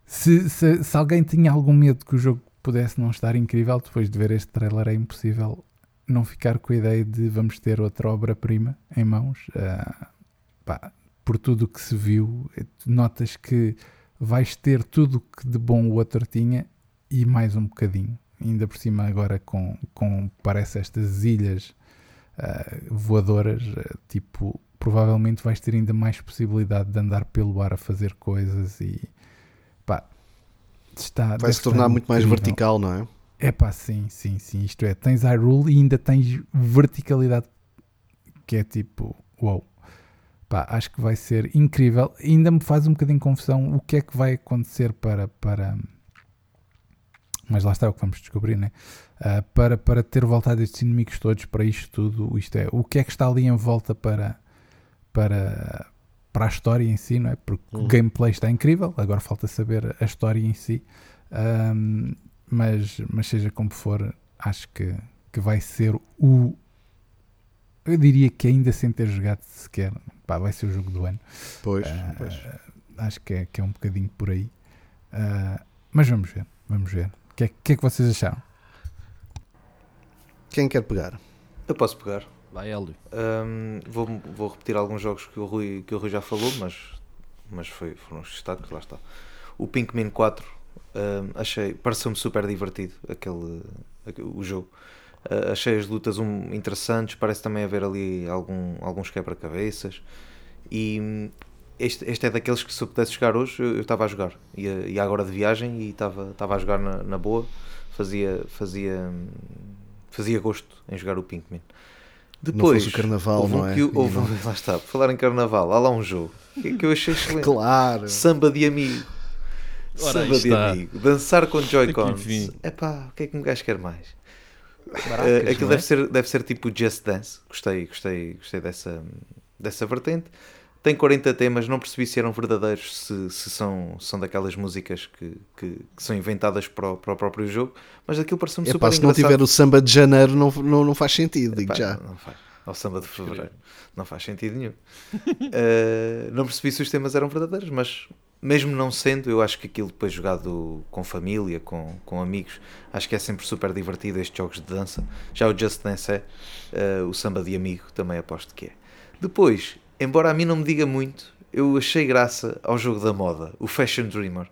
se, 0.06 0.48
se, 0.50 0.84
se, 0.84 0.96
alguém 0.96 1.22
tinha 1.22 1.50
algum 1.50 1.72
medo 1.72 2.04
que 2.04 2.14
o 2.14 2.18
jogo 2.18 2.42
pudesse 2.62 3.00
não 3.00 3.10
estar 3.10 3.36
incrível, 3.36 3.80
depois 3.80 4.10
de 4.10 4.18
ver 4.18 4.30
este 4.30 4.48
trailer 4.48 4.88
é 4.88 4.94
impossível 4.94 5.64
não 6.06 6.24
ficar 6.24 6.58
com 6.58 6.72
a 6.72 6.76
ideia 6.76 7.04
de 7.04 7.28
vamos 7.28 7.58
ter 7.58 7.80
outra 7.80 8.08
obra-prima 8.10 8.78
em 8.96 9.04
mãos. 9.04 9.46
Uh, 9.48 10.06
pá, 10.64 10.92
por 11.24 11.38
tudo 11.38 11.64
o 11.64 11.68
que 11.68 11.80
se 11.80 11.96
viu, 11.96 12.50
notas 12.86 13.36
que 13.36 13.76
vais 14.20 14.54
ter 14.54 14.84
tudo 14.84 15.20
que 15.20 15.48
de 15.48 15.58
bom 15.58 15.88
o 15.88 15.94
outro 15.94 16.26
tinha 16.26 16.66
e 17.10 17.24
mais 17.24 17.56
um 17.56 17.66
bocadinho. 17.66 18.18
Ainda 18.40 18.68
por 18.68 18.76
cima 18.76 19.04
agora 19.04 19.38
com, 19.38 19.78
com 19.94 20.30
parece 20.42 20.78
estas 20.78 21.24
ilhas 21.24 21.74
uh, 22.38 22.94
voadoras, 22.94 23.62
uh, 23.62 23.98
tipo, 24.08 24.60
provavelmente 24.78 25.42
vais 25.42 25.60
ter 25.60 25.74
ainda 25.74 25.94
mais 25.94 26.20
possibilidade 26.20 26.90
de 26.90 26.98
andar 26.98 27.24
pelo 27.24 27.62
ar 27.62 27.72
a 27.72 27.78
fazer 27.78 28.14
coisas 28.14 28.80
e 28.80 29.08
está, 31.02 31.36
vai 31.36 31.52
se 31.52 31.62
tornar 31.62 31.88
muito 31.88 32.06
mais 32.06 32.24
vertical, 32.24 32.78
não 32.78 32.92
é? 32.92 33.08
É 33.38 33.52
pá, 33.52 33.72
sim, 33.72 34.06
sim, 34.08 34.38
sim. 34.38 34.62
Isto 34.64 34.86
é, 34.86 34.94
tens 34.94 35.22
Hyrule 35.22 35.72
e 35.72 35.76
ainda 35.76 35.98
tens 35.98 36.40
verticalidade 36.52 37.46
que 38.46 38.56
é 38.56 38.64
tipo, 38.64 39.14
uau. 39.42 39.66
Pá, 40.48 40.66
acho 40.70 40.90
que 40.90 41.00
vai 41.00 41.16
ser 41.16 41.54
incrível. 41.54 42.14
Ainda 42.22 42.50
me 42.50 42.60
faz 42.60 42.86
um 42.86 42.92
bocadinho 42.92 43.18
confusão 43.18 43.74
o 43.74 43.80
que 43.80 43.96
é 43.96 44.00
que 44.00 44.16
vai 44.16 44.34
acontecer 44.34 44.92
para, 44.92 45.28
para, 45.28 45.76
mas 47.48 47.64
lá 47.64 47.72
está 47.72 47.88
o 47.88 47.92
que 47.92 48.00
vamos 48.00 48.20
descobrir, 48.20 48.56
né? 48.56 48.70
Uh, 49.20 49.42
para, 49.54 49.76
para 49.76 50.02
ter 50.02 50.24
voltado 50.24 50.62
estes 50.62 50.82
inimigos 50.82 51.18
todos 51.18 51.44
para 51.46 51.64
isto 51.64 51.90
tudo, 51.90 52.38
isto 52.38 52.56
é, 52.56 52.68
o 52.72 52.82
que 52.82 52.98
é 52.98 53.04
que 53.04 53.10
está 53.10 53.26
ali 53.26 53.46
em 53.46 53.56
volta 53.56 53.94
para, 53.94 54.38
para, 55.12 55.86
para 56.34 56.46
a 56.46 56.48
história 56.48 56.84
em 56.84 56.96
si, 56.96 57.20
não 57.20 57.30
é? 57.30 57.36
Porque 57.36 57.64
uhum. 57.72 57.84
o 57.84 57.86
gameplay 57.86 58.32
está 58.32 58.50
incrível, 58.50 58.92
agora 58.96 59.20
falta 59.20 59.46
saber 59.46 59.96
a 60.00 60.04
história 60.04 60.40
em 60.40 60.52
si, 60.52 60.82
um, 61.30 62.12
mas, 62.50 63.00
mas 63.08 63.28
seja 63.28 63.52
como 63.52 63.72
for, 63.72 64.12
acho 64.36 64.68
que, 64.70 64.96
que 65.32 65.38
vai 65.38 65.60
ser 65.60 65.94
o. 66.18 66.52
Eu 67.84 67.96
diria 67.96 68.28
que 68.30 68.48
ainda 68.48 68.72
sem 68.72 68.90
ter 68.90 69.06
jogado 69.06 69.42
sequer, 69.42 69.92
pá, 70.26 70.36
vai 70.36 70.52
ser 70.52 70.66
o 70.66 70.72
jogo 70.72 70.90
do 70.90 71.06
ano. 71.06 71.20
Pois, 71.62 71.86
uh, 71.86 71.90
pois. 72.18 72.42
Acho 72.98 73.20
que 73.20 73.34
é, 73.34 73.46
que 73.46 73.60
é 73.60 73.64
um 73.64 73.70
bocadinho 73.70 74.08
por 74.18 74.30
aí. 74.30 74.50
Uh, 75.12 75.64
mas 75.92 76.08
vamos 76.08 76.30
ver, 76.30 76.44
vamos 76.68 76.90
ver. 76.90 77.06
O 77.30 77.34
que, 77.36 77.44
é, 77.44 77.50
que 77.62 77.72
é 77.74 77.76
que 77.76 77.82
vocês 77.82 78.10
acharam? 78.10 78.42
Quem 80.50 80.68
quer 80.68 80.82
pegar? 80.82 81.20
Eu 81.68 81.76
posso 81.76 81.96
pegar. 81.96 82.24
Vai, 82.54 82.70
Hélio. 82.70 82.94
Um, 83.12 83.80
vou, 83.84 84.06
vou 84.32 84.48
repetir 84.48 84.76
alguns 84.76 85.02
jogos 85.02 85.26
que 85.26 85.40
o 85.40 85.44
Rui, 85.44 85.82
que 85.84 85.92
o 85.92 85.98
Rui 85.98 86.08
já 86.08 86.20
falou, 86.20 86.52
mas, 86.60 86.76
mas 87.50 87.66
foi, 87.66 87.96
foram 87.96 88.22
os 88.22 88.30
destaques, 88.30 88.70
lá 88.70 88.78
está. 88.78 88.96
O 89.58 89.66
Pinkman 89.66 90.08
4, 90.08 90.46
um, 90.46 91.30
achei, 91.34 91.74
pareceu-me 91.74 92.16
super 92.16 92.46
divertido 92.46 92.94
aquele, 93.08 93.60
o 94.22 94.44
jogo. 94.44 94.70
Uh, 95.28 95.50
achei 95.50 95.76
as 95.76 95.88
lutas 95.88 96.18
um, 96.18 96.54
interessantes, 96.54 97.16
parece 97.16 97.42
também 97.42 97.64
haver 97.64 97.82
ali 97.82 98.28
algum, 98.28 98.76
alguns 98.82 99.10
quebra-cabeças. 99.10 100.00
E 100.70 101.32
este, 101.76 102.08
este 102.08 102.26
é 102.26 102.30
daqueles 102.30 102.62
que 102.62 102.72
se 102.72 102.80
eu 102.80 102.86
pudesse 102.86 103.10
jogar 103.14 103.36
hoje, 103.36 103.60
eu 103.60 103.80
estava 103.80 104.04
a 104.04 104.06
jogar. 104.06 104.32
Ia 104.56 105.02
agora 105.02 105.24
de 105.24 105.32
viagem 105.32 105.80
e 105.80 105.90
estava, 105.90 106.30
estava 106.30 106.54
a 106.54 106.58
jogar 106.60 106.78
na, 106.78 107.02
na 107.02 107.18
boa. 107.18 107.44
Fazia, 107.90 108.44
fazia, 108.46 109.12
fazia 110.08 110.38
gosto 110.38 110.84
em 110.88 110.96
jogar 110.96 111.18
o 111.18 111.22
Pinkman. 111.24 111.60
Depois, 112.52 112.82
não 112.82 112.90
o 112.90 112.92
carnaval, 112.92 113.48
não 113.48 113.66
é? 113.66 113.74
Que, 113.74 113.82
houve, 113.82 114.16
não... 114.16 114.28
Lá 114.44 114.52
está, 114.52 114.78
por 114.78 114.86
falar 114.86 115.10
em 115.10 115.16
carnaval, 115.16 115.72
há 115.72 115.78
lá 115.78 115.90
um 115.90 116.02
jogo 116.02 116.32
que, 116.60 116.76
que 116.76 116.86
eu 116.86 116.92
achei 116.92 117.14
excelente. 117.14 117.44
claro! 117.44 118.08
Samba 118.08 118.50
de 118.50 118.64
amigo. 118.64 119.04
Ora, 120.00 120.12
Samba 120.12 120.38
de 120.38 120.52
amigo. 120.52 120.98
Dançar 120.98 121.46
com 121.46 121.60
Joy-Cons. 121.62 122.50
Epá, 122.62 123.08
o 123.10 123.12
que 123.14 123.22
é 123.24 123.26
que 123.26 123.36
um 123.36 123.42
gajo 123.42 123.64
quer 123.64 123.78
mais? 123.78 124.14
Baracas, 125.08 125.26
uh, 125.26 125.50
aquilo 125.50 125.66
é? 125.66 125.70
deve, 125.70 125.82
ser, 125.82 126.08
deve 126.08 126.28
ser 126.28 126.42
tipo 126.42 126.70
Just 126.74 127.04
Dance. 127.04 127.38
Gostei, 127.48 127.86
gostei, 127.86 128.34
gostei 128.34 128.60
dessa, 128.60 129.02
dessa 129.58 129.86
vertente 129.86 130.26
tem 130.84 130.94
40 130.94 131.32
temas, 131.32 131.66
não 131.66 131.78
percebi 131.78 132.06
se 132.06 132.18
eram 132.18 132.30
verdadeiros, 132.30 132.94
se, 132.94 133.30
se 133.30 133.48
são, 133.48 133.96
são 133.98 134.20
daquelas 134.20 134.54
músicas 134.54 135.08
que, 135.18 135.38
que, 135.56 135.78
que 135.96 136.02
são 136.02 136.14
inventadas 136.14 136.68
para 136.68 136.90
o, 136.90 136.96
para 136.98 137.14
o, 137.14 137.16
próprio 137.16 137.48
jogo, 137.48 137.72
mas 138.06 138.18
aquilo 138.18 138.36
pareceu-me 138.36 138.70
super 138.70 138.92
se 138.92 139.00
não 139.00 139.14
tiver 139.14 139.40
o 139.40 139.46
samba 139.46 139.80
de 139.80 139.90
janeiro 139.90 140.36
não, 140.36 140.50
não, 140.50 140.84
não 140.84 140.94
faz 140.94 141.12
sentido, 141.12 141.56
digo 141.56 141.74
já. 141.74 141.96
Não 141.96 142.18
faz. 142.18 142.36
Ao 142.66 142.74
samba 142.74 143.00
de 143.00 143.08
fevereiro. 143.08 143.50
Não 143.96 144.04
faz 144.04 144.24
sentido 144.24 144.56
nenhum. 144.56 144.72
uh, 145.14 146.30
não 146.32 146.44
percebi 146.44 146.70
se 146.70 146.82
os 146.82 146.90
temas 146.90 147.14
eram 147.14 147.30
verdadeiros, 147.30 147.70
mas 147.70 148.06
mesmo 148.42 148.76
não 148.76 148.90
sendo, 148.90 149.30
eu 149.30 149.40
acho 149.40 149.58
que 149.58 149.66
aquilo 149.66 149.88
depois 149.88 150.12
jogado 150.12 150.84
com 150.90 151.02
família, 151.02 151.60
com, 151.60 151.96
com 152.04 152.20
amigos, 152.20 152.60
acho 152.92 153.08
que 153.08 153.14
é 153.14 153.18
sempre 153.18 153.46
super 153.46 153.72
divertido 153.72 154.20
estes 154.20 154.36
jogos 154.36 154.56
de 154.56 154.66
dança. 154.66 155.02
Já 155.32 155.48
o 155.48 155.58
Just 155.58 155.82
Dance 155.82 156.12
é, 156.12 156.22
uh, 157.00 157.08
o 157.08 157.14
samba 157.14 157.42
de 157.42 157.56
amigo 157.56 157.84
também 157.94 158.18
aposto 158.18 158.54
que 158.54 158.66
é. 158.66 158.72
Depois, 159.18 159.78
embora 160.04 160.30
a 160.30 160.34
mim 160.34 160.44
não 160.44 160.56
me 160.56 160.64
diga 160.64 160.86
muito, 160.86 161.34
eu 161.52 161.76
achei 161.76 162.06
graça 162.06 162.60
ao 162.62 162.76
jogo 162.76 163.00
da 163.00 163.12
moda, 163.12 163.52
o 163.58 163.66
Fashion 163.66 164.08
Dreamer. 164.08 164.48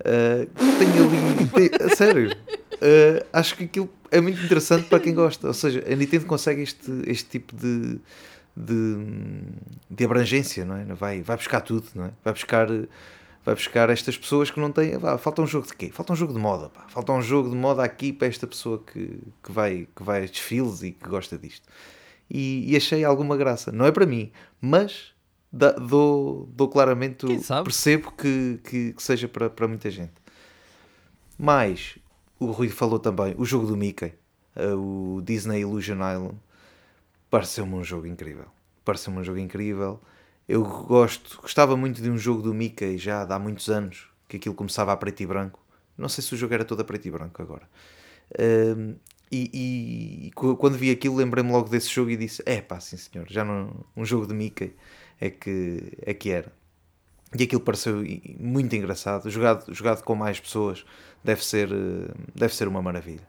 Uh, 0.00 0.46
tenho 0.78 1.06
ali. 1.06 1.46
Tem, 1.70 1.86
a 1.86 1.96
sério, 1.96 2.30
uh, 2.32 3.26
acho 3.32 3.56
que 3.56 3.64
aquilo 3.64 3.88
é 4.10 4.20
muito 4.20 4.42
interessante 4.42 4.88
para 4.88 5.00
quem 5.00 5.14
gosta. 5.14 5.46
Ou 5.46 5.54
seja, 5.54 5.82
a 5.90 5.94
Nintendo 5.94 6.26
consegue 6.26 6.62
este, 6.62 6.90
este 7.06 7.30
tipo 7.30 7.56
de, 7.56 7.98
de, 8.56 8.96
de 9.90 10.04
abrangência, 10.04 10.64
não 10.64 10.76
é? 10.76 10.84
Vai, 10.94 11.22
vai 11.22 11.36
buscar 11.36 11.60
tudo, 11.60 11.86
não 11.94 12.06
é? 12.06 12.10
Vai 12.22 12.32
buscar. 12.32 12.68
Vai 13.46 13.54
buscar 13.54 13.90
estas 13.90 14.16
pessoas 14.16 14.50
que 14.50 14.58
não 14.58 14.72
têm. 14.72 14.96
Vá, 14.96 15.18
falta 15.18 15.42
um 15.42 15.46
jogo 15.46 15.66
de 15.66 15.74
quê? 15.74 15.90
Falta 15.92 16.14
um 16.14 16.16
jogo 16.16 16.32
de 16.32 16.38
moda. 16.38 16.70
Pá. 16.70 16.86
Falta 16.88 17.12
um 17.12 17.20
jogo 17.20 17.50
de 17.50 17.54
moda 17.54 17.84
aqui 17.84 18.10
para 18.10 18.26
esta 18.26 18.46
pessoa 18.46 18.82
que, 18.90 19.20
que, 19.42 19.52
vai, 19.52 19.86
que 19.94 20.02
vai 20.02 20.22
a 20.22 20.26
desfiles 20.26 20.82
e 20.82 20.92
que 20.92 21.06
gosta 21.06 21.36
disto 21.36 21.68
e, 22.28 22.72
e 22.72 22.76
achei 22.76 23.04
alguma 23.04 23.36
graça. 23.36 23.70
Não 23.72 23.86
é 23.86 23.92
para 23.92 24.06
mim, 24.06 24.32
mas 24.60 25.14
da, 25.52 25.72
dou, 25.72 26.48
dou 26.52 26.68
claramente, 26.68 27.26
percebo 27.62 28.10
que, 28.12 28.60
que, 28.64 28.92
que, 28.92 29.02
seja 29.02 29.28
para, 29.28 29.48
para 29.48 29.68
muita 29.68 29.90
gente. 29.90 30.14
Mas, 31.38 31.98
o 32.38 32.46
Rui 32.46 32.68
falou 32.68 32.98
também, 32.98 33.34
o 33.38 33.44
jogo 33.44 33.66
do 33.66 33.76
Mickey, 33.76 34.14
uh, 34.56 35.16
o 35.16 35.22
Disney 35.22 35.60
Illusion 35.60 35.96
Island, 35.96 36.36
pareceu-me 37.30 37.74
um 37.74 37.84
jogo 37.84 38.06
incrível. 38.06 38.46
Pareceu-me 38.84 39.20
um 39.20 39.24
jogo 39.24 39.38
incrível. 39.38 40.00
Eu 40.48 40.62
gosto, 40.62 41.40
gostava 41.40 41.76
muito 41.76 42.02
de 42.02 42.10
um 42.10 42.18
jogo 42.18 42.42
do 42.42 42.52
Mickey 42.52 42.98
já 42.98 43.22
há 43.22 43.38
muitos 43.38 43.68
anos, 43.68 44.08
que 44.28 44.36
aquilo 44.36 44.54
começava 44.54 44.92
a 44.92 44.96
preto 44.96 45.22
e 45.22 45.26
branco. 45.26 45.60
Não 45.96 46.08
sei 46.08 46.22
se 46.22 46.34
o 46.34 46.36
jogo 46.36 46.52
era 46.52 46.64
todo 46.64 46.80
a 46.80 46.84
preto 46.84 47.06
e 47.06 47.10
branco 47.10 47.40
agora. 47.40 47.68
Uh, 48.32 48.96
e, 49.34 50.26
e, 50.26 50.30
quando 50.32 50.76
vi 50.76 50.90
aquilo 50.90 51.16
lembrei-me 51.16 51.50
logo 51.50 51.68
desse 51.68 51.88
jogo 51.90 52.10
e 52.10 52.16
disse: 52.16 52.42
É 52.46 52.60
pá, 52.60 52.78
sim 52.80 52.96
senhor, 52.96 53.26
já 53.28 53.44
não. 53.44 53.84
Um 53.96 54.04
jogo 54.04 54.26
de 54.26 54.34
Mickey 54.34 54.74
é 55.20 55.30
que, 55.30 55.92
é 56.02 56.14
que 56.14 56.30
era. 56.30 56.52
E 57.36 57.42
aquilo 57.42 57.60
pareceu 57.60 58.04
muito 58.38 58.74
engraçado. 58.76 59.28
Jogado, 59.28 59.74
jogado 59.74 60.02
com 60.04 60.14
mais 60.14 60.38
pessoas 60.38 60.84
deve 61.22 61.44
ser, 61.44 61.68
deve 62.34 62.54
ser 62.54 62.68
uma 62.68 62.80
maravilha. 62.80 63.26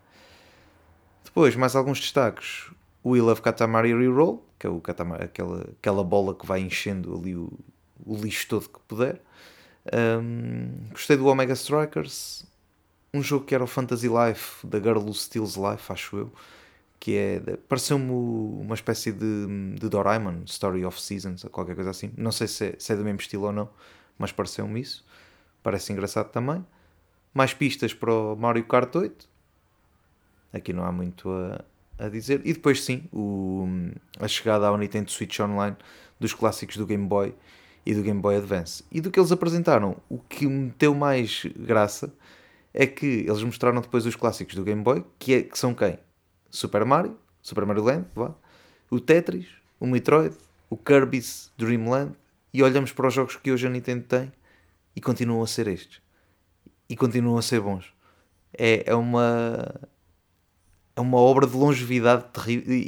Depois, 1.24 1.56
mais 1.56 1.76
alguns 1.76 2.00
destaques: 2.00 2.70
o 3.04 3.12
We 3.12 3.22
Love 3.22 3.42
Katamari 3.42 3.94
Reroll, 3.94 4.46
que 4.60 4.68
é 4.68 4.70
o 4.70 4.80
Katamari, 4.80 5.24
aquela, 5.24 5.62
aquela 5.80 6.04
bola 6.04 6.36
que 6.36 6.46
vai 6.46 6.60
enchendo 6.62 7.18
ali 7.18 7.36
o, 7.36 7.52
o 8.06 8.16
lixo 8.16 8.48
todo 8.48 8.70
que 8.70 8.80
puder. 8.88 9.22
Um, 9.94 10.90
gostei 10.92 11.18
do 11.18 11.28
Omega 11.28 11.54
Strikers, 11.54 12.46
um 13.16 13.24
jogo 13.24 13.46
que 13.46 13.56
era 13.56 13.64
o 13.64 13.68
Fantasy 13.68 14.08
Life 14.08 14.66
da 14.66 14.80
Girl 14.80 15.00
Who 15.00 15.14
Steals 15.14 15.56
Life, 15.56 15.92
acho 15.92 16.18
eu, 16.18 16.32
que 17.00 17.16
é 17.16 17.40
pareceu-me 17.70 18.12
uma 18.12 18.76
espécie 18.76 19.12
de, 19.12 19.76
de 19.80 19.90
Doraemon, 19.90 20.44
Story 20.46 20.86
of 20.86 21.00
Seasons, 21.00 21.44
ou 21.44 21.50
qualquer 21.50 21.76
coisa 21.76 21.92
assim. 21.92 22.12
Não 22.18 22.32
sei 22.32 22.48
se 22.48 22.66
é, 22.66 22.76
se 22.78 22.94
é 22.94 22.96
do 22.96 23.04
mesmo 23.04 23.20
estilo 23.20 23.46
ou 23.46 23.52
não, 23.52 23.70
mas 24.18 24.32
pareceu-me 24.32 24.82
isso. 24.82 25.06
Parece 25.64 25.94
engraçado 25.94 26.30
também. 26.30 26.66
mais 27.34 27.54
pistas 27.54 27.94
para 27.94 28.14
o 28.14 28.36
Mario 28.36 28.66
Kart 28.66 28.94
8. 28.94 29.30
Aqui 30.54 30.74
não 30.74 30.86
há 30.86 30.92
muito 30.92 31.30
a, 31.30 32.06
a 32.06 32.10
dizer. 32.10 32.42
E 32.46 32.54
depois, 32.54 32.84
sim, 32.84 33.04
o, 33.12 33.68
a 34.20 34.28
chegada 34.28 34.68
ao 34.68 34.78
Nintendo 34.78 35.12
Switch 35.12 35.40
Online 35.40 35.76
dos 36.20 36.34
clássicos 36.34 36.78
do 36.78 36.86
Game 36.86 37.06
Boy 37.06 37.34
e 37.86 37.94
do 37.94 38.02
Game 38.02 38.20
Boy 38.20 38.38
Advance. 38.38 38.84
E 38.92 39.00
do 39.00 39.12
que 39.12 39.20
eles 39.20 39.32
apresentaram, 39.32 39.98
o 40.10 40.18
que 40.18 40.48
me 40.48 40.74
deu 40.78 40.96
mais 40.96 41.46
graça 41.58 42.12
é 42.78 42.86
que 42.86 43.06
eles 43.06 43.42
mostraram 43.42 43.80
depois 43.80 44.06
os 44.06 44.18
clássicos 44.18 44.54
do 44.54 44.64
Game 44.64 44.84
Boy, 44.84 45.04
que, 45.18 45.34
é, 45.34 45.42
que 45.44 45.58
são 45.58 45.74
quem? 45.74 45.98
Super 46.50 46.84
Mario, 46.84 47.18
Super 47.42 47.66
Mario 47.66 47.84
Land, 47.84 48.06
vá, 48.14 48.36
o 48.92 49.00
Tetris, 49.00 49.48
o 49.80 49.88
Metroid, 49.88 50.36
o 50.70 50.76
Kirby's 50.76 51.50
Dream 51.58 51.90
Land, 51.90 52.14
e 52.54 52.62
olhamos 52.62 52.92
para 52.92 53.08
os 53.08 53.14
jogos 53.14 53.38
que 53.38 53.50
hoje 53.50 53.66
a 53.66 53.70
Nintendo 53.70 54.04
tem 54.04 54.32
e 54.94 55.00
continuam 55.00 55.42
a 55.42 55.48
ser 55.48 55.70
estes. 55.70 56.02
E 56.90 56.98
continuam 56.98 57.38
a 57.38 57.42
ser 57.42 57.62
bons. 57.62 57.94
É, 58.54 58.84
é 58.86 58.96
uma 58.96 59.74
é 60.98 61.02
uma 61.02 61.18
obra 61.18 61.48
de 61.48 61.56
longevidade 61.56 62.26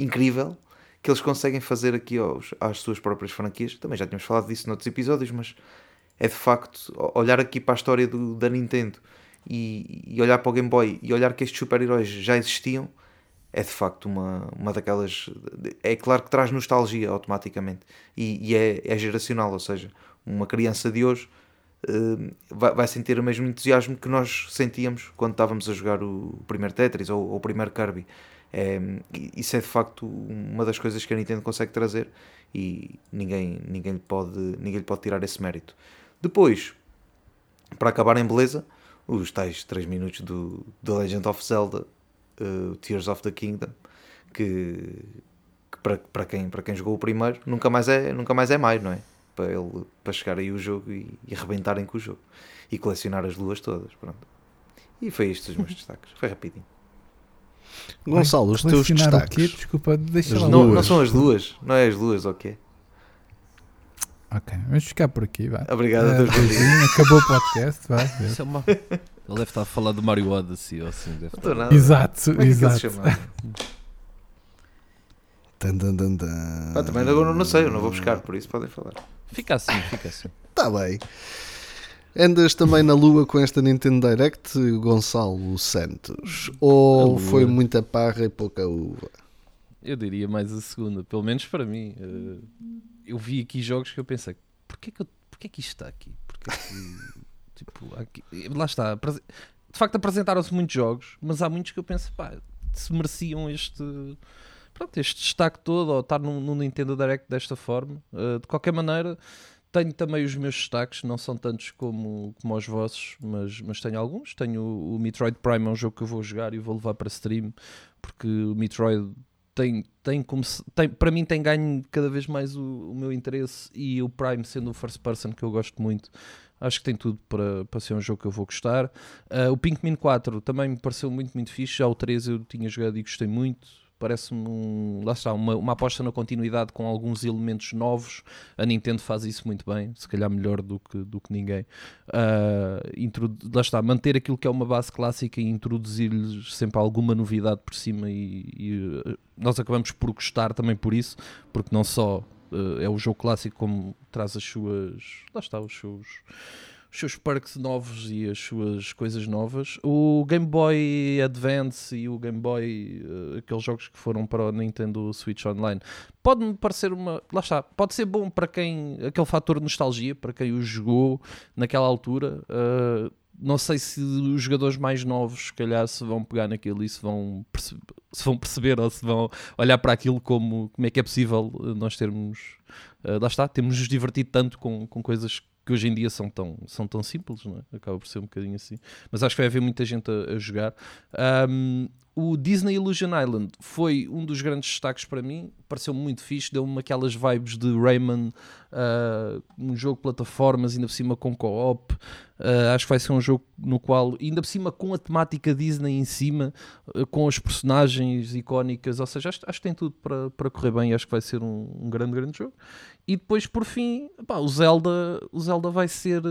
incrível 0.02 0.58
que 1.02 1.10
eles 1.10 1.22
conseguem 1.22 1.60
fazer 1.60 1.94
aqui 1.94 2.18
aos, 2.18 2.54
às 2.60 2.80
suas 2.80 3.00
próprias 3.00 3.32
franquias. 3.32 3.76
Também 3.76 3.98
já 3.98 4.06
tínhamos 4.06 4.26
falado 4.26 4.48
disso 4.48 4.68
noutros 4.68 4.88
episódios, 4.88 5.32
mas 5.32 5.56
é 6.20 6.28
de 6.28 6.34
facto 6.34 6.94
olhar 7.16 7.40
aqui 7.40 7.60
para 7.60 7.74
a 7.74 7.78
história 7.78 8.06
do, 8.06 8.36
da 8.36 8.50
Nintendo 8.50 9.00
e, 9.50 10.04
e, 10.08 10.22
olhar 10.22 10.40
para 10.40 10.50
o 10.50 10.54
Game 10.54 10.68
Boy 10.68 11.00
e 11.02 11.14
olhar 11.14 11.34
que 11.34 11.44
estes 11.44 11.58
super-heróis 11.58 12.08
já 12.08 12.36
existiam 12.38 12.90
é 13.54 13.62
de 13.62 13.70
facto 13.70 14.06
uma, 14.06 14.50
uma 14.58 14.74
daquelas. 14.74 15.30
É 15.82 15.96
claro 15.96 16.24
que 16.24 16.30
traz 16.30 16.52
nostalgia 16.52 17.10
automaticamente 17.10 17.80
e, 18.16 18.52
e 18.52 18.56
é, 18.56 18.82
é, 18.84 18.98
geracional, 18.98 19.52
ou 19.52 19.60
seja, 19.60 19.90
uma 20.26 20.46
criança 20.46 20.92
de 20.92 21.06
hoje 21.06 21.30
uh, 21.88 22.36
vai, 22.50 22.76
vai, 22.76 22.88
sentir 22.88 23.18
o 23.20 23.24
mesmo 23.24 23.48
entusiasmo 23.48 23.96
que 23.96 24.10
nós 24.10 24.48
sentíamos 24.50 25.12
quando 25.16 25.32
estávamos 25.32 25.70
a 25.70 25.74
jogar 25.74 26.04
o 26.04 26.44
primeiro 26.48 26.74
Tetris 26.74 27.10
ou, 27.10 27.30
ou 27.30 27.38
o 27.38 27.40
primeiro 27.40 27.72
Kirby. 27.72 28.06
É, 28.52 28.80
isso 29.36 29.56
é 29.56 29.60
de 29.60 29.66
facto 29.66 30.06
uma 30.06 30.66
das 30.66 30.78
coisas 30.80 31.06
que 31.06 31.14
a 31.14 31.18
Nintendo 31.18 31.42
consegue 31.42 31.72
trazer 31.72 32.10
e 32.54 33.00
ninguém, 33.12 33.60
ninguém, 33.68 33.94
lhe 33.94 34.00
pode, 34.00 34.38
ninguém 34.38 34.78
lhe 34.78 34.84
pode 34.84 35.02
tirar 35.02 35.24
esse 35.24 35.42
mérito. 35.42 35.76
Depois, 36.22 36.74
para 37.78 37.90
acabar 37.90 38.18
em 38.18 38.26
beleza, 38.26 38.66
os 39.08 39.32
tais 39.32 39.64
3 39.64 39.86
minutos 39.86 40.22
do 40.22 40.66
The 40.84 40.92
Legend 40.92 41.28
of 41.28 41.44
Zelda 41.44 41.86
uh, 42.42 42.76
Tears 42.78 43.08
of 43.08 43.22
the 43.22 43.32
Kingdom 43.32 43.70
que, 44.34 45.04
que, 45.72 45.78
para, 45.82 45.98
para, 45.98 46.26
quem, 46.26 46.50
para 46.50 46.62
quem 46.62 46.76
jogou 46.76 46.94
o 46.96 46.98
primeiro 46.98 47.40
nunca 47.46 47.70
mais 47.70 47.88
é, 47.88 48.12
nunca 48.14 48.34
mais 48.34 48.52
é 48.52 48.58
mais, 48.58 48.84
não 48.84 48.92
é? 48.92 49.00
Para, 49.36 49.52
ele, 49.52 49.86
para 50.04 50.14
chegar 50.14 50.38
aí 50.38 50.52
o 50.52 50.58
jogo 50.58 50.92
e, 50.92 51.08
e 51.28 51.34
arrebentarem 51.36 51.86
com 51.86 51.98
o 51.98 52.00
jogo 52.00 52.20
e 52.72 52.78
colecionar 52.78 53.24
as 53.24 53.38
luas 53.38 53.60
todas. 53.60 53.94
Pronto. 53.96 54.28
E 55.02 55.12
foi 55.12 55.28
isto 55.28 55.50
os 55.50 55.58
meus 55.58 55.74
destaques. 55.74 56.12
Foi 56.18 56.28
rapidinho. 56.28 56.66
Gonçalo, 58.06 58.52
os 58.52 58.64
teus 58.64 58.88
destaques. 58.88 59.52
Desculpa, 59.52 59.96
deixa 59.96 60.40
não, 60.48 60.66
não 60.68 60.84
são 60.84 61.00
as 61.00 61.12
duas, 61.12 61.56
não 61.62 61.76
é 61.76 61.88
as 61.88 61.96
duas, 61.96 62.26
ok? 62.26 62.58
Ok, 64.30 64.58
vamos 64.68 64.84
ficar 64.84 65.08
por 65.08 65.24
aqui, 65.24 65.48
vai. 65.48 65.66
Obrigado, 65.72 66.08
uh, 66.08 66.94
Acabou 66.94 67.18
o 67.18 67.28
podcast, 67.28 67.88
vai. 67.88 68.06
Isso 68.26 68.42
é 68.42 68.46
uma... 68.46 68.64
Ele 68.68 68.80
deve 69.28 69.44
estar 69.44 69.62
a 69.62 69.66
falar 69.66 69.92
do 69.94 70.04
Mario 70.04 70.30
Odyssey 70.30 70.82
ou 70.82 70.90
assim. 70.90 71.12
Deve 71.14 71.28
estar... 71.28 71.56
nada. 71.56 71.74
Exato, 71.74 72.22
Como 72.24 72.42
é 72.42 72.46
exato. 72.46 72.90
Dan, 75.60 75.76
dan, 75.76 75.96
dan, 75.96 76.16
dan. 76.16 76.74
Ah, 76.76 76.84
também 76.84 77.08
agora 77.08 77.34
não 77.34 77.46
sei, 77.46 77.66
eu 77.66 77.72
não 77.72 77.82
vou 77.82 77.90
buscar, 77.90 78.20
por 78.20 78.36
isso 78.36 78.48
podem 78.48 78.70
falar. 78.70 78.94
Fica 79.32 79.56
assim, 79.56 79.74
fica 79.90 80.08
assim. 80.08 80.30
Está 80.50 80.70
bem. 80.70 81.00
Andas 82.16 82.56
também 82.56 82.84
na 82.84 82.94
lua 82.94 83.26
com 83.26 83.40
esta 83.40 83.62
Nintendo 83.62 84.08
Direct, 84.08 84.60
Gonçalo 84.80 85.58
Santos? 85.58 86.52
Ou 86.60 87.18
foi 87.20 87.46
muita 87.46 87.82
parra 87.82 88.26
e 88.26 88.30
pouca 88.30 88.68
uva? 88.68 89.10
Eu 89.84 89.96
diria 89.96 90.28
mais 90.28 90.52
a 90.52 90.60
segunda, 90.62 91.04
pelo 91.04 91.24
menos 91.24 91.46
para 91.46 91.66
mim. 91.66 91.96
Uh, 92.00 92.42
eu 93.08 93.18
vi 93.18 93.42
aqui 93.42 93.62
jogos 93.62 93.92
que 93.92 94.00
eu 94.00 94.06
pensei, 94.06 94.36
porquê 94.68 94.92
que, 94.92 95.02
eu, 95.02 95.08
porquê 95.32 95.48
que 95.48 95.62
isto 95.62 95.70
está 95.70 95.88
aqui? 95.88 96.14
Porquê 96.28 96.52
que, 96.52 97.24
tipo, 97.56 97.96
aqui, 97.96 98.24
lá 98.50 98.66
está. 98.66 98.96
De 98.96 99.78
facto, 99.78 99.96
apresentaram-se 99.96 100.54
muitos 100.54 100.74
jogos, 100.74 101.18
mas 101.22 101.42
há 101.42 101.50
muitos 101.50 101.72
que 101.72 101.80
eu 101.80 101.84
penso, 101.84 102.12
pá, 102.14 102.38
se 102.74 102.92
mereciam 102.94 103.50
este, 103.50 103.84
pronto, 104.74 104.98
este 104.98 105.22
destaque 105.22 105.60
todo 105.60 105.90
ou 105.90 106.00
estar 106.02 106.20
no, 106.20 106.40
no 106.40 106.56
Nintendo 106.56 106.96
Direct 106.96 107.28
desta 107.30 107.56
forma. 107.56 108.04
Uh, 108.12 108.40
de 108.40 108.48
qualquer 108.48 108.74
maneira, 108.74 109.18
tenho 109.72 109.94
também 109.94 110.24
os 110.24 110.36
meus 110.36 110.56
destaques, 110.56 111.04
não 111.04 111.18
são 111.18 111.38
tantos 111.38 111.72
como, 111.72 112.34
como 112.42 112.56
os 112.56 112.68
vossos, 112.68 113.18
mas, 113.22 113.62
mas 113.62 113.80
tenho 113.80 114.00
alguns. 114.00 114.34
Tenho 114.34 114.62
o, 114.62 114.96
o 114.96 115.00
Metroid 115.00 115.38
Prime, 115.42 115.66
é 115.66 115.70
um 115.70 115.76
jogo 115.76 115.96
que 115.96 116.04
eu 116.04 116.08
vou 116.08 116.24
jogar 116.24 116.54
e 116.54 116.60
vou 116.60 116.76
levar 116.76 116.94
para 116.94 117.08
stream, 117.08 117.54
porque 118.02 118.28
o 118.28 118.56
Metroid 118.56 119.14
tem, 119.58 119.84
tem, 120.04 120.22
como 120.22 120.44
se, 120.44 120.64
tem 120.76 120.88
para 120.88 121.10
mim 121.10 121.26
tem 121.26 121.42
ganho 121.42 121.84
cada 121.90 122.10
vez 122.10 122.28
mais 122.28 122.56
o, 122.56 122.92
o, 122.92 122.96
meu 122.96 123.12
interesse 123.12 123.72
e 123.74 124.02
o 124.04 124.08
Prime 124.08 124.46
sendo 124.46 124.70
o 124.70 124.74
first 124.74 125.00
person 125.00 125.32
que 125.32 125.42
eu 125.42 125.50
gosto 125.50 125.82
muito 125.82 126.12
acho 126.62 126.78
que 126.78 126.86
tem 126.86 126.96
tudo 126.96 127.20
para, 127.28 127.66
para 127.66 127.80
ser 127.80 127.96
um 127.96 128.02
jogo 128.02 128.22
que 128.22 128.28
eu 128.28 128.32
vou 128.32 128.46
gostar. 128.46 128.86
Uh, 129.32 129.52
o 129.52 129.58
Pinkmin 129.58 129.96
4 129.96 130.42
também 130.42 130.70
me 130.70 130.78
pareceu 130.78 131.10
muito 131.10 131.34
muito 131.34 131.52
fixe 131.52 131.78
já 131.78 131.88
o 131.88 131.96
3 131.96 132.28
eu 132.28 132.46
tinha 132.46 132.70
jogado 132.70 132.98
e 132.98 133.02
gostei 133.02 133.28
muito 133.28 133.68
parece-me 134.00 134.48
um, 134.48 135.02
lá 135.04 135.14
está, 135.14 135.34
uma, 135.34 135.56
uma 135.56 135.74
aposta 135.74 136.04
na 136.04 136.12
continuidade 136.12 136.72
com 136.72 136.86
alguns 136.86 137.24
elementos 137.24 137.74
novos. 137.74 138.24
A 138.58 138.66
Nintendo 138.66 139.02
faz 139.02 139.24
isso 139.26 139.48
muito 139.48 139.66
bem, 139.66 139.94
se 139.96 140.08
calhar 140.08 140.30
melhor 140.30 140.62
do 140.62 140.80
que, 140.80 140.98
do 141.00 141.20
que 141.20 141.32
ninguém. 141.32 141.66
Uh, 142.10 143.50
lá 143.54 143.62
está, 143.62 143.82
manter 143.82 144.18
aquilo 144.18 144.38
que 144.38 144.48
é 144.48 144.50
uma 144.50 144.66
base 144.66 144.92
clássica 144.92 145.42
e 145.42 145.46
introduzir-lhes 145.46 146.54
sempre 146.56 146.80
alguma 146.80 147.14
novidade 147.16 147.62
por 147.66 147.74
cima 147.74 148.10
e, 148.10 148.50
e 148.58 149.02
uh, 149.06 149.18
nós 149.38 149.60
acabamos 149.60 149.92
por 149.92 150.12
gostar 150.12 150.54
também 150.54 150.76
por 150.76 150.94
isso, 150.94 151.16
porque 151.52 151.70
não 151.74 151.84
só 151.84 152.24
uh, 152.52 152.82
é 152.82 152.90
o 152.90 152.98
jogo 152.98 153.16
clássico 153.16 153.58
como 153.58 153.96
traz 154.12 154.36
as 154.36 154.44
suas, 154.44 155.24
lá 155.34 155.40
está, 155.40 155.60
os 155.60 155.78
seus 155.78 156.08
os 156.92 157.00
seus 157.00 157.16
perks 157.16 157.56
novos 157.58 158.10
e 158.10 158.30
as 158.30 158.40
suas 158.40 158.94
coisas 158.94 159.28
novas. 159.28 159.78
O 159.84 160.26
Game 160.28 160.46
Boy 160.46 161.22
Advance 161.24 161.96
e 161.96 162.08
o 162.10 162.18
Game 162.18 162.40
Boy, 162.40 163.02
uh, 163.04 163.38
aqueles 163.38 163.64
jogos 163.64 163.88
que 163.88 163.98
foram 163.98 164.26
para 164.26 164.44
o 164.44 164.52
Nintendo 164.52 165.14
Switch 165.14 165.46
Online, 165.46 165.82
pode-me 166.24 166.54
parecer 166.54 166.94
uma. 166.94 167.22
Lá 167.32 167.42
está, 167.42 167.62
pode 167.62 167.94
ser 167.94 168.06
bom 168.06 168.30
para 168.30 168.48
quem. 168.48 168.98
aquele 169.06 169.26
fator 169.26 169.60
nostalgia, 169.62 170.16
para 170.16 170.34
quem 170.34 170.52
o 170.52 170.62
jogou 170.62 171.22
naquela 171.56 171.86
altura. 171.86 172.44
Uh, 172.50 173.12
não 173.40 173.58
sei 173.58 173.78
se 173.78 174.02
os 174.02 174.42
jogadores 174.42 174.78
mais 174.78 175.04
novos, 175.04 175.48
se 175.48 175.54
calhar, 175.54 175.88
se 175.88 176.04
vão 176.04 176.24
pegar 176.24 176.48
naquilo 176.48 176.84
e 176.84 176.90
se 176.90 177.00
vão, 177.00 177.46
se 177.56 178.24
vão 178.24 178.36
perceber 178.36 178.80
ou 178.80 178.90
se 178.90 179.06
vão 179.06 179.30
olhar 179.58 179.78
para 179.78 179.94
aquilo 179.94 180.20
como, 180.20 180.70
como 180.70 180.88
é 180.88 180.90
que 180.90 181.00
é 181.00 181.04
possível 181.04 181.54
nós 181.76 181.96
termos. 181.96 182.40
Uh, 183.04 183.22
lá 183.22 183.28
está, 183.28 183.48
temos 183.48 183.78
nos 183.78 183.88
divertido 183.88 184.32
tanto 184.32 184.58
com, 184.58 184.88
com 184.88 185.04
coisas 185.04 185.40
que 185.68 185.74
hoje 185.74 185.90
em 185.90 185.94
dia 185.94 186.10
são 186.10 186.30
tão, 186.30 186.58
são 186.66 186.88
tão 186.88 187.04
simples, 187.04 187.44
não 187.44 187.58
é? 187.58 187.76
acaba 187.76 188.00
por 188.00 188.08
ser 188.08 188.20
um 188.20 188.24
bocadinho 188.24 188.56
assim. 188.56 188.78
Mas 189.12 189.22
acho 189.22 189.36
que 189.36 189.42
vai 189.42 189.48
haver 189.48 189.62
muita 189.62 189.84
gente 189.84 190.10
a, 190.10 190.36
a 190.36 190.40
jogar. 190.40 190.74
Um, 191.50 191.90
o 192.20 192.36
Disney 192.36 192.74
Illusion 192.74 193.12
Island 193.16 193.52
foi 193.60 194.08
um 194.10 194.26
dos 194.26 194.42
grandes 194.42 194.68
destaques 194.68 195.06
para 195.06 195.22
mim, 195.22 195.52
pareceu 195.70 195.94
muito 195.94 196.24
fixe, 196.24 196.52
deu-me 196.52 196.80
aquelas 196.80 197.14
vibes 197.14 197.60
de 197.60 197.72
Rayman, 197.80 198.34
uh, 198.72 199.44
um 199.56 199.76
jogo 199.76 199.98
de 199.98 200.02
plataformas, 200.02 200.74
ainda 200.74 200.88
por 200.88 200.94
cima 200.94 201.16
com 201.16 201.36
co-op. 201.36 201.94
Uh, 201.94 202.74
acho 202.74 202.86
que 202.86 202.90
vai 202.90 202.98
ser 202.98 203.12
um 203.12 203.22
jogo 203.22 203.46
no 203.56 203.80
qual, 203.80 204.18
ainda 204.20 204.42
por 204.42 204.48
cima 204.48 204.72
com 204.72 204.96
a 204.96 204.98
temática 204.98 205.54
Disney 205.54 206.00
em 206.00 206.06
cima, 206.06 206.52
uh, 206.88 207.06
com 207.06 207.28
as 207.28 207.38
personagens 207.38 208.34
icónicas, 208.34 209.00
ou 209.00 209.06
seja, 209.06 209.30
acho, 209.30 209.42
acho, 209.46 209.60
que 209.60 209.68
tem 209.68 209.76
tudo 209.76 209.92
para, 210.02 210.32
para 210.32 210.50
correr 210.50 210.72
bem. 210.72 210.96
Acho 210.96 211.06
que 211.06 211.12
vai 211.12 211.22
ser 211.22 211.44
um, 211.44 211.70
um 211.84 211.88
grande, 211.88 212.14
grande 212.14 212.36
jogo. 212.36 212.54
E 213.08 213.16
depois, 213.16 213.46
por 213.46 213.64
fim, 213.64 214.10
pá, 214.26 214.40
o, 214.40 214.48
Zelda, 214.48 215.22
o 215.32 215.40
Zelda 215.40 215.70
vai 215.70 215.88
ser. 215.88 216.24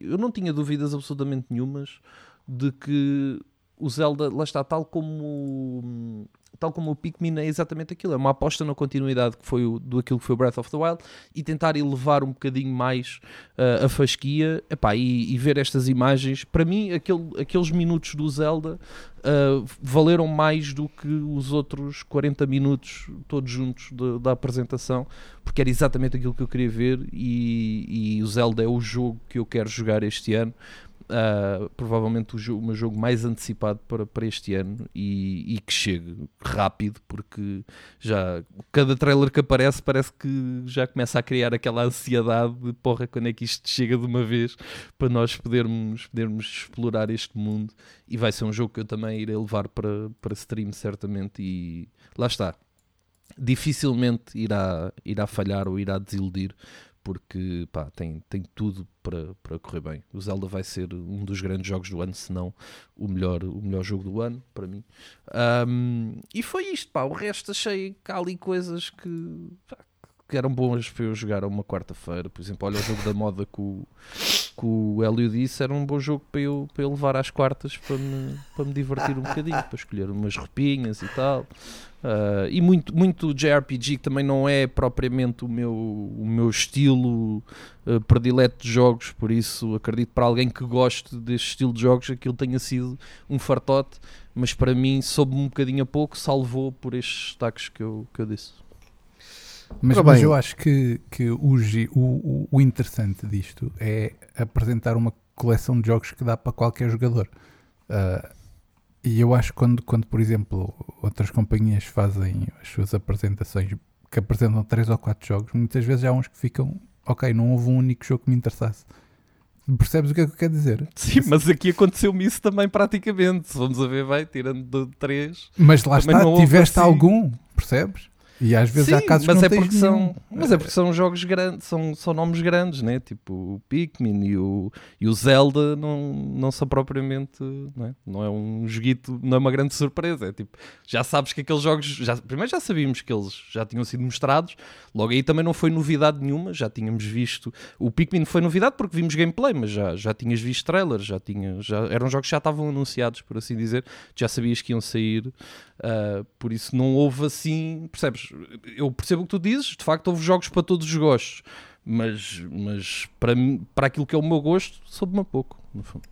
Eu 0.00 0.18
não 0.18 0.28
tinha 0.28 0.52
dúvidas 0.52 0.92
absolutamente 0.92 1.46
nenhumas 1.50 2.00
de 2.48 2.72
que 2.72 3.40
o 3.80 3.88
Zelda, 3.88 4.28
lá 4.32 4.44
está, 4.44 4.62
tal 4.62 4.84
como 4.84 6.28
tal 6.58 6.70
como 6.70 6.90
o 6.90 6.96
Pikmin 6.96 7.38
é 7.38 7.46
exatamente 7.46 7.94
aquilo, 7.94 8.12
é 8.12 8.16
uma 8.16 8.30
aposta 8.30 8.64
na 8.64 8.74
continuidade 8.74 9.36
que 9.36 9.46
foi 9.46 9.64
o, 9.64 9.78
do 9.78 9.98
aquilo 9.98 10.18
que 10.18 10.24
foi 10.24 10.34
o 10.34 10.36
Breath 10.36 10.58
of 10.58 10.70
the 10.70 10.76
Wild 10.76 10.98
e 11.34 11.42
tentar 11.42 11.74
elevar 11.74 12.22
um 12.22 12.28
bocadinho 12.28 12.72
mais 12.72 13.18
uh, 13.56 13.86
a 13.86 13.88
fasquia 13.88 14.62
epá, 14.68 14.94
e, 14.94 15.32
e, 15.32 15.38
ver 15.38 15.56
estas 15.56 15.88
imagens. 15.88 16.44
Para 16.44 16.64
mim, 16.64 16.92
aquele, 16.92 17.30
aqueles 17.40 17.70
minutos 17.70 18.14
do 18.14 18.28
Zelda 18.28 18.78
uh, 19.18 19.64
valeram 19.80 20.26
mais 20.26 20.74
do 20.74 20.86
que 20.86 21.08
os 21.08 21.50
outros 21.50 22.02
40 22.02 22.46
minutos 22.46 23.08
todos 23.26 23.50
juntos 23.50 23.90
de, 23.90 24.18
da 24.18 24.32
apresentação, 24.32 25.06
porque 25.42 25.62
era 25.62 25.70
exatamente 25.70 26.18
aquilo 26.18 26.34
que 26.34 26.42
eu 26.42 26.48
queria 26.48 26.68
ver 26.68 27.08
e, 27.10 28.16
e 28.18 28.22
o 28.22 28.26
Zelda 28.26 28.62
é 28.62 28.68
o 28.68 28.80
jogo 28.80 29.18
que 29.30 29.38
eu 29.38 29.46
quero 29.46 29.68
jogar 29.68 30.02
este 30.02 30.34
ano 30.34 30.52
uh, 31.10 31.68
provavelmente 31.70 32.36
o, 32.36 32.38
jogo, 32.38 32.62
o 32.62 32.66
meu 32.66 32.74
jogo 32.74 32.98
mais 32.98 33.24
antecipado 33.24 33.80
para, 33.86 34.06
para 34.06 34.26
este 34.26 34.54
ano 34.54 34.86
e, 34.94 35.56
e, 35.56 35.60
que 35.60 35.72
chegue 35.72 36.28
rápido, 36.42 37.00
porque 37.06 37.64
já 37.98 38.42
cada 38.72 38.96
trailer 38.96 39.30
que 39.30 39.40
aparece 39.40 39.82
parece 39.82 40.12
que 40.12 40.62
já 40.66 40.86
começa 40.86 41.18
a 41.18 41.22
criar 41.22 41.52
aquela 41.52 41.82
ansiedade 41.82 42.54
de 42.54 42.72
porra, 42.72 43.06
quando 43.06 43.28
é 43.28 43.32
que 43.32 43.44
isto 43.44 43.68
chega 43.68 43.96
de 43.96 44.06
uma 44.06 44.24
vez 44.24 44.56
para 44.98 45.08
nós 45.08 45.36
podermos, 45.36 46.06
podermos 46.06 46.46
explorar 46.46 47.10
este 47.10 47.36
mundo. 47.36 47.74
E 48.08 48.16
vai 48.16 48.32
ser 48.32 48.44
um 48.44 48.52
jogo 48.52 48.72
que 48.72 48.80
eu 48.80 48.84
também 48.84 49.20
irei 49.20 49.36
levar 49.36 49.68
para, 49.68 50.10
para 50.20 50.32
stream, 50.34 50.72
certamente. 50.72 51.42
E 51.42 51.88
lá 52.16 52.26
está. 52.26 52.54
Dificilmente 53.38 54.36
irá, 54.36 54.92
irá 55.04 55.26
falhar 55.26 55.68
ou 55.68 55.78
irá 55.78 55.98
desiludir, 55.98 56.54
porque 57.02 57.66
pá, 57.72 57.90
tem, 57.90 58.22
tem 58.28 58.42
tudo 58.54 58.86
para, 59.02 59.34
para 59.42 59.58
correr 59.58 59.80
bem. 59.80 60.04
O 60.12 60.20
Zelda 60.20 60.46
vai 60.46 60.62
ser 60.62 60.92
um 60.92 61.24
dos 61.24 61.40
grandes 61.40 61.66
jogos 61.66 61.90
do 61.90 62.00
ano, 62.00 62.14
se 62.14 62.32
não 62.32 62.54
o 62.96 63.08
melhor, 63.08 63.42
o 63.44 63.60
melhor 63.60 63.82
jogo 63.82 64.04
do 64.04 64.20
ano, 64.20 64.42
para 64.54 64.66
mim. 64.66 64.84
Um, 65.66 66.20
e 66.34 66.42
foi 66.42 66.64
isto, 66.66 66.90
pá. 66.92 67.04
O 67.04 67.12
resto 67.12 67.50
achei 67.50 67.96
cá 68.04 68.18
ali 68.18 68.36
coisas 68.36 68.90
que, 68.90 69.48
pá, 69.66 69.78
que 70.28 70.36
eram 70.36 70.54
boas 70.54 70.88
para 70.90 71.04
eu 71.04 71.14
jogar 71.14 71.44
uma 71.44 71.64
quarta-feira. 71.64 72.28
Por 72.28 72.40
exemplo, 72.40 72.68
olha 72.68 72.78
o 72.78 72.82
jogo 72.82 73.02
da 73.02 73.14
moda 73.14 73.46
que 73.46 73.60
o, 73.60 73.86
que 74.56 74.66
o 74.66 75.02
Hélio 75.02 75.28
disse, 75.28 75.62
era 75.62 75.72
um 75.72 75.84
bom 75.84 75.98
jogo 75.98 76.22
para 76.30 76.40
eu, 76.40 76.68
para 76.74 76.84
eu 76.84 76.90
levar 76.90 77.16
às 77.16 77.30
quartas 77.30 77.76
para 77.76 77.96
me, 77.96 78.38
para 78.54 78.64
me 78.64 78.72
divertir 78.72 79.16
um 79.16 79.22
bocadinho, 79.22 79.62
para 79.62 79.76
escolher 79.76 80.10
umas 80.10 80.36
roupinhas 80.36 81.02
e 81.02 81.08
tal. 81.08 81.46
Uh, 82.02 82.48
e 82.50 82.62
muito, 82.62 82.96
muito 82.96 83.34
JRPG 83.34 83.98
que 83.98 83.98
também 83.98 84.24
não 84.24 84.48
é 84.48 84.66
propriamente 84.66 85.44
o 85.44 85.48
meu, 85.48 85.70
o 85.70 86.24
meu 86.26 86.48
estilo 86.48 87.42
uh, 87.86 88.00
predileto 88.06 88.64
de 88.64 88.72
jogos, 88.72 89.12
por 89.12 89.30
isso 89.30 89.74
acredito 89.74 90.08
para 90.14 90.24
alguém 90.24 90.48
que 90.48 90.64
goste 90.64 91.14
deste 91.14 91.48
estilo 91.48 91.74
de 91.74 91.82
jogos 91.82 92.08
aquilo 92.08 92.32
tenha 92.32 92.58
sido 92.58 92.98
um 93.28 93.38
fartote, 93.38 94.00
mas 94.34 94.54
para 94.54 94.74
mim 94.74 95.02
soube 95.02 95.34
um 95.34 95.44
bocadinho 95.44 95.82
a 95.82 95.86
pouco, 95.86 96.16
salvou 96.16 96.72
por 96.72 96.94
estes 96.94 97.32
destaques 97.32 97.68
que 97.68 97.82
eu, 97.82 98.06
que 98.14 98.22
eu 98.22 98.26
disse. 98.26 98.54
Mas, 99.82 99.96
mas 99.98 100.22
eu 100.22 100.34
acho 100.34 100.56
que, 100.56 101.00
que 101.10 101.30
o, 101.30 101.56
o, 101.92 102.48
o 102.50 102.60
interessante 102.60 103.26
disto 103.26 103.72
é 103.78 104.12
apresentar 104.36 104.96
uma 104.96 105.12
coleção 105.34 105.80
de 105.80 105.86
jogos 105.86 106.12
que 106.12 106.22
dá 106.22 106.36
para 106.36 106.52
qualquer 106.52 106.90
jogador. 106.90 107.28
Uh, 107.88 108.28
e 109.02 109.20
eu 109.20 109.34
acho 109.34 109.52
que 109.52 109.56
quando, 109.56 109.82
quando, 109.82 110.06
por 110.06 110.20
exemplo, 110.20 110.74
outras 111.02 111.30
companhias 111.30 111.84
fazem 111.84 112.46
as 112.60 112.68
suas 112.68 112.92
apresentações 112.92 113.74
que 114.10 114.18
apresentam 114.18 114.62
3 114.62 114.90
ou 114.90 114.98
4 114.98 115.26
jogos, 115.26 115.52
muitas 115.54 115.84
vezes 115.84 116.04
há 116.04 116.12
uns 116.12 116.28
que 116.28 116.36
ficam, 116.36 116.78
ok, 117.06 117.32
não 117.32 117.52
houve 117.52 117.70
um 117.70 117.76
único 117.78 118.04
jogo 118.04 118.24
que 118.24 118.30
me 118.30 118.36
interessasse. 118.36 118.84
Percebes 119.78 120.10
o 120.10 120.14
que 120.14 120.22
é 120.22 120.26
que 120.26 120.32
eu 120.32 120.36
quero 120.36 120.52
dizer? 120.52 120.88
Sim, 120.96 121.20
mas 121.28 121.48
aqui 121.48 121.70
aconteceu-me 121.70 122.24
isso 122.24 122.42
também 122.42 122.68
praticamente. 122.68 123.56
Vamos 123.56 123.80
a 123.80 123.86
ver, 123.86 124.04
vai, 124.04 124.26
tirando 124.26 124.64
de 124.64 124.90
3. 124.96 125.50
Mas 125.56 125.84
lá 125.84 125.98
está, 125.98 126.20
tiveste 126.36 126.78
assim... 126.78 126.88
algum, 126.88 127.30
percebes? 127.54 128.09
E 128.40 128.56
às 128.56 128.70
vezes 128.70 128.88
Sim, 128.88 128.94
há 128.94 129.02
casos 129.02 129.26
mas 129.26 129.38
que 129.38 129.44
é 129.44 129.48
não 129.48 129.56
porque 129.58 129.76
são, 129.76 130.16
Mas 130.30 130.50
é 130.50 130.56
porque 130.56 130.72
são 130.72 130.92
jogos 130.92 131.22
grandes, 131.24 131.66
são, 131.66 131.94
são 131.94 132.14
nomes 132.14 132.40
grandes, 132.40 132.80
né? 132.80 132.98
Tipo 132.98 133.34
o 133.34 133.62
Pikmin 133.68 134.24
e 134.24 134.36
o, 134.38 134.72
e 134.98 135.06
o 135.06 135.12
Zelda 135.12 135.76
não, 135.76 136.12
não 136.14 136.50
são 136.50 136.66
propriamente. 136.66 137.42
Não 137.76 137.86
é? 137.86 137.94
não 138.06 138.24
é 138.24 138.30
um 138.30 138.66
joguito, 138.66 139.20
não 139.22 139.36
é 139.36 139.38
uma 139.38 139.50
grande 139.50 139.74
surpresa. 139.74 140.28
É 140.28 140.32
tipo, 140.32 140.56
já 140.86 141.04
sabes 141.04 141.32
que 141.32 141.42
aqueles 141.42 141.60
jogos. 141.60 141.84
Já, 141.84 142.16
primeiro 142.16 142.50
já 142.50 142.60
sabíamos 142.60 143.02
que 143.02 143.12
eles 143.12 143.32
já 143.50 143.66
tinham 143.66 143.84
sido 143.84 144.02
mostrados, 144.02 144.56
logo 144.94 145.12
aí 145.12 145.22
também 145.22 145.44
não 145.44 145.52
foi 145.52 145.70
novidade 145.70 146.18
nenhuma, 146.20 146.54
já 146.54 146.70
tínhamos 146.70 147.04
visto. 147.04 147.52
O 147.78 147.90
Pikmin 147.90 148.24
foi 148.24 148.40
novidade 148.40 148.74
porque 148.78 148.96
vimos 148.96 149.14
gameplay, 149.14 149.52
mas 149.52 149.70
já, 149.70 149.94
já 149.96 150.14
tinhas 150.14 150.40
visto 150.40 150.64
trailers, 150.64 151.04
já 151.04 151.20
tinha, 151.20 151.60
já, 151.60 151.80
eram 151.86 152.08
jogos 152.08 152.26
que 152.26 152.30
já 152.30 152.38
estavam 152.38 152.70
anunciados, 152.70 153.20
por 153.20 153.36
assim 153.36 153.56
dizer, 153.56 153.84
já 154.16 154.28
sabias 154.28 154.62
que 154.62 154.72
iam 154.72 154.80
sair. 154.80 155.30
Uh, 155.80 156.24
por 156.38 156.52
isso 156.52 156.76
não 156.76 156.94
houve 156.94 157.24
assim, 157.24 157.88
percebes? 157.90 158.28
Eu 158.76 158.92
percebo 158.92 159.22
o 159.22 159.24
que 159.24 159.30
tu 159.30 159.38
dizes, 159.38 159.76
de 159.76 159.82
facto 159.82 160.08
houve 160.08 160.22
jogos 160.22 160.48
para 160.48 160.62
todos 160.62 160.86
os 160.86 160.94
gostos, 160.94 161.42
mas, 161.84 162.44
mas 162.50 163.08
para, 163.18 163.34
para 163.74 163.86
aquilo 163.86 164.06
que 164.06 164.14
é 164.14 164.18
o 164.18 164.22
meu 164.22 164.42
gosto, 164.42 164.78
soube-me 164.84 165.24
pouco, 165.24 165.58
no 165.74 165.82
fundo. 165.82 166.04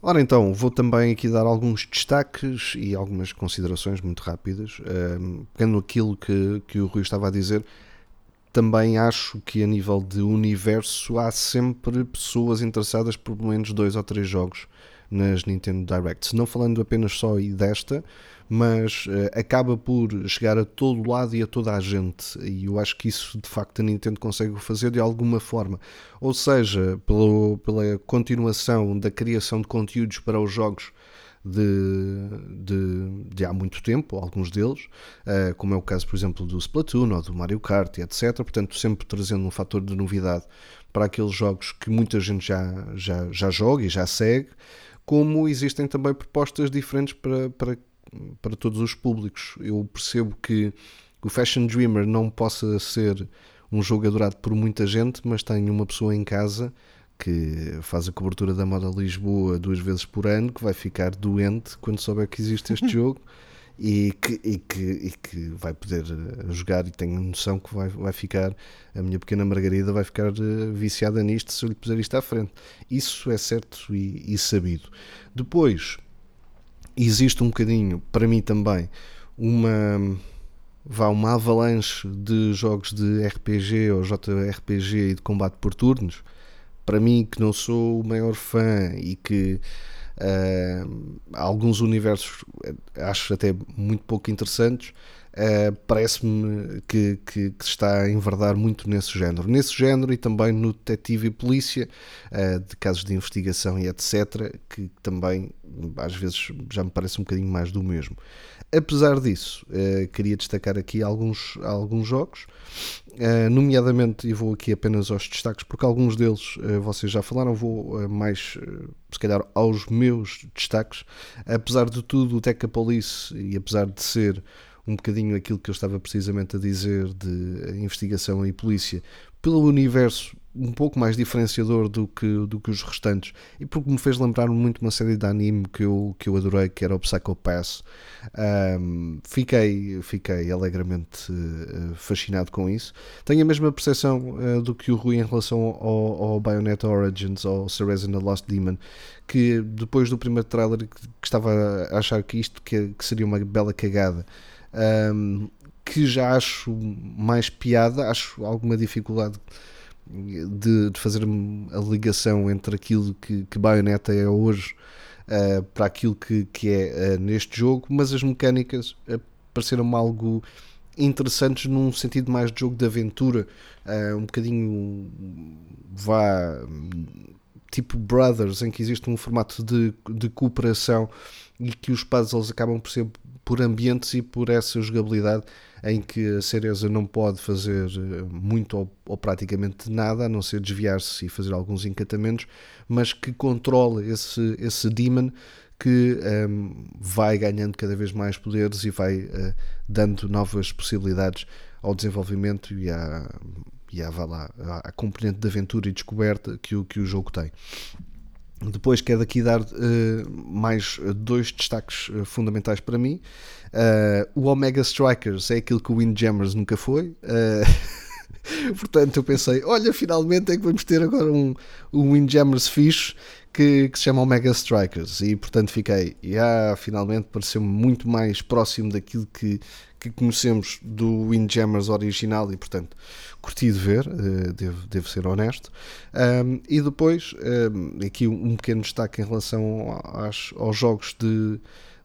Ora 0.00 0.20
então, 0.20 0.54
vou 0.54 0.70
também 0.70 1.10
aqui 1.10 1.28
dar 1.28 1.44
alguns 1.44 1.84
destaques 1.84 2.74
e 2.76 2.94
algumas 2.94 3.32
considerações 3.32 4.00
muito 4.00 4.20
rápidas. 4.20 4.80
Um, 5.20 5.44
pegando 5.52 5.78
aquilo 5.78 6.16
que, 6.16 6.62
que 6.68 6.78
o 6.78 6.86
Rui 6.86 7.02
estava 7.02 7.26
a 7.26 7.30
dizer, 7.32 7.64
também 8.52 8.96
acho 8.96 9.40
que 9.40 9.60
a 9.60 9.66
nível 9.66 10.00
de 10.00 10.20
universo 10.20 11.18
há 11.18 11.32
sempre 11.32 12.04
pessoas 12.04 12.62
interessadas 12.62 13.16
por 13.16 13.36
pelo 13.36 13.48
menos 13.48 13.72
dois 13.72 13.96
ou 13.96 14.02
três 14.04 14.28
jogos 14.28 14.68
nas 15.10 15.44
Nintendo 15.44 15.84
Directs. 15.84 16.32
Não 16.32 16.46
falando 16.46 16.80
apenas 16.80 17.12
só 17.12 17.36
desta, 17.36 18.04
mas 18.48 19.06
uh, 19.06 19.38
acaba 19.38 19.76
por 19.76 20.10
chegar 20.26 20.56
a 20.58 20.64
todo 20.64 21.08
lado 21.08 21.36
e 21.36 21.42
a 21.42 21.46
toda 21.46 21.74
a 21.74 21.80
gente. 21.80 22.38
E 22.40 22.64
eu 22.64 22.78
acho 22.78 22.96
que 22.96 23.08
isso 23.08 23.38
de 23.40 23.48
facto 23.48 23.80
a 23.80 23.82
Nintendo 23.82 24.18
consegue 24.18 24.58
fazer 24.60 24.90
de 24.90 25.00
alguma 25.00 25.38
forma. 25.38 25.78
Ou 26.20 26.32
seja, 26.32 26.98
pelo, 27.06 27.58
pela 27.58 27.98
continuação 27.98 28.98
da 28.98 29.10
criação 29.10 29.60
de 29.60 29.68
conteúdos 29.68 30.18
para 30.18 30.40
os 30.40 30.52
jogos. 30.52 30.92
De, 31.44 32.28
de, 32.62 33.24
de, 33.34 33.44
há 33.44 33.52
muito 33.54 33.80
tempo, 33.82 34.16
alguns 34.16 34.50
deles, 34.50 34.86
uh, 35.24 35.54
como 35.54 35.72
é 35.72 35.76
o 35.76 35.80
caso, 35.80 36.06
por 36.06 36.16
exemplo, 36.16 36.44
do 36.44 36.58
Splatoon 36.58 37.14
ou 37.14 37.22
do 37.22 37.32
Mario 37.32 37.60
Kart, 37.60 37.96
etc. 37.98 38.34
Portanto, 38.34 38.76
sempre 38.76 39.06
trazendo 39.06 39.46
um 39.46 39.50
fator 39.50 39.80
de 39.80 39.94
novidade 39.94 40.44
para 40.92 41.06
aqueles 41.06 41.32
jogos 41.32 41.72
que 41.72 41.88
muita 41.88 42.18
gente 42.20 42.46
já, 42.46 42.86
já, 42.96 43.30
já 43.30 43.50
joga 43.50 43.84
e 43.84 43.88
já 43.88 44.06
segue, 44.06 44.48
como 45.08 45.48
existem 45.48 45.86
também 45.86 46.12
propostas 46.12 46.70
diferentes 46.70 47.14
para, 47.14 47.48
para, 47.48 47.78
para 48.42 48.54
todos 48.54 48.78
os 48.78 48.94
públicos. 48.94 49.54
Eu 49.58 49.88
percebo 49.90 50.36
que 50.42 50.70
o 51.24 51.30
Fashion 51.30 51.66
Dreamer 51.66 52.06
não 52.06 52.28
possa 52.28 52.78
ser 52.78 53.26
um 53.72 53.80
jogo 53.80 54.06
adorado 54.06 54.36
por 54.36 54.54
muita 54.54 54.86
gente, 54.86 55.26
mas 55.26 55.42
tenho 55.42 55.72
uma 55.72 55.86
pessoa 55.86 56.14
em 56.14 56.22
casa 56.22 56.70
que 57.18 57.78
faz 57.80 58.06
a 58.06 58.12
cobertura 58.12 58.52
da 58.52 58.66
moda 58.66 58.90
Lisboa 58.94 59.58
duas 59.58 59.78
vezes 59.78 60.04
por 60.04 60.26
ano, 60.26 60.52
que 60.52 60.62
vai 60.62 60.74
ficar 60.74 61.14
doente 61.14 61.78
quando 61.78 61.98
souber 62.00 62.28
que 62.28 62.42
existe 62.42 62.74
este 62.74 62.88
jogo 62.92 63.18
e 63.78 64.12
que, 64.20 64.40
e, 64.42 64.58
que, 64.58 64.80
e 64.80 65.10
que 65.22 65.48
vai 65.50 65.72
poder 65.72 66.04
eh, 66.04 66.52
jogar 66.52 66.86
e 66.86 66.90
tenho 66.90 67.20
noção 67.20 67.58
que 67.58 67.72
vai, 67.72 67.88
vai 67.88 68.12
ficar, 68.12 68.54
a 68.94 69.02
minha 69.02 69.18
pequena 69.18 69.44
Margarida 69.44 69.92
vai 69.92 70.02
ficar 70.02 70.28
eh, 70.28 70.72
viciada 70.72 71.22
nisto 71.22 71.52
se 71.52 71.64
eu 71.64 71.68
lhe 71.68 71.74
puser 71.76 71.98
isto 71.98 72.16
à 72.16 72.22
frente. 72.22 72.52
Isso 72.90 73.30
é 73.30 73.38
certo 73.38 73.94
e, 73.94 74.34
e 74.34 74.36
sabido. 74.36 74.90
Depois, 75.34 75.96
existe 76.96 77.42
um 77.44 77.48
bocadinho, 77.48 78.02
para 78.10 78.26
mim 78.26 78.40
também, 78.42 78.90
uma 79.36 80.18
vá 80.84 81.08
uma 81.08 81.34
avalanche 81.34 82.08
de 82.08 82.54
jogos 82.54 82.92
de 82.92 83.26
RPG 83.26 83.90
ou 83.92 84.02
JRPG 84.02 85.10
e 85.10 85.14
de 85.14 85.22
combate 85.22 85.54
por 85.60 85.74
turnos. 85.74 86.24
Para 86.86 86.98
mim, 86.98 87.28
que 87.30 87.40
não 87.40 87.52
sou 87.52 88.00
o 88.00 88.04
maior 88.04 88.34
fã 88.34 88.92
e 88.96 89.14
que 89.14 89.60
alguns 91.32 91.80
universos 91.80 92.44
eh, 92.64 92.74
acho 93.02 93.34
até 93.34 93.54
muito 93.76 94.02
pouco 94.04 94.30
interessantes. 94.30 94.92
Uh, 95.38 95.76
Parece-me 95.86 96.80
que, 96.88 97.20
que, 97.24 97.50
que, 97.50 97.64
se 97.64 97.70
está 97.70 98.02
a 98.02 98.10
enverdar 98.10 98.56
muito 98.56 98.90
nesse 98.90 99.16
género. 99.16 99.48
Nesse 99.48 99.72
género 99.72 100.12
e 100.12 100.16
também 100.16 100.50
no 100.50 100.72
detetive 100.72 101.28
e 101.28 101.30
polícia, 101.30 101.88
uh, 102.32 102.58
de 102.58 102.76
casos 102.76 103.04
de 103.04 103.14
investigação 103.14 103.78
e 103.78 103.86
etc., 103.86 104.58
que 104.68 104.90
também 105.00 105.50
às 105.96 106.14
vezes 106.14 106.50
já 106.72 106.82
me 106.82 106.90
parece 106.90 107.20
um 107.20 107.24
bocadinho 107.24 107.48
mais 107.48 107.70
do 107.70 107.82
mesmo. 107.82 108.16
Apesar 108.74 109.18
disso, 109.18 109.64
uh, 109.70 110.08
queria 110.08 110.36
destacar 110.36 110.76
aqui 110.76 111.02
alguns, 111.02 111.56
alguns 111.62 112.06
jogos, 112.06 112.46
uh, 113.12 113.48
nomeadamente, 113.50 114.28
e 114.28 114.32
vou 114.34 114.52
aqui 114.52 114.72
apenas 114.72 115.10
aos 115.10 115.26
destaques, 115.26 115.64
porque 115.64 115.86
alguns 115.86 116.16
deles 116.16 116.56
uh, 116.58 116.80
vocês 116.80 117.10
já 117.10 117.22
falaram, 117.22 117.54
vou 117.54 118.06
mais, 118.08 118.58
se 119.10 119.18
calhar, 119.18 119.42
aos 119.54 119.86
meus 119.86 120.46
destaques. 120.54 121.04
Apesar 121.46 121.88
de 121.88 122.02
tudo, 122.02 122.36
o 122.36 122.40
Decapolis, 122.40 123.32
e 123.34 123.56
apesar 123.56 123.86
de 123.86 124.02
ser 124.02 124.42
um 124.90 124.96
bocadinho 124.96 125.36
aquilo 125.36 125.58
que 125.58 125.70
eu 125.70 125.72
estava 125.72 125.98
precisamente 126.00 126.56
a 126.56 126.58
dizer 126.58 127.12
de 127.14 127.78
investigação 127.78 128.46
e 128.46 128.52
polícia, 128.52 129.02
pelo 129.40 129.60
universo 129.60 130.36
um 130.58 130.72
pouco 130.72 130.98
mais 130.98 131.16
diferenciador 131.16 131.88
do 131.88 132.08
que, 132.08 132.46
do 132.46 132.58
que 132.58 132.70
os 132.70 132.82
restantes. 132.82 133.32
E 133.60 133.66
porque 133.66 133.90
me 133.90 133.98
fez 133.98 134.18
lembrar 134.18 134.48
muito 134.48 134.80
uma 134.80 134.90
série 134.90 135.16
de 135.16 135.24
anime 135.24 135.66
que 135.72 135.84
eu, 135.84 136.16
que 136.18 136.28
eu 136.28 136.36
adorei 136.36 136.68
que 136.68 136.84
era 136.84 136.94
o 136.94 136.98
Psycho 136.98 137.36
Pass 137.36 137.84
um, 138.80 139.20
fiquei, 139.24 140.00
fiquei 140.02 140.50
alegremente 140.50 141.30
uh, 141.30 141.94
fascinado 141.94 142.50
com 142.50 142.68
isso. 142.68 142.92
Tenho 143.24 143.42
a 143.42 143.44
mesma 143.44 143.70
percepção 143.70 144.30
uh, 144.30 144.62
do 144.62 144.74
que 144.74 144.90
o 144.90 144.96
Rui 144.96 145.16
em 145.16 145.24
relação 145.24 145.60
ao, 145.60 146.22
ao 146.22 146.40
Bayonetta 146.40 146.88
Origins 146.88 147.44
and 147.46 148.12
the 148.12 148.18
Lost 148.18 148.44
Demon 148.48 148.76
que 149.26 149.60
depois 149.60 150.08
do 150.08 150.18
primeiro 150.18 150.48
trailer 150.48 150.78
que, 150.78 150.86
que 150.88 151.26
estava 151.26 151.52
a 151.90 151.98
achar 151.98 152.22
que 152.22 152.38
isto 152.38 152.62
que, 152.62 152.94
que 152.98 153.04
seria 153.04 153.26
uma 153.26 153.38
bela 153.38 153.72
cagada 153.72 154.24
um, 154.74 155.48
que 155.84 156.06
já 156.06 156.36
acho 156.36 156.70
mais 157.16 157.48
piada, 157.48 158.10
acho 158.10 158.44
alguma 158.44 158.76
dificuldade 158.76 159.38
de, 160.06 160.90
de, 160.90 161.00
fazer 161.00 161.22
a 161.22 161.78
ligação 161.78 162.50
entre 162.50 162.74
aquilo 162.74 163.14
que, 163.14 163.44
que 163.44 163.58
Bayonetta 163.58 164.12
é 164.12 164.26
hoje 164.26 164.74
uh, 165.26 165.62
para 165.74 165.86
aquilo 165.86 166.14
que, 166.14 166.46
que 166.52 166.68
é 166.70 167.16
uh, 167.16 167.20
neste 167.20 167.58
jogo, 167.58 167.86
mas 167.88 168.12
as 168.12 168.22
mecânicas 168.22 168.96
pareceram-me 169.52 169.94
algo 169.94 170.42
interessantes 170.96 171.70
num 171.70 171.92
sentido 171.92 172.30
mais 172.30 172.50
de 172.50 172.60
jogo 172.60 172.76
de 172.76 172.84
aventura, 172.84 173.46
uh, 173.86 174.16
um 174.16 174.22
bocadinho 174.26 175.10
vá 175.92 176.60
tipo 177.70 177.98
Brothers, 177.98 178.62
em 178.62 178.70
que 178.70 178.82
existe 178.82 179.08
um 179.10 179.16
formato 179.16 179.62
de, 179.62 179.92
de 180.10 180.28
cooperação 180.30 181.08
e 181.58 181.72
que 181.72 181.92
os 181.92 182.04
puzzles 182.04 182.50
acabam 182.50 182.80
por 182.80 182.90
ser 182.90 183.06
por 183.44 183.62
ambientes 183.62 184.12
e 184.12 184.20
por 184.20 184.50
essa 184.50 184.78
jogabilidade 184.82 185.42
em 185.82 186.02
que 186.02 186.36
a 186.36 186.42
Cereza 186.42 186.86
não 186.86 187.06
pode 187.06 187.40
fazer 187.40 187.88
eh, 187.88 188.22
muito 188.30 188.76
ou, 188.76 188.92
ou 189.06 189.16
praticamente 189.16 189.90
nada, 189.90 190.26
a 190.26 190.28
não 190.28 190.42
ser 190.42 190.60
desviar-se 190.60 191.24
e 191.24 191.28
fazer 191.30 191.54
alguns 191.54 191.86
encantamentos, 191.86 192.46
mas 192.86 193.14
que 193.14 193.32
controla 193.32 194.04
esse, 194.04 194.54
esse 194.58 194.90
demon 194.90 195.30
que 195.78 195.88
um, 195.88 196.26
ehm, 196.26 196.90
vai 197.00 197.38
ganhando 197.38 197.74
cada 197.76 197.96
vez 197.96 198.12
mais 198.12 198.36
poderes 198.36 198.84
e 198.84 198.90
vai 198.90 199.20
uh, 199.20 199.54
dando 199.88 200.28
novas 200.28 200.70
possibilidades 200.70 201.46
ao 201.80 201.94
desenvolvimento 201.94 202.74
e 202.74 202.90
à, 202.90 203.30
e 203.92 204.02
à, 204.02 204.10
lá, 204.10 204.50
à 204.84 204.92
componente 204.92 205.38
de 205.38 205.48
aventura 205.48 205.88
e 205.88 205.92
descoberta 205.92 206.58
que 206.60 206.74
o, 206.74 206.84
que 206.84 207.00
o 207.00 207.06
jogo 207.06 207.30
tem. 207.30 207.50
Depois 208.60 209.00
quero 209.00 209.22
aqui 209.22 209.42
dar 209.42 209.60
uh, 209.60 209.66
mais 210.30 210.98
dois 211.14 211.52
destaques 211.52 212.08
uh, 212.08 212.24
fundamentais 212.24 212.80
para 212.80 212.98
mim. 212.98 213.20
Uh, 213.66 214.28
o 214.34 214.46
Omega 214.46 214.80
Strikers 214.80 215.50
é 215.50 215.56
aquilo 215.56 215.80
que 215.80 215.92
o 215.92 215.96
Windjammers 215.96 216.54
nunca 216.54 216.76
foi. 216.76 217.14
portanto, 218.78 219.16
eu 219.18 219.22
pensei: 219.22 219.62
olha, 219.64 219.92
finalmente 219.92 220.50
é 220.50 220.56
que 220.56 220.62
vamos 220.62 220.82
ter 220.82 221.02
agora 221.02 221.30
um, 221.30 221.54
um 221.92 222.12
Windjammers 222.12 222.66
fixe 222.66 223.14
que, 223.52 223.88
que, 223.88 223.98
se 223.98 224.04
chama 224.04 224.22
Omega 224.22 224.50
Strikers. 224.50 225.20
E 225.20 225.36
portanto 225.36 225.70
fiquei, 225.70 226.16
ah, 226.38 226.74
finalmente 226.76 227.28
pareceu-me 227.30 227.68
muito 227.68 228.08
mais 228.08 228.42
próximo 228.42 228.90
daquilo 228.90 229.26
que, 229.26 229.60
que 230.00 230.10
conhecemos 230.10 230.78
do 230.82 231.28
Windjammers 231.28 231.88
original 231.88 232.50
e 232.52 232.56
portanto 232.56 232.96
curti 233.40 233.72
de 233.72 233.78
ver, 233.78 234.06
uh, 234.06 234.52
devo, 234.52 234.86
devo 234.88 235.08
ser 235.08 235.26
honesto. 235.26 235.70
Um, 236.14 236.60
e 236.68 236.80
depois, 236.80 237.34
um, 237.72 238.04
aqui 238.04 238.26
um 238.26 238.56
pequeno 238.56 238.82
destaque 238.82 239.22
em 239.22 239.24
relação 239.24 240.00
aos, 240.02 240.52
jogos 240.76 241.14
de 241.18 241.60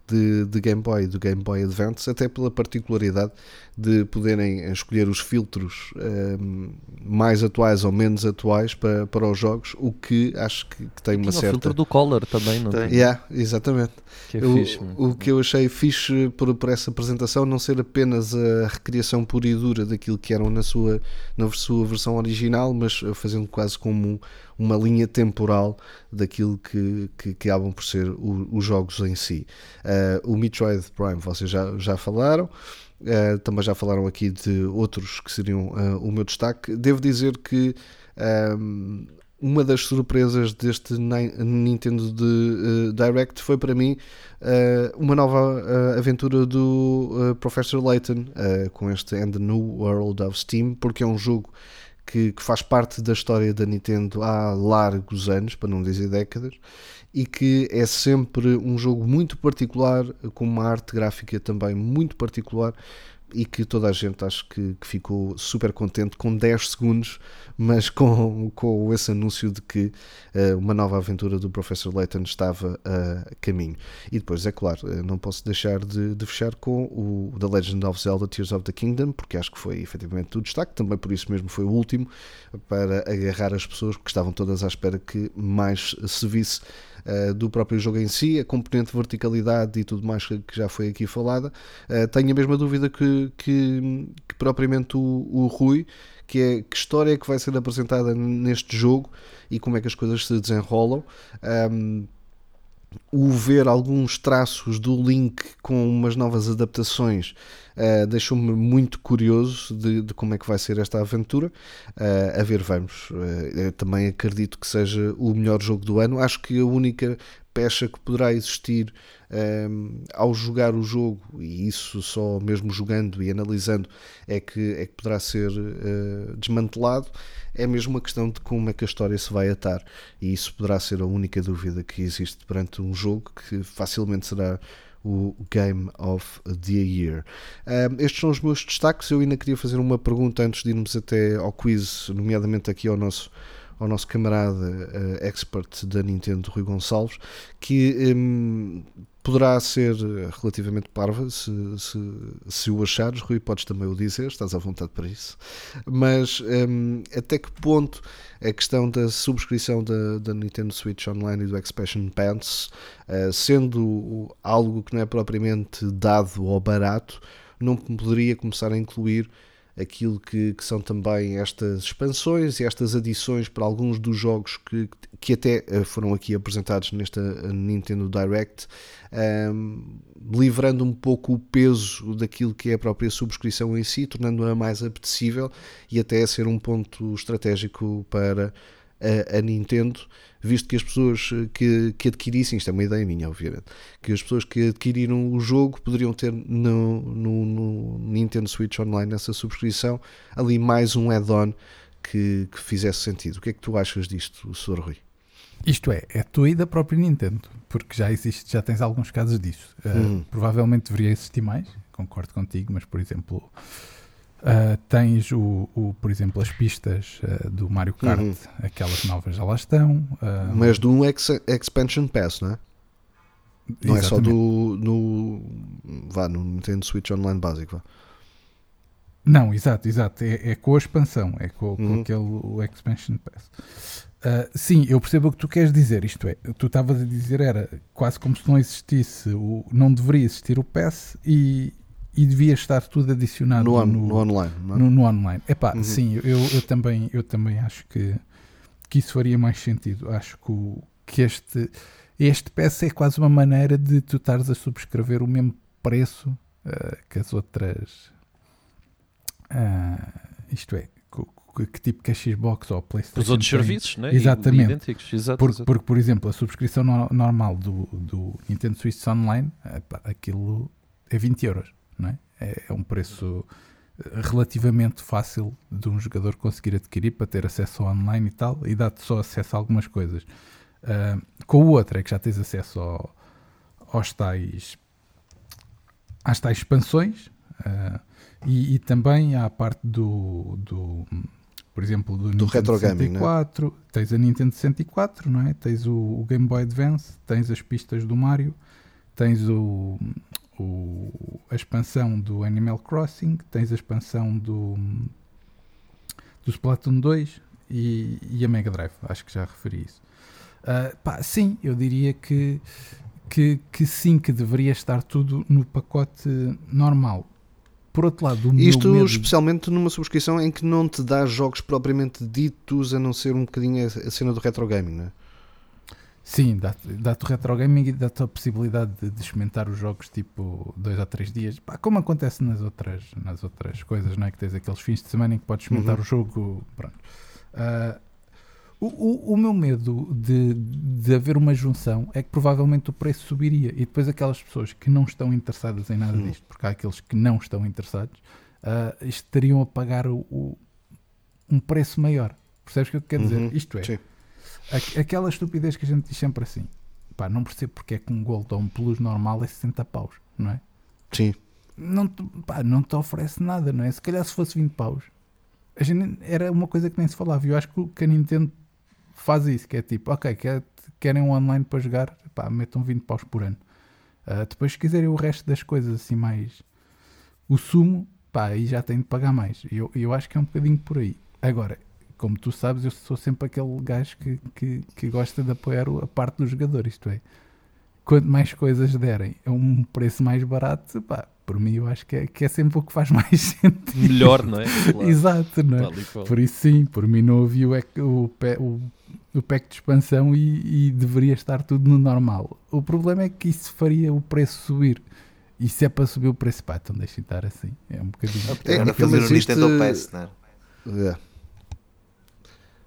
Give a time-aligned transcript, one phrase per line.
[0.08, 3.32] de, de Game Boy do Game Boy Advance, até pela particularidade
[3.76, 6.70] de poderem escolher os filtros um, ehm,
[7.04, 11.16] mais atuais ou menos atuais para, para os jogos, o que acho que, que tem
[11.16, 11.48] uma certa.
[11.48, 12.94] O filtro do Color também, não tem?
[12.94, 13.94] Yeah, exatamente.
[14.30, 17.80] Que é o, fixe, o que eu achei fixe por, por essa apresentação não ser
[17.80, 21.02] apenas a recriação pura e dura daquilo que eram na sua,
[21.36, 24.22] na sua versão original, mas fazendo quase como
[24.58, 25.78] uma linha temporal
[26.12, 29.48] daquilo que, que, que acabam por ser o, os jogos em si.
[29.84, 32.48] Uh, o Metroid Prime vocês já, já falaram.
[33.04, 36.76] Uh, também já falaram aqui de outros que seriam uh, o meu destaque.
[36.76, 37.76] Devo dizer que
[38.58, 39.06] um,
[39.42, 43.98] uma das surpresas deste Nintendo de, uh, Direct foi para mim
[44.98, 48.26] uma nova aventura do Professor Layton
[48.74, 51.50] com este And the New World of Steam, porque é um jogo
[52.06, 56.54] que, que, faz parte da história da Nintendo há largos anos, para não dizer décadas,
[57.14, 62.74] e que é sempre um jogo muito particular, com uma arte gráfica também muito particular,
[63.34, 67.20] e que toda a gente acho que, que, ficou super contente com 10 segundos,
[67.58, 69.92] mas com, com esse anúncio de que
[70.36, 73.76] uh, uma nova aventura do Professor Layton estava a caminho.
[74.12, 77.86] E depois, é claro, eh, não posso deixar de, de, fechar com o The Legend
[77.86, 81.12] of Zelda Tears of the Kingdom, porque acho que foi efetivamente o destaque, também por
[81.12, 82.08] isso mesmo foi o último,
[82.68, 86.62] para agarrar as pessoas que estavam todas à espera que mais se visse
[87.06, 90.56] uh, do próprio jogo em si, a componente de verticalidade e tudo mais que, que
[90.56, 91.52] já foi aqui falada.
[91.90, 95.00] Uh, tenho a mesma dúvida que, que, que propriamente o,
[95.32, 95.86] o Rui,
[96.28, 99.10] que é que história é que vai ser apresentada neste jogo
[99.50, 101.04] e como é que as coisas se desenrolam.
[101.72, 102.08] Um,
[103.12, 107.36] o ver alguns traços do Link com umas novas adaptações
[107.78, 111.52] uh, deixou-me muito curioso de, de, como é que vai ser esta aventura.
[111.98, 113.10] Uh, a ver, vamos.
[113.12, 116.20] Uh, também acredito que seja o melhor jogo do ano.
[116.20, 117.18] Acho que a única
[117.54, 118.94] pecha que poderá existir
[119.70, 123.88] um, ao jogar o jogo, e isso só mesmo jogando e analisando
[124.28, 127.10] é que, é que poderá ser uh, desmantelado,
[127.54, 129.84] é mesmo uma questão de como é que a história se vai atar.
[130.22, 134.60] E isso poderá ser a única dúvida que existe perante um jogo que facilmente será
[135.04, 137.26] o Game of the Year.
[137.68, 139.10] Um, estes são os meus destaques.
[139.10, 142.96] Eu ainda queria fazer uma pergunta antes de irmos até ao quiz, nomeadamente aqui ao
[142.96, 143.30] nosso
[143.80, 147.18] ao nosso camarada uh, expert da Nintendo, Rui Gonçalves,
[147.60, 148.84] que um,
[149.24, 149.96] poderá ser
[150.42, 152.00] relativamente parva, se, se,
[152.48, 155.38] se, o achares, Rui, podes também o dizer, estás à vontade para isso.
[155.86, 158.02] Mas um, até que ponto
[158.42, 162.70] a questão da subscrição da, da Nintendo Switch Online e do Expansion Pass,
[163.08, 167.22] uh, sendo algo que não é propriamente dado ou barato,
[167.60, 169.30] não poderia começar a incluir
[169.78, 174.88] aquilo que, que, são também estas expansões e estas adições para alguns dos jogos que,
[175.20, 178.68] que até eh, foram aqui apresentados nesta eh, Nintendo Direct,
[179.12, 179.84] um, ehm,
[180.32, 184.84] livrando um pouco o peso daquilo que é a própria subscrição em si, tornando-a mais
[184.84, 185.52] apetecível
[185.92, 188.54] e até a ser um ponto estratégico para
[189.04, 190.00] a, a Nintendo
[190.44, 193.64] visto que as pessoas eh, que, que adquirissem, isto é uma ideia minha, obviamente,
[194.02, 199.14] que as pessoas que adquiriram o jogo poderiam ter no, no, no Nintendo Switch Online
[199.14, 200.00] essa subscrição
[200.36, 201.54] ali mais um add-on
[202.04, 203.38] que, que, fizesse sentido.
[203.38, 204.80] O que é que tu achas disto, Sr.
[204.82, 204.98] Rui?
[205.66, 209.40] Isto é, é tua e da própria Nintendo, porque já existe, já tens alguns casos
[209.40, 209.74] disso.
[209.80, 213.50] Uh, provavelmente deveria existir mais, concordo contigo, mas por exemplo,
[214.44, 218.36] Uh, tens, o, o, por exemplo, as pistas uh, do Mario Kart, uhum.
[218.62, 220.06] aquelas novas já lá estão.
[220.22, 222.60] Uh, Mas de um ex Expansion Pass, não é?
[223.86, 224.06] Não Exatamente.
[224.06, 225.42] é só do no,
[226.10, 227.78] vá, no Nintendo Switch Online básico.
[227.78, 227.84] Vá.
[229.24, 230.26] Não, exato, exato.
[230.26, 232.04] É, é com a expansão, é com, uhum.
[232.04, 233.50] com aquele Expansion Pass.
[234.54, 236.04] Sim, eu percebo o que tu queres dizer.
[236.04, 240.26] Isto é, tu estavas a dizer era quase como se não existisse, o, não deveria
[240.26, 241.74] existir o Pass e,
[242.16, 244.54] e devia estar tudo adicionado no, no, no online.
[244.64, 244.80] Não é?
[244.80, 245.44] no, no, online.
[245.48, 245.84] Epá, uhum.
[245.84, 248.16] sim, eu, eu, também, eu também acho que,
[248.90, 250.10] que isso faria mais sentido.
[250.10, 251.70] Acho que, o, que este,
[252.20, 256.30] este Pass é quase uma maneira de tu estares a subscrever o mesmo preço
[256.66, 258.14] uh, que as outras
[259.54, 260.20] Uh,
[260.52, 260.88] isto é,
[261.56, 263.22] que, que, tipo que a Xbox ou a PlayStation.
[263.22, 263.60] Os outros tem.
[263.60, 264.14] serviços, né?
[264.14, 264.64] Exatamente.
[264.64, 265.14] idênticos.
[265.14, 265.66] Exato, porque, exato.
[265.66, 270.72] porque, por exemplo, a subscrição no, normal do, do Nintendo Switch Online, epá, aquilo
[271.10, 271.74] é 20 euros,
[272.04, 272.18] é?
[272.40, 273.46] É, é um preço
[274.00, 278.60] eh, relativamente fácil de um jogador conseguir adquirir para ter acesso ao online e tal,
[278.66, 280.24] e dá-te só acesso a algumas coisas.
[280.84, 283.16] Uh, com o outro é que já tens acesso ao,
[283.94, 284.78] aos tais
[286.24, 287.28] às tais expansões.
[287.62, 288.00] Uh,
[288.46, 291.06] e, e, também a parte do, do
[291.74, 293.74] por exemplo, do, do Nintendo 64, né?
[293.92, 295.54] tens a Nintendo 64, não é?
[295.54, 298.54] Tens o, o, Game Boy Advance, tens as pistas do Mario,
[299.16, 299.98] tens o,
[300.60, 304.76] o, a expansão do Animal Crossing, tens a expansão do,
[306.46, 310.02] do Splatoon 2 e, e a Mega Drive, acho que já referi isso.
[310.64, 312.62] Uh, pá, sim, eu diria que,
[313.30, 316.30] que, que sim, que deveria estar tudo no pacote
[316.72, 317.28] normal.
[317.92, 319.06] Por outro lado, o Isto medo...
[319.06, 323.46] especialmente numa subscrição em que não te dá jogos propriamente ditos, a não ser um
[323.46, 325.12] bocadinho a cena do retro gaming, não é?
[326.24, 330.08] Sim, dá-te dá o retro gaming e dá-te a possibilidade de, de, experimentar os jogos
[330.08, 334.32] tipo dois a três dias, Pá, como acontece nas outras, nas outras coisas, não é?
[334.32, 336.02] Que tens aqueles fins de semana em que podes experimentar uhum.
[336.02, 336.64] o jogo.
[336.78, 336.96] Pronto.
[337.54, 338.00] Uh,
[338.80, 343.28] o, o, o, meu medo de, de haver uma junção é que provavelmente o preço
[343.28, 347.00] subiria e depois aquelas pessoas que não estão interessadas em nada disto, porque há aqueles
[347.00, 348.20] que não estão interessados,
[348.64, 350.58] uh, estariam a pagar o, o,
[351.50, 352.36] um preço maior.
[352.66, 353.38] Percebes o que eu quero dizer?
[353.38, 353.52] Uhum.
[353.54, 354.00] Isto é, a,
[354.98, 356.68] aquela estupidez que a gente diz sempre assim,
[357.16, 360.16] pá, não percebo porque é que um Gold ou um Plus normal é 60 paus,
[360.38, 360.60] não é?
[361.12, 361.34] Sim.
[361.78, 363.92] Não te, pá, não te oferece nada, não é?
[363.92, 365.04] Se calhar se fosse 20 paus,
[365.76, 367.46] a gente, era uma coisa que nem se falava.
[367.46, 368.52] Eu acho que a Nintendo
[369.14, 370.64] faz isso, que é tipo, ok, quer,
[371.00, 373.58] querem um online para jogar, pá, metam 20 paus por ano.
[374.28, 376.64] Uh, depois, se quiserem o resto das coisas assim mais
[377.48, 379.64] o sumo, pá, aí já tem de pagar mais.
[379.72, 381.18] Eu, eu acho que é um bocadinho por aí.
[381.42, 381.78] Agora,
[382.18, 386.08] como tu sabes, eu sou sempre aquele gajo que, que, que gosta de apoiar a
[386.08, 387.20] parte dos jogadores, isto é,
[388.06, 392.16] quanto mais coisas derem a um preço mais barato, pá, por mim eu acho que
[392.16, 393.96] é, que é sempre o que faz mais sentido.
[393.96, 394.66] Melhor, não é?
[394.92, 395.08] Claro.
[395.10, 396.26] Exato, não é?
[396.26, 398.82] Por isso sim, por mim não havia o, o, o,
[399.34, 402.58] o pack de expansão e, e, deveria estar tudo no normal.
[402.72, 405.02] O problema é que isso faria o preço subir.
[405.60, 407.72] E se é para subir o preço, pá, então deixa estar assim.
[407.90, 408.44] É um bocadinho.
[408.66, 411.10] É, é fazer o Nintendo Pass, não é?
[411.10, 411.33] é.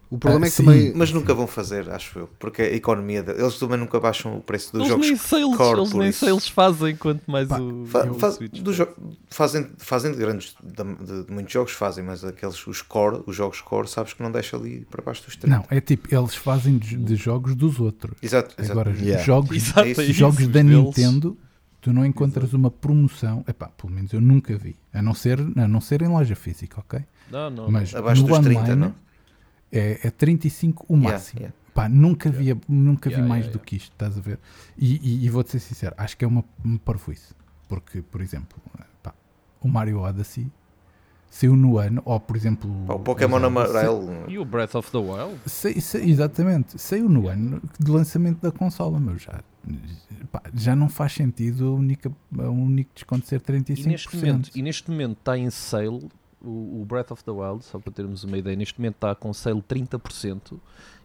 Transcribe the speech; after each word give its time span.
O 0.08 0.18
problema 0.18 0.46
ah, 0.46 0.48
é 0.48 0.50
que 0.50 0.56
sim, 0.56 0.64
também. 0.64 0.92
Mas 0.94 1.10
nunca 1.10 1.34
vão 1.34 1.48
fazer, 1.48 1.90
acho 1.90 2.20
eu, 2.20 2.30
porque 2.38 2.62
a 2.62 2.72
economia. 2.72 3.24
De... 3.24 3.32
Eles 3.32 3.58
também 3.58 3.76
nunca 3.76 3.98
baixam 3.98 4.36
o 4.36 4.40
preço 4.40 4.72
dos 4.72 4.82
eles 4.82 4.88
jogos. 4.88 5.06
Nem 5.06 5.16
sales, 5.16 5.56
core, 5.56 5.80
eles 5.80 5.92
nem 5.92 6.12
sales 6.12 6.48
fazem, 6.48 6.96
quanto 6.96 7.28
mais 7.28 7.48
Pá, 7.48 7.58
o. 7.58 7.84
Fa 7.86 8.14
faz, 8.14 8.38
jo 8.38 8.88
fazem, 9.28 9.66
fazem 9.78 10.12
de 10.12 10.18
grandes. 10.18 10.54
De, 10.62 11.24
de, 11.24 11.32
muitos 11.32 11.52
jogos 11.52 11.72
fazem, 11.72 12.04
mas 12.04 12.24
aqueles, 12.24 12.64
os 12.68 12.82
core, 12.82 13.22
os 13.26 13.34
jogos 13.34 13.60
core, 13.60 13.88
sabes 13.88 14.12
que 14.12 14.22
não 14.22 14.30
deixa 14.30 14.56
ali 14.56 14.86
para 14.88 15.02
baixo 15.02 15.24
dos 15.24 15.34
30. 15.36 15.56
Não, 15.56 15.64
é 15.70 15.80
tipo, 15.80 16.14
eles 16.14 16.36
fazem 16.36 16.78
de, 16.78 16.96
de 16.96 17.16
jogos 17.16 17.56
dos 17.56 17.80
outros. 17.80 18.16
Exato. 18.22 18.54
Agora, 18.70 18.92
yeah. 18.92 19.24
jogos, 19.24 19.56
Exato, 19.56 20.00
é 20.00 20.04
jogos 20.12 20.46
da 20.46 20.62
Nintendo, 20.62 21.36
tu 21.80 21.92
não 21.92 22.06
encontras 22.06 22.44
Exato. 22.44 22.56
uma 22.56 22.70
promoção. 22.70 23.44
Epá, 23.48 23.66
pelo 23.68 23.92
menos 23.92 24.12
eu 24.12 24.20
nunca 24.20 24.56
vi. 24.56 24.76
A 24.92 25.02
não 25.02 25.14
ser, 25.14 25.40
a 25.40 25.66
não 25.66 25.80
ser 25.80 26.02
em 26.02 26.08
loja 26.08 26.36
física, 26.36 26.78
ok? 26.78 27.00
Não, 27.28 27.50
não. 27.50 27.70
Mas 27.70 27.92
Abaixo 27.92 28.22
no 28.22 28.28
dos 28.28 28.38
online, 28.38 28.54
30, 28.56 28.76
não? 28.76 29.05
É, 29.72 30.06
é 30.06 30.10
35 30.10 30.84
o 30.88 30.96
máximo. 30.96 31.40
Yeah, 31.40 31.54
yeah. 31.54 31.56
Pá, 31.74 31.88
nunca 31.90 32.30
vi, 32.30 32.58
nunca 32.66 33.10
vi 33.10 33.20
mais 33.20 33.48
do 33.48 33.58
que 33.58 33.76
isto, 33.76 33.92
estás 33.92 34.16
a 34.16 34.20
ver? 34.20 34.38
E, 34.78 34.96
e, 34.96 35.26
e 35.26 35.28
vou-te 35.28 35.50
ser 35.50 35.60
sincero, 35.60 35.94
acho 35.98 36.16
que 36.16 36.24
é 36.24 36.28
uma, 36.28 36.42
uma 36.64 36.78
parvoíce. 36.78 37.34
Porque, 37.68 38.00
por 38.00 38.22
exemplo, 38.22 38.58
pá, 39.02 39.12
o 39.60 39.68
Mario 39.68 39.98
Odyssey 40.00 40.50
saiu 41.28 41.54
no 41.54 41.76
ano, 41.76 42.00
ou 42.04 42.18
por 42.18 42.34
exemplo. 42.34 42.70
o 42.88 42.98
Pokémon 42.98 43.44
amarelo. 43.44 44.24
E 44.26 44.38
o 44.38 44.44
Breath 44.44 44.74
of 44.74 44.90
the 44.90 44.98
Wild? 44.98 45.38
Sei, 45.44 45.78
sei, 45.80 46.08
exatamente, 46.08 46.80
saiu 46.80 47.08
no 47.08 47.28
ano 47.28 47.60
de 47.78 47.90
lançamento 47.90 48.40
da 48.40 48.50
consola, 48.50 48.98
mas 48.98 49.22
já, 49.22 49.42
pá, 50.32 50.42
já 50.54 50.74
não 50.74 50.88
faz 50.88 51.12
sentido 51.12 51.66
a 51.66 51.70
única, 51.72 52.10
a 52.38 52.48
único 52.48 52.90
desconto 52.94 53.26
ser 53.26 53.40
35%. 53.42 53.78
E 53.78 53.86
neste 53.86 54.16
momento, 54.16 54.50
e 54.54 54.62
neste 54.62 54.90
momento 54.90 55.18
está 55.18 55.36
em 55.36 55.50
sale 55.50 56.08
o, 56.48 56.84
Breath 56.84 57.10
of 57.10 57.24
the 57.24 57.30
Wild, 57.30 57.64
só 57.64 57.78
para 57.78 57.92
termos 57.92 58.24
uma 58.24 58.38
ideia, 58.38 58.56
neste 58.56 58.78
momento 58.78 58.96
está 58.96 59.14
com 59.14 59.32
sale 59.32 59.62
30% 59.62 60.58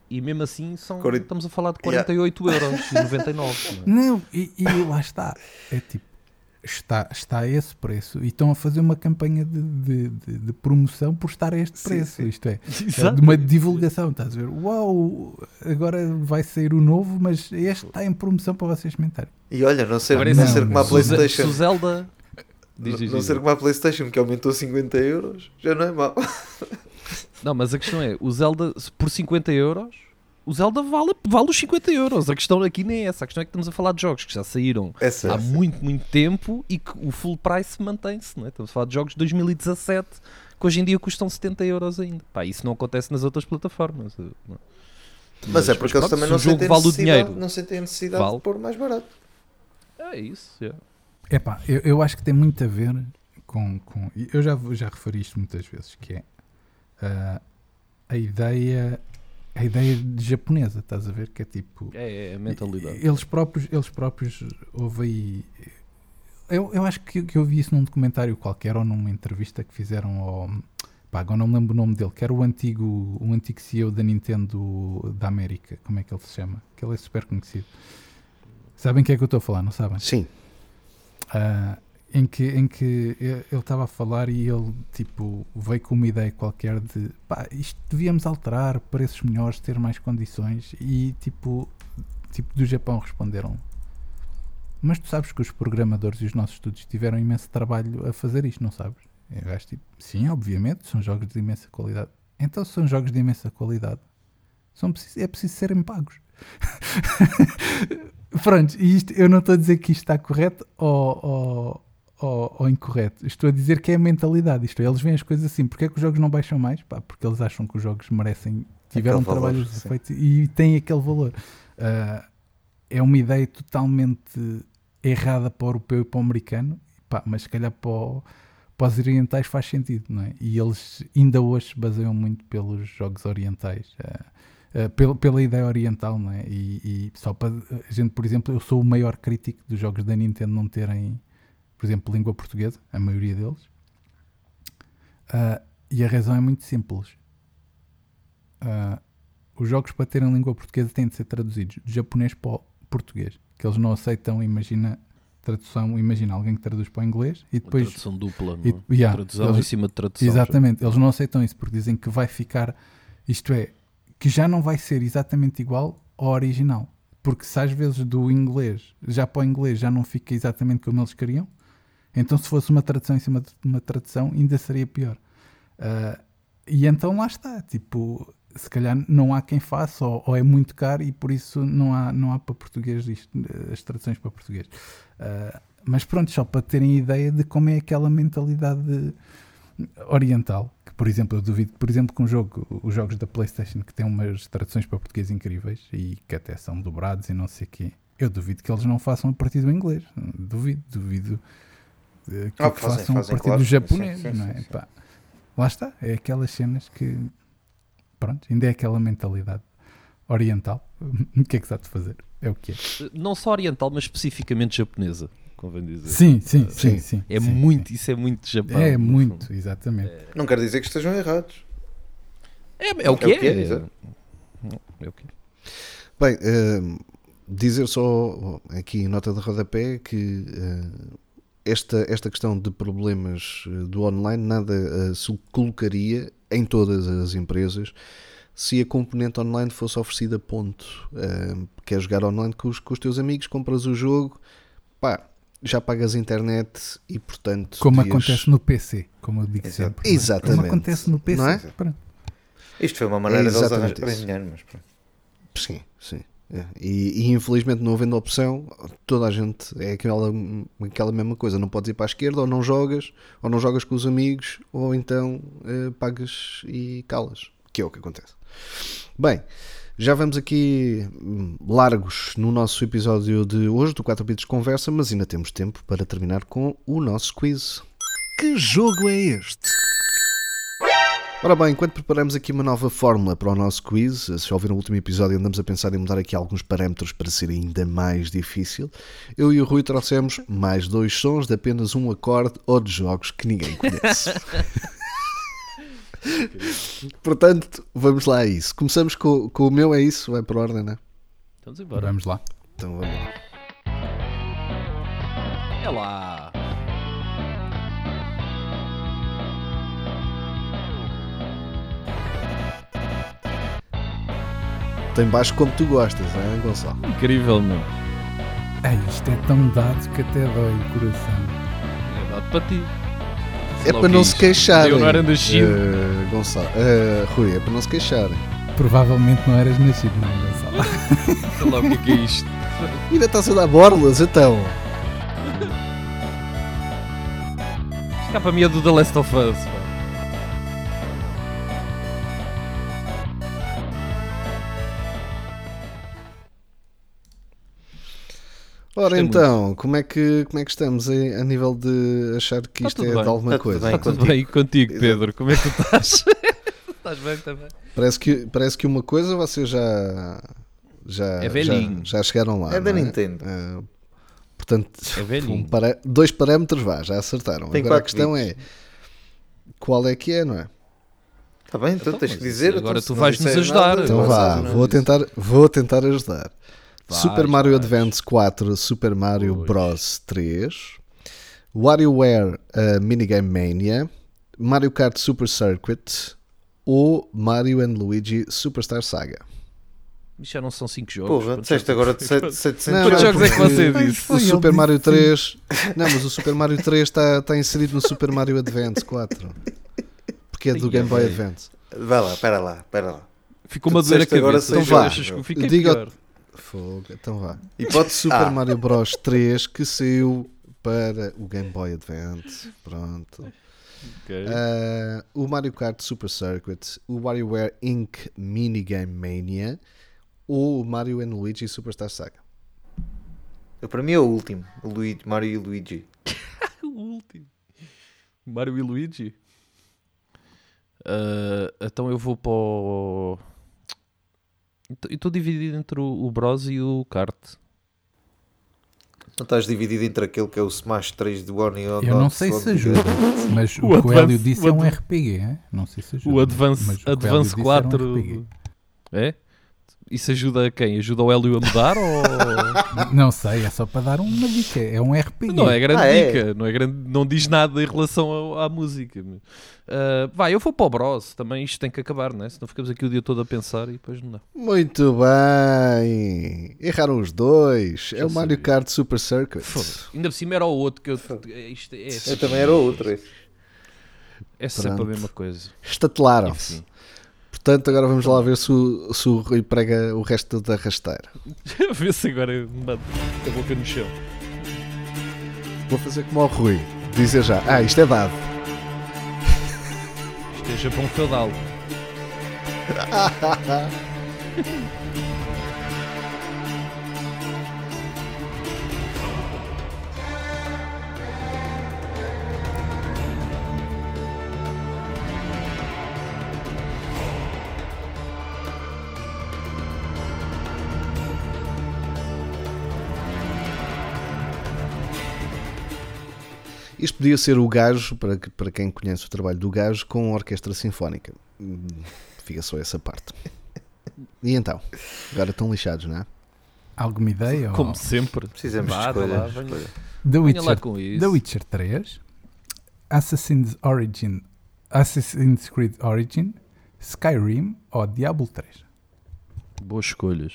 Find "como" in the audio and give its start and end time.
20.65-20.77, 23.37-23.49, 75.83-75.99, 170.81-170.99, 187.43-187.71, 247.79-247.97, 249.21-249.41, 250.57-250.67, 315.55-315.71, 349.75-349.95, 350.45-350.59, 355.33-355.51, 486.23-486.41, 527.75-527.95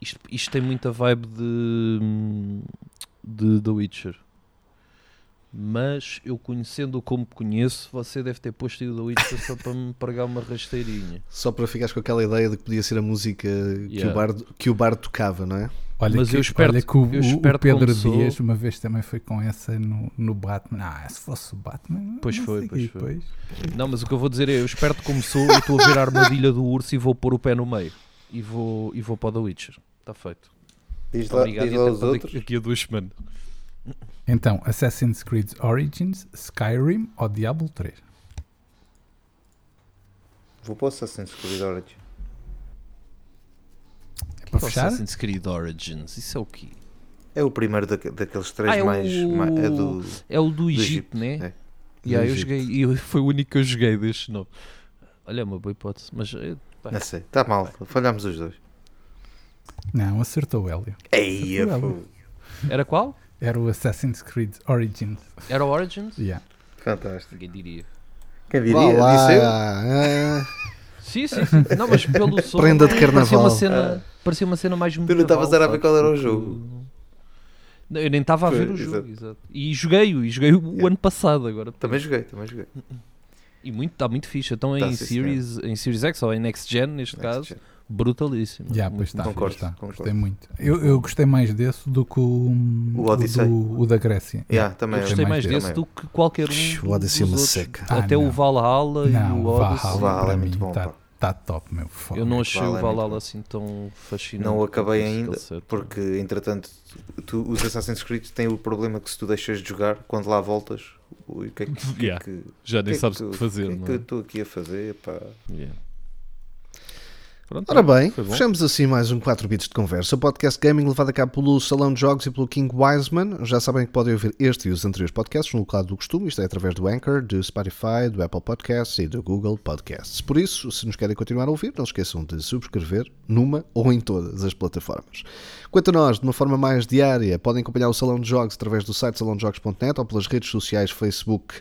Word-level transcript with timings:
Isto, 0.00 0.20
isto 0.30 0.50
tem 0.50 0.60
muita 0.60 0.90
vibe 0.90 1.26
de, 1.28 2.00
de 3.26 3.60
The 3.60 3.70
Witcher. 3.70 4.16
Mas 5.56 6.20
eu 6.24 6.36
conhecendo 6.36 7.00
como 7.00 7.24
conheço, 7.24 7.88
você 7.92 8.24
deve 8.24 8.40
ter 8.40 8.50
posto 8.50 8.82
aí 8.82 8.90
o 8.90 8.96
The 8.96 9.02
Witcher 9.02 9.46
só 9.46 9.54
para 9.54 9.72
me 9.72 9.92
pregar 9.94 10.26
uma 10.26 10.40
rasteirinha. 10.40 11.22
Só 11.30 11.52
para 11.52 11.64
ficares 11.68 11.92
com 11.92 12.00
aquela 12.00 12.24
ideia 12.24 12.50
de 12.50 12.56
que 12.56 12.64
podia 12.64 12.82
ser 12.82 12.98
a 12.98 13.02
música 13.02 13.46
que, 13.88 13.94
Yeah. 13.94 14.10
o, 14.10 14.14
bar, 14.14 14.34
que 14.58 14.68
o 14.68 14.74
bar 14.74 14.96
tocava, 14.96 15.46
não 15.46 15.56
é? 15.56 15.70
Olha 15.96 16.16
Mas 16.16 16.28
que, 16.28 16.36
eu 16.36 16.40
espero- 16.40 16.72
olha 16.72 16.82
que 16.82 16.96
o, 16.96 17.04
eu 17.14 17.20
o- 17.20 17.24
espero 17.24 17.56
o 17.56 17.60
Pedro 17.60 17.94
Dias 17.94 18.40
uma 18.40 18.56
vez 18.56 18.80
também 18.80 19.00
foi 19.00 19.20
com 19.20 19.40
essa 19.40 19.78
no, 19.78 20.10
no 20.18 20.34
Batman. 20.34 20.78
Ah, 20.82 21.08
se 21.08 21.20
fosse 21.20 21.54
o 21.54 21.56
Batman. 21.56 22.18
Pois 22.20 22.36
não 22.36 22.44
foi, 22.44 22.66
pois 22.66 22.90
foi. 22.90 23.00
pois. 23.00 23.24
Não, 23.76 23.86
mas 23.86 24.02
o 24.02 24.06
que 24.06 24.12
eu 24.12 24.18
vou 24.18 24.28
dizer 24.28 24.48
é, 24.48 24.58
eu 24.60 24.64
esperto 24.66 25.04
como 25.04 25.22
sou, 25.22 25.42
eu 25.46 25.58
estou 25.60 25.80
a 25.80 25.86
ver 25.86 25.98
a 25.98 26.02
armadilha 26.02 26.52
do 26.52 26.64
urso 26.64 26.96
e 26.96 26.98
vou 26.98 27.14
pôr 27.14 27.32
o 27.32 27.38
pé 27.38 27.54
no 27.54 27.64
meio. 27.64 27.92
E 28.32 28.42
vou, 28.42 28.92
e 28.92 29.00
vou 29.00 29.16
para 29.16 29.28
o 29.28 29.32
The 29.34 29.38
Witcher. 29.38 29.76
Está 30.00 30.12
feito. 30.12 30.50
Diz 31.14 31.30
lá, 31.30 31.40
Obrigado 31.40 31.68
diz 31.68 31.78
lá 31.78 31.84
os 31.90 31.98
para 31.98 32.08
outros. 32.08 32.32
daqui, 32.32 32.38
daqui 32.38 32.56
a 32.56 32.60
duas 32.60 32.80
semanas. 32.80 33.10
Então, 34.26 34.60
Assassin's 34.64 35.22
Creed 35.22 35.52
Origins, 35.60 36.26
Skyrim 36.32 37.10
ou 37.16 37.28
Diablo 37.28 37.68
3? 37.68 37.94
Vou 40.62 40.74
para 40.74 40.86
o 40.86 40.88
Assassin's 40.88 41.32
Creed 41.34 41.60
Origin. 41.60 41.94
É 44.42 44.50
para 44.50 44.60
fechar? 44.60 44.86
Assassin's 44.86 45.14
Creed 45.14 45.46
Origins, 45.46 46.16
isso 46.16 46.38
é 46.38 46.40
o 46.40 46.46
quê? 46.46 46.68
É 47.34 47.42
o 47.42 47.50
primeiro 47.50 47.86
daque- 47.86 48.10
daqueles 48.10 48.50
três 48.52 48.72
Ah, 48.72 48.76
é 48.76 48.82
mais, 48.82 49.12
o- 49.12 49.28
ma- 49.36 49.46
É 49.48 49.68
do. 49.68 50.04
É 50.28 50.40
o 50.40 50.48
do 50.50 50.70
Egito, 50.70 51.16
Egito, 51.16 51.18
né? 51.18 51.34
é. 51.34 51.52
Yeah, 52.06 52.26
Do 52.26 52.32
eu 52.32 52.36
joguei, 52.36 52.60
e 52.62 52.80
eu- 52.82 52.96
foi 52.96 53.20
o 53.20 53.24
único 53.26 53.50
que 53.50 53.58
eu 53.58 53.62
joguei 53.64 53.96
deste 53.96 54.30
novo. 54.30 54.48
Olha, 55.26 55.40
é 55.40 55.44
uma 55.44 55.58
boa 55.58 55.72
hipótese, 55.72 56.10
mas 56.12 56.32
eh, 56.34 56.54
pá, 56.82 56.90
Não 56.92 57.00
sei. 57.00 57.20
Está 57.20 57.44
mal. 57.44 57.66
Falhámos 57.86 58.24
os 58.24 58.36
dois. 58.36 58.54
Não, 59.92 60.20
acertou 60.20 60.64
o 60.64 60.68
Hélio. 60.68 60.96
Ei, 61.12 61.58
Acertou 61.60 61.90
o 61.90 61.92
é 61.92 61.96
Hélio. 61.96 62.08
era 62.70 62.84
qual? 62.84 63.16
Era 63.40 63.58
o 63.58 63.68
Assassin's 63.68 64.22
Creed 64.22 64.54
Origins. 64.66 65.18
Era 65.48 65.64
o 65.64 65.68
Origins? 65.68 66.16
Yeah. 66.18 66.42
fantástico. 66.78 67.34
Ninguém 67.34 67.50
diria. 67.50 67.84
Quem 68.50 68.62
diria? 68.62 68.80
Disse 68.80 69.32
eu. 69.34 69.42
ah, 69.42 70.46
Sim, 71.00 71.26
sim, 71.26 71.44
sim. 71.44 71.64
Não, 71.76 71.86
mas 71.88 72.06
pelo 72.06 72.40
som. 72.42 72.58
Prenda 72.58 72.86
de 72.86 72.94
Parecia 72.94 73.08
carnaval. 73.12 73.40
uma 73.40 73.50
cena, 73.50 74.04
parecia 74.24 74.46
uma 74.46 74.56
cena 74.56 74.76
mais 74.76 74.96
não 75.14 75.22
estavas 75.22 75.52
a 75.52 75.66
ver 75.66 75.78
qual 75.78 75.96
era 75.96 76.10
o 76.10 76.16
jogo. 76.16 76.84
Não, 77.90 78.00
eu 78.00 78.10
nem 78.10 78.22
estava 78.22 78.48
a 78.48 78.50
ver 78.50 78.70
o 78.70 78.76
jogo, 78.76 78.92
exato. 78.96 79.08
exato. 79.08 79.38
E 79.50 79.74
joguei-o, 79.74 80.24
e 80.24 80.30
joguei 80.30 80.52
o 80.54 80.86
ano 80.86 80.96
passado 80.96 81.46
agora. 81.46 81.70
Também 81.72 81.98
joguei, 82.00 82.22
também 82.22 82.46
joguei. 82.46 82.66
E 83.62 83.70
muito, 83.70 83.92
está 83.92 84.08
muito 84.08 84.26
fixe. 84.26 84.54
Então 84.54 84.78
Tá, 84.78 84.86
em, 84.86 84.96
Series, 84.96 85.58
em 85.58 85.76
Series 85.76 86.02
X 86.04 86.22
ou 86.22 86.32
em 86.32 86.40
Next 86.40 86.70
Gen, 86.72 86.86
neste 86.86 87.16
Next 87.16 87.20
caso, 87.20 87.48
gen. 87.48 87.56
brutalíssimo. 87.88 88.74
Já, 88.74 88.90
pois 88.90 89.08
está. 89.08 89.24
Concordo, 89.24 89.54
está. 89.54 89.70
concordo. 89.72 89.96
Gostei 89.96 90.12
muito. 90.12 90.48
Eu, 90.58 90.84
eu 90.84 91.00
gostei 91.00 91.26
mais 91.26 91.52
desse 91.54 91.88
do 91.88 92.04
que 92.04 92.18
o, 92.20 92.22
O 92.96 93.06
Odyssey. 93.08 93.46
do- 93.46 93.80
o 93.80 93.86
da 93.86 93.96
Grécia. 93.96 94.44
Yeah, 94.50 94.74
também 94.74 95.00
Eu 95.00 95.04
é. 95.04 95.06
gostei 95.08 95.26
mais 95.26 95.44
desse. 95.46 95.66
desse 95.66 95.72
do 95.74 95.84
que 95.86 96.06
qualquer 96.08 96.48
um. 96.48 96.88
O 96.88 96.92
Odyssey 96.92 97.22
é 97.22 97.26
uma 97.26 97.32
outros. 97.32 97.50
seca. 97.50 97.86
Ah, 97.88 97.98
Até 97.98 98.14
não. 98.16 98.26
o 98.26 98.30
Valhalla 98.30 99.06
Não, 99.08 99.38
e 99.38 99.40
o 99.42 99.46
Odyssey. 99.46 100.00
Valhalla, 100.00 100.32
é 100.32 100.36
muito 100.36 100.58
bom, 100.58 100.68
está 100.68 100.92
tá 101.20 101.32
top, 101.32 101.74
meu. 101.74 101.88
Foda. 101.88 102.20
Eu 102.20 102.26
não 102.26 102.40
achei 102.40 102.60
Valhalla 102.60 102.76
o 102.76 102.78
é 102.78 102.82
Valhalla 102.82 103.08
bom. 103.10 103.16
assim 103.16 103.42
tão 103.48 103.92
fascinante. 103.94 104.44
Não 104.46 104.58
o 104.58 104.64
acabei 104.64 105.02
ainda, 105.04 105.36
porque 105.68 106.00
entretanto 106.20 106.68
tu, 107.26 107.44
os 107.48 107.64
Assassin's 107.64 108.02
Creed 108.02 108.26
têm 108.28 108.46
o 108.48 108.58
problema 108.58 109.00
que 109.00 109.10
se 109.10 109.18
tu 109.18 109.26
deixas 109.26 109.60
de 109.62 109.68
jogar, 109.68 109.96
quando 110.08 110.26
lá 110.28 110.40
voltas, 110.40 110.82
o 111.26 111.42
que 111.50 111.62
é 111.62 111.66
que, 111.66 111.72
é 111.72 112.02
Yeah. 112.02 112.24
que, 112.24 112.40
Já 112.64 112.82
nem 112.82 112.92
que 112.92 112.96
é 112.96 113.00
sabes 113.00 113.20
o 113.20 113.30
que 113.30 113.36
fazer, 113.38 113.64
O 113.64 113.68
que 113.68 113.74
é 113.74 113.84
que 113.84 113.90
eu 113.90 113.94
é? 113.94 113.98
estou 113.98 114.20
aqui 114.20 114.40
a 114.42 114.46
fazer? 114.46 114.94
Pá. 114.96 115.18
Yeah. 115.50 115.74
Pronto, 117.46 117.68
Ora 117.70 117.82
bem, 117.82 118.10
fechamos 118.10 118.62
assim 118.62 118.86
mais 118.86 119.10
um 119.10 119.20
4 119.20 119.46
bits 119.46 119.68
de 119.68 119.74
conversa. 119.74 120.16
O 120.16 120.18
podcast 120.18 120.58
gaming 120.58 120.88
levado 120.88 121.10
a 121.10 121.12
cabo 121.12 121.30
pelo 121.30 121.60
Salão 121.60 121.92
de 121.92 122.00
Jogos 122.00 122.24
e 122.24 122.30
pelo 122.30 122.48
King 122.48 122.74
Wiseman. 122.74 123.44
Já 123.44 123.60
sabem 123.60 123.84
que 123.84 123.92
podem 123.92 124.14
ouvir 124.14 124.34
este 124.38 124.70
e 124.70 124.72
os 124.72 124.82
anteriores 124.86 125.12
podcasts 125.12 125.52
no 125.52 125.60
local 125.60 125.84
do 125.84 125.94
costume, 125.94 126.28
isto 126.28 126.40
é 126.40 126.46
através 126.46 126.74
do 126.74 126.88
Anchor, 126.88 127.20
do 127.20 127.42
Spotify, 127.42 128.08
do 128.10 128.22
Apple 128.22 128.40
Podcasts 128.40 128.98
e 128.98 129.06
do 129.06 129.22
Google 129.22 129.58
Podcasts. 129.58 130.22
Por 130.22 130.38
isso, 130.38 130.72
se 130.72 130.86
nos 130.86 130.96
querem 130.96 131.14
continuar 131.14 131.46
a 131.46 131.50
ouvir, 131.50 131.74
não 131.76 131.84
se 131.84 131.90
esqueçam 131.90 132.24
de 132.24 132.42
subscrever 132.42 133.12
numa 133.28 133.62
ou 133.74 133.92
em 133.92 134.00
todas 134.00 134.42
as 134.42 134.54
plataformas. 134.54 135.22
Quanto 135.70 135.90
a 135.90 135.92
nós, 135.92 136.18
de 136.18 136.24
uma 136.24 136.32
forma 136.32 136.56
mais 136.56 136.86
diária, 136.86 137.38
podem 137.38 137.60
acompanhar 137.60 137.90
o 137.90 137.94
Salão 137.94 138.18
de 138.18 138.26
Jogos 138.26 138.54
através 138.54 138.84
do 138.84 138.94
site 138.94 139.18
salãodejogos.net 139.18 140.00
ou 140.00 140.06
pelas 140.06 140.26
redes 140.26 140.48
sociais 140.48 140.90
Facebook 140.90 141.56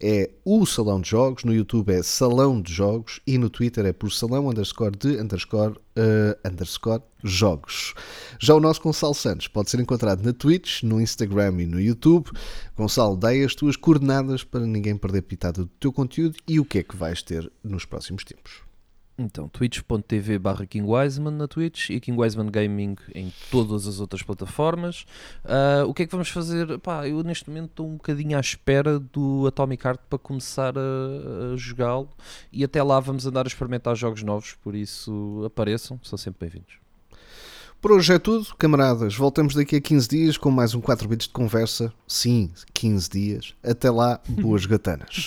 é 0.00 0.30
o 0.44 0.64
Salão 0.64 1.00
de 1.00 1.10
Jogos, 1.10 1.44
no 1.44 1.52
YouTube 1.52 1.92
é 1.92 2.02
Salão 2.02 2.60
de 2.60 2.72
Jogos 2.72 3.20
e 3.26 3.36
no 3.36 3.50
Twitter 3.50 3.84
é 3.84 3.92
por 3.92 4.10
Salão 4.10 4.48
underscore 4.48 4.96
de 4.96 5.20
underscore, 5.20 5.76
eh, 5.94 6.38
underscore 6.44 7.02
Jogos. 7.22 7.94
Já 8.38 8.54
o 8.54 8.60
nosso 8.60 8.80
Gonçalo 8.80 9.14
Santos 9.14 9.46
pode 9.46 9.68
ser 9.68 9.78
encontrado 9.80 10.24
na 10.24 10.32
Twitch, 10.32 10.82
no 10.82 11.00
Instagram 11.00 11.60
e 11.60 11.66
no 11.66 11.80
YouTube. 11.80 12.30
Gonçalo, 12.76 13.16
dai 13.16 13.44
as 13.44 13.54
tuas 13.54 13.76
coordenadas 13.76 14.42
para 14.42 14.66
ninguém 14.66 14.96
perder 14.96 15.22
pitada 15.22 15.62
do 15.62 15.70
teu 15.78 15.92
conteúdo 15.92 16.36
e 16.48 16.58
o 16.58 16.64
que 16.64 16.78
é 16.78 16.82
que 16.82 16.96
vais 16.96 17.22
ter 17.22 17.50
nos 17.62 17.84
próximos 17.84 18.24
tempos. 18.24 18.69
Então, 19.22 19.48
twitch.tv 19.48 20.38
barra 20.38 20.64
King 20.64 20.90
Wiseman 20.90 21.32
na 21.32 21.46
Twitch 21.46 21.90
e 21.90 22.00
King 22.00 22.18
Wiseman 22.18 22.50
Gaming 22.50 22.96
em 23.14 23.30
todas 23.50 23.86
as 23.86 24.00
outras 24.00 24.22
plataformas. 24.22 25.04
Ah, 25.44 25.84
o 25.86 25.92
que 25.92 26.04
é 26.04 26.06
que 26.06 26.12
vamos 26.12 26.30
fazer? 26.30 26.78
Pá, 26.78 27.06
eu 27.06 27.22
neste 27.22 27.50
momento 27.50 27.70
estou 27.70 27.86
um 27.86 27.96
bocadinho 27.96 28.36
à 28.38 28.40
espera 28.40 28.98
do 28.98 29.46
Atomic 29.46 29.86
Heart 29.86 30.00
para 30.08 30.18
começar 30.18 30.72
a, 30.78 31.52
a 31.52 31.56
jogá-lo 31.56 32.08
e 32.50 32.64
até 32.64 32.82
lá 32.82 32.98
vamos 32.98 33.26
andar 33.26 33.44
a 33.44 33.48
experimentar 33.48 33.94
jogos 33.94 34.22
novos, 34.22 34.54
por 34.62 34.74
isso 34.74 35.42
apareçam, 35.44 36.00
são 36.02 36.16
sempre 36.16 36.48
bem-vindos. 36.48 36.78
Por 37.78 37.92
hoje 37.92 38.14
é 38.14 38.18
tudo, 38.18 38.54
camaradas. 38.56 39.14
Voltamos 39.14 39.54
daqui 39.54 39.76
a 39.76 39.80
15 39.80 40.08
dias 40.08 40.36
com 40.38 40.50
mais 40.50 40.74
um 40.74 40.80
4 40.80 41.08
bits 41.08 41.26
de 41.26 41.32
conversa. 41.32 41.92
Sim, 42.06 42.50
15 42.74 43.10
dias. 43.10 43.54
Até 43.62 43.90
lá, 43.90 44.20
boas 44.28 44.64
gatanas. 44.66 45.26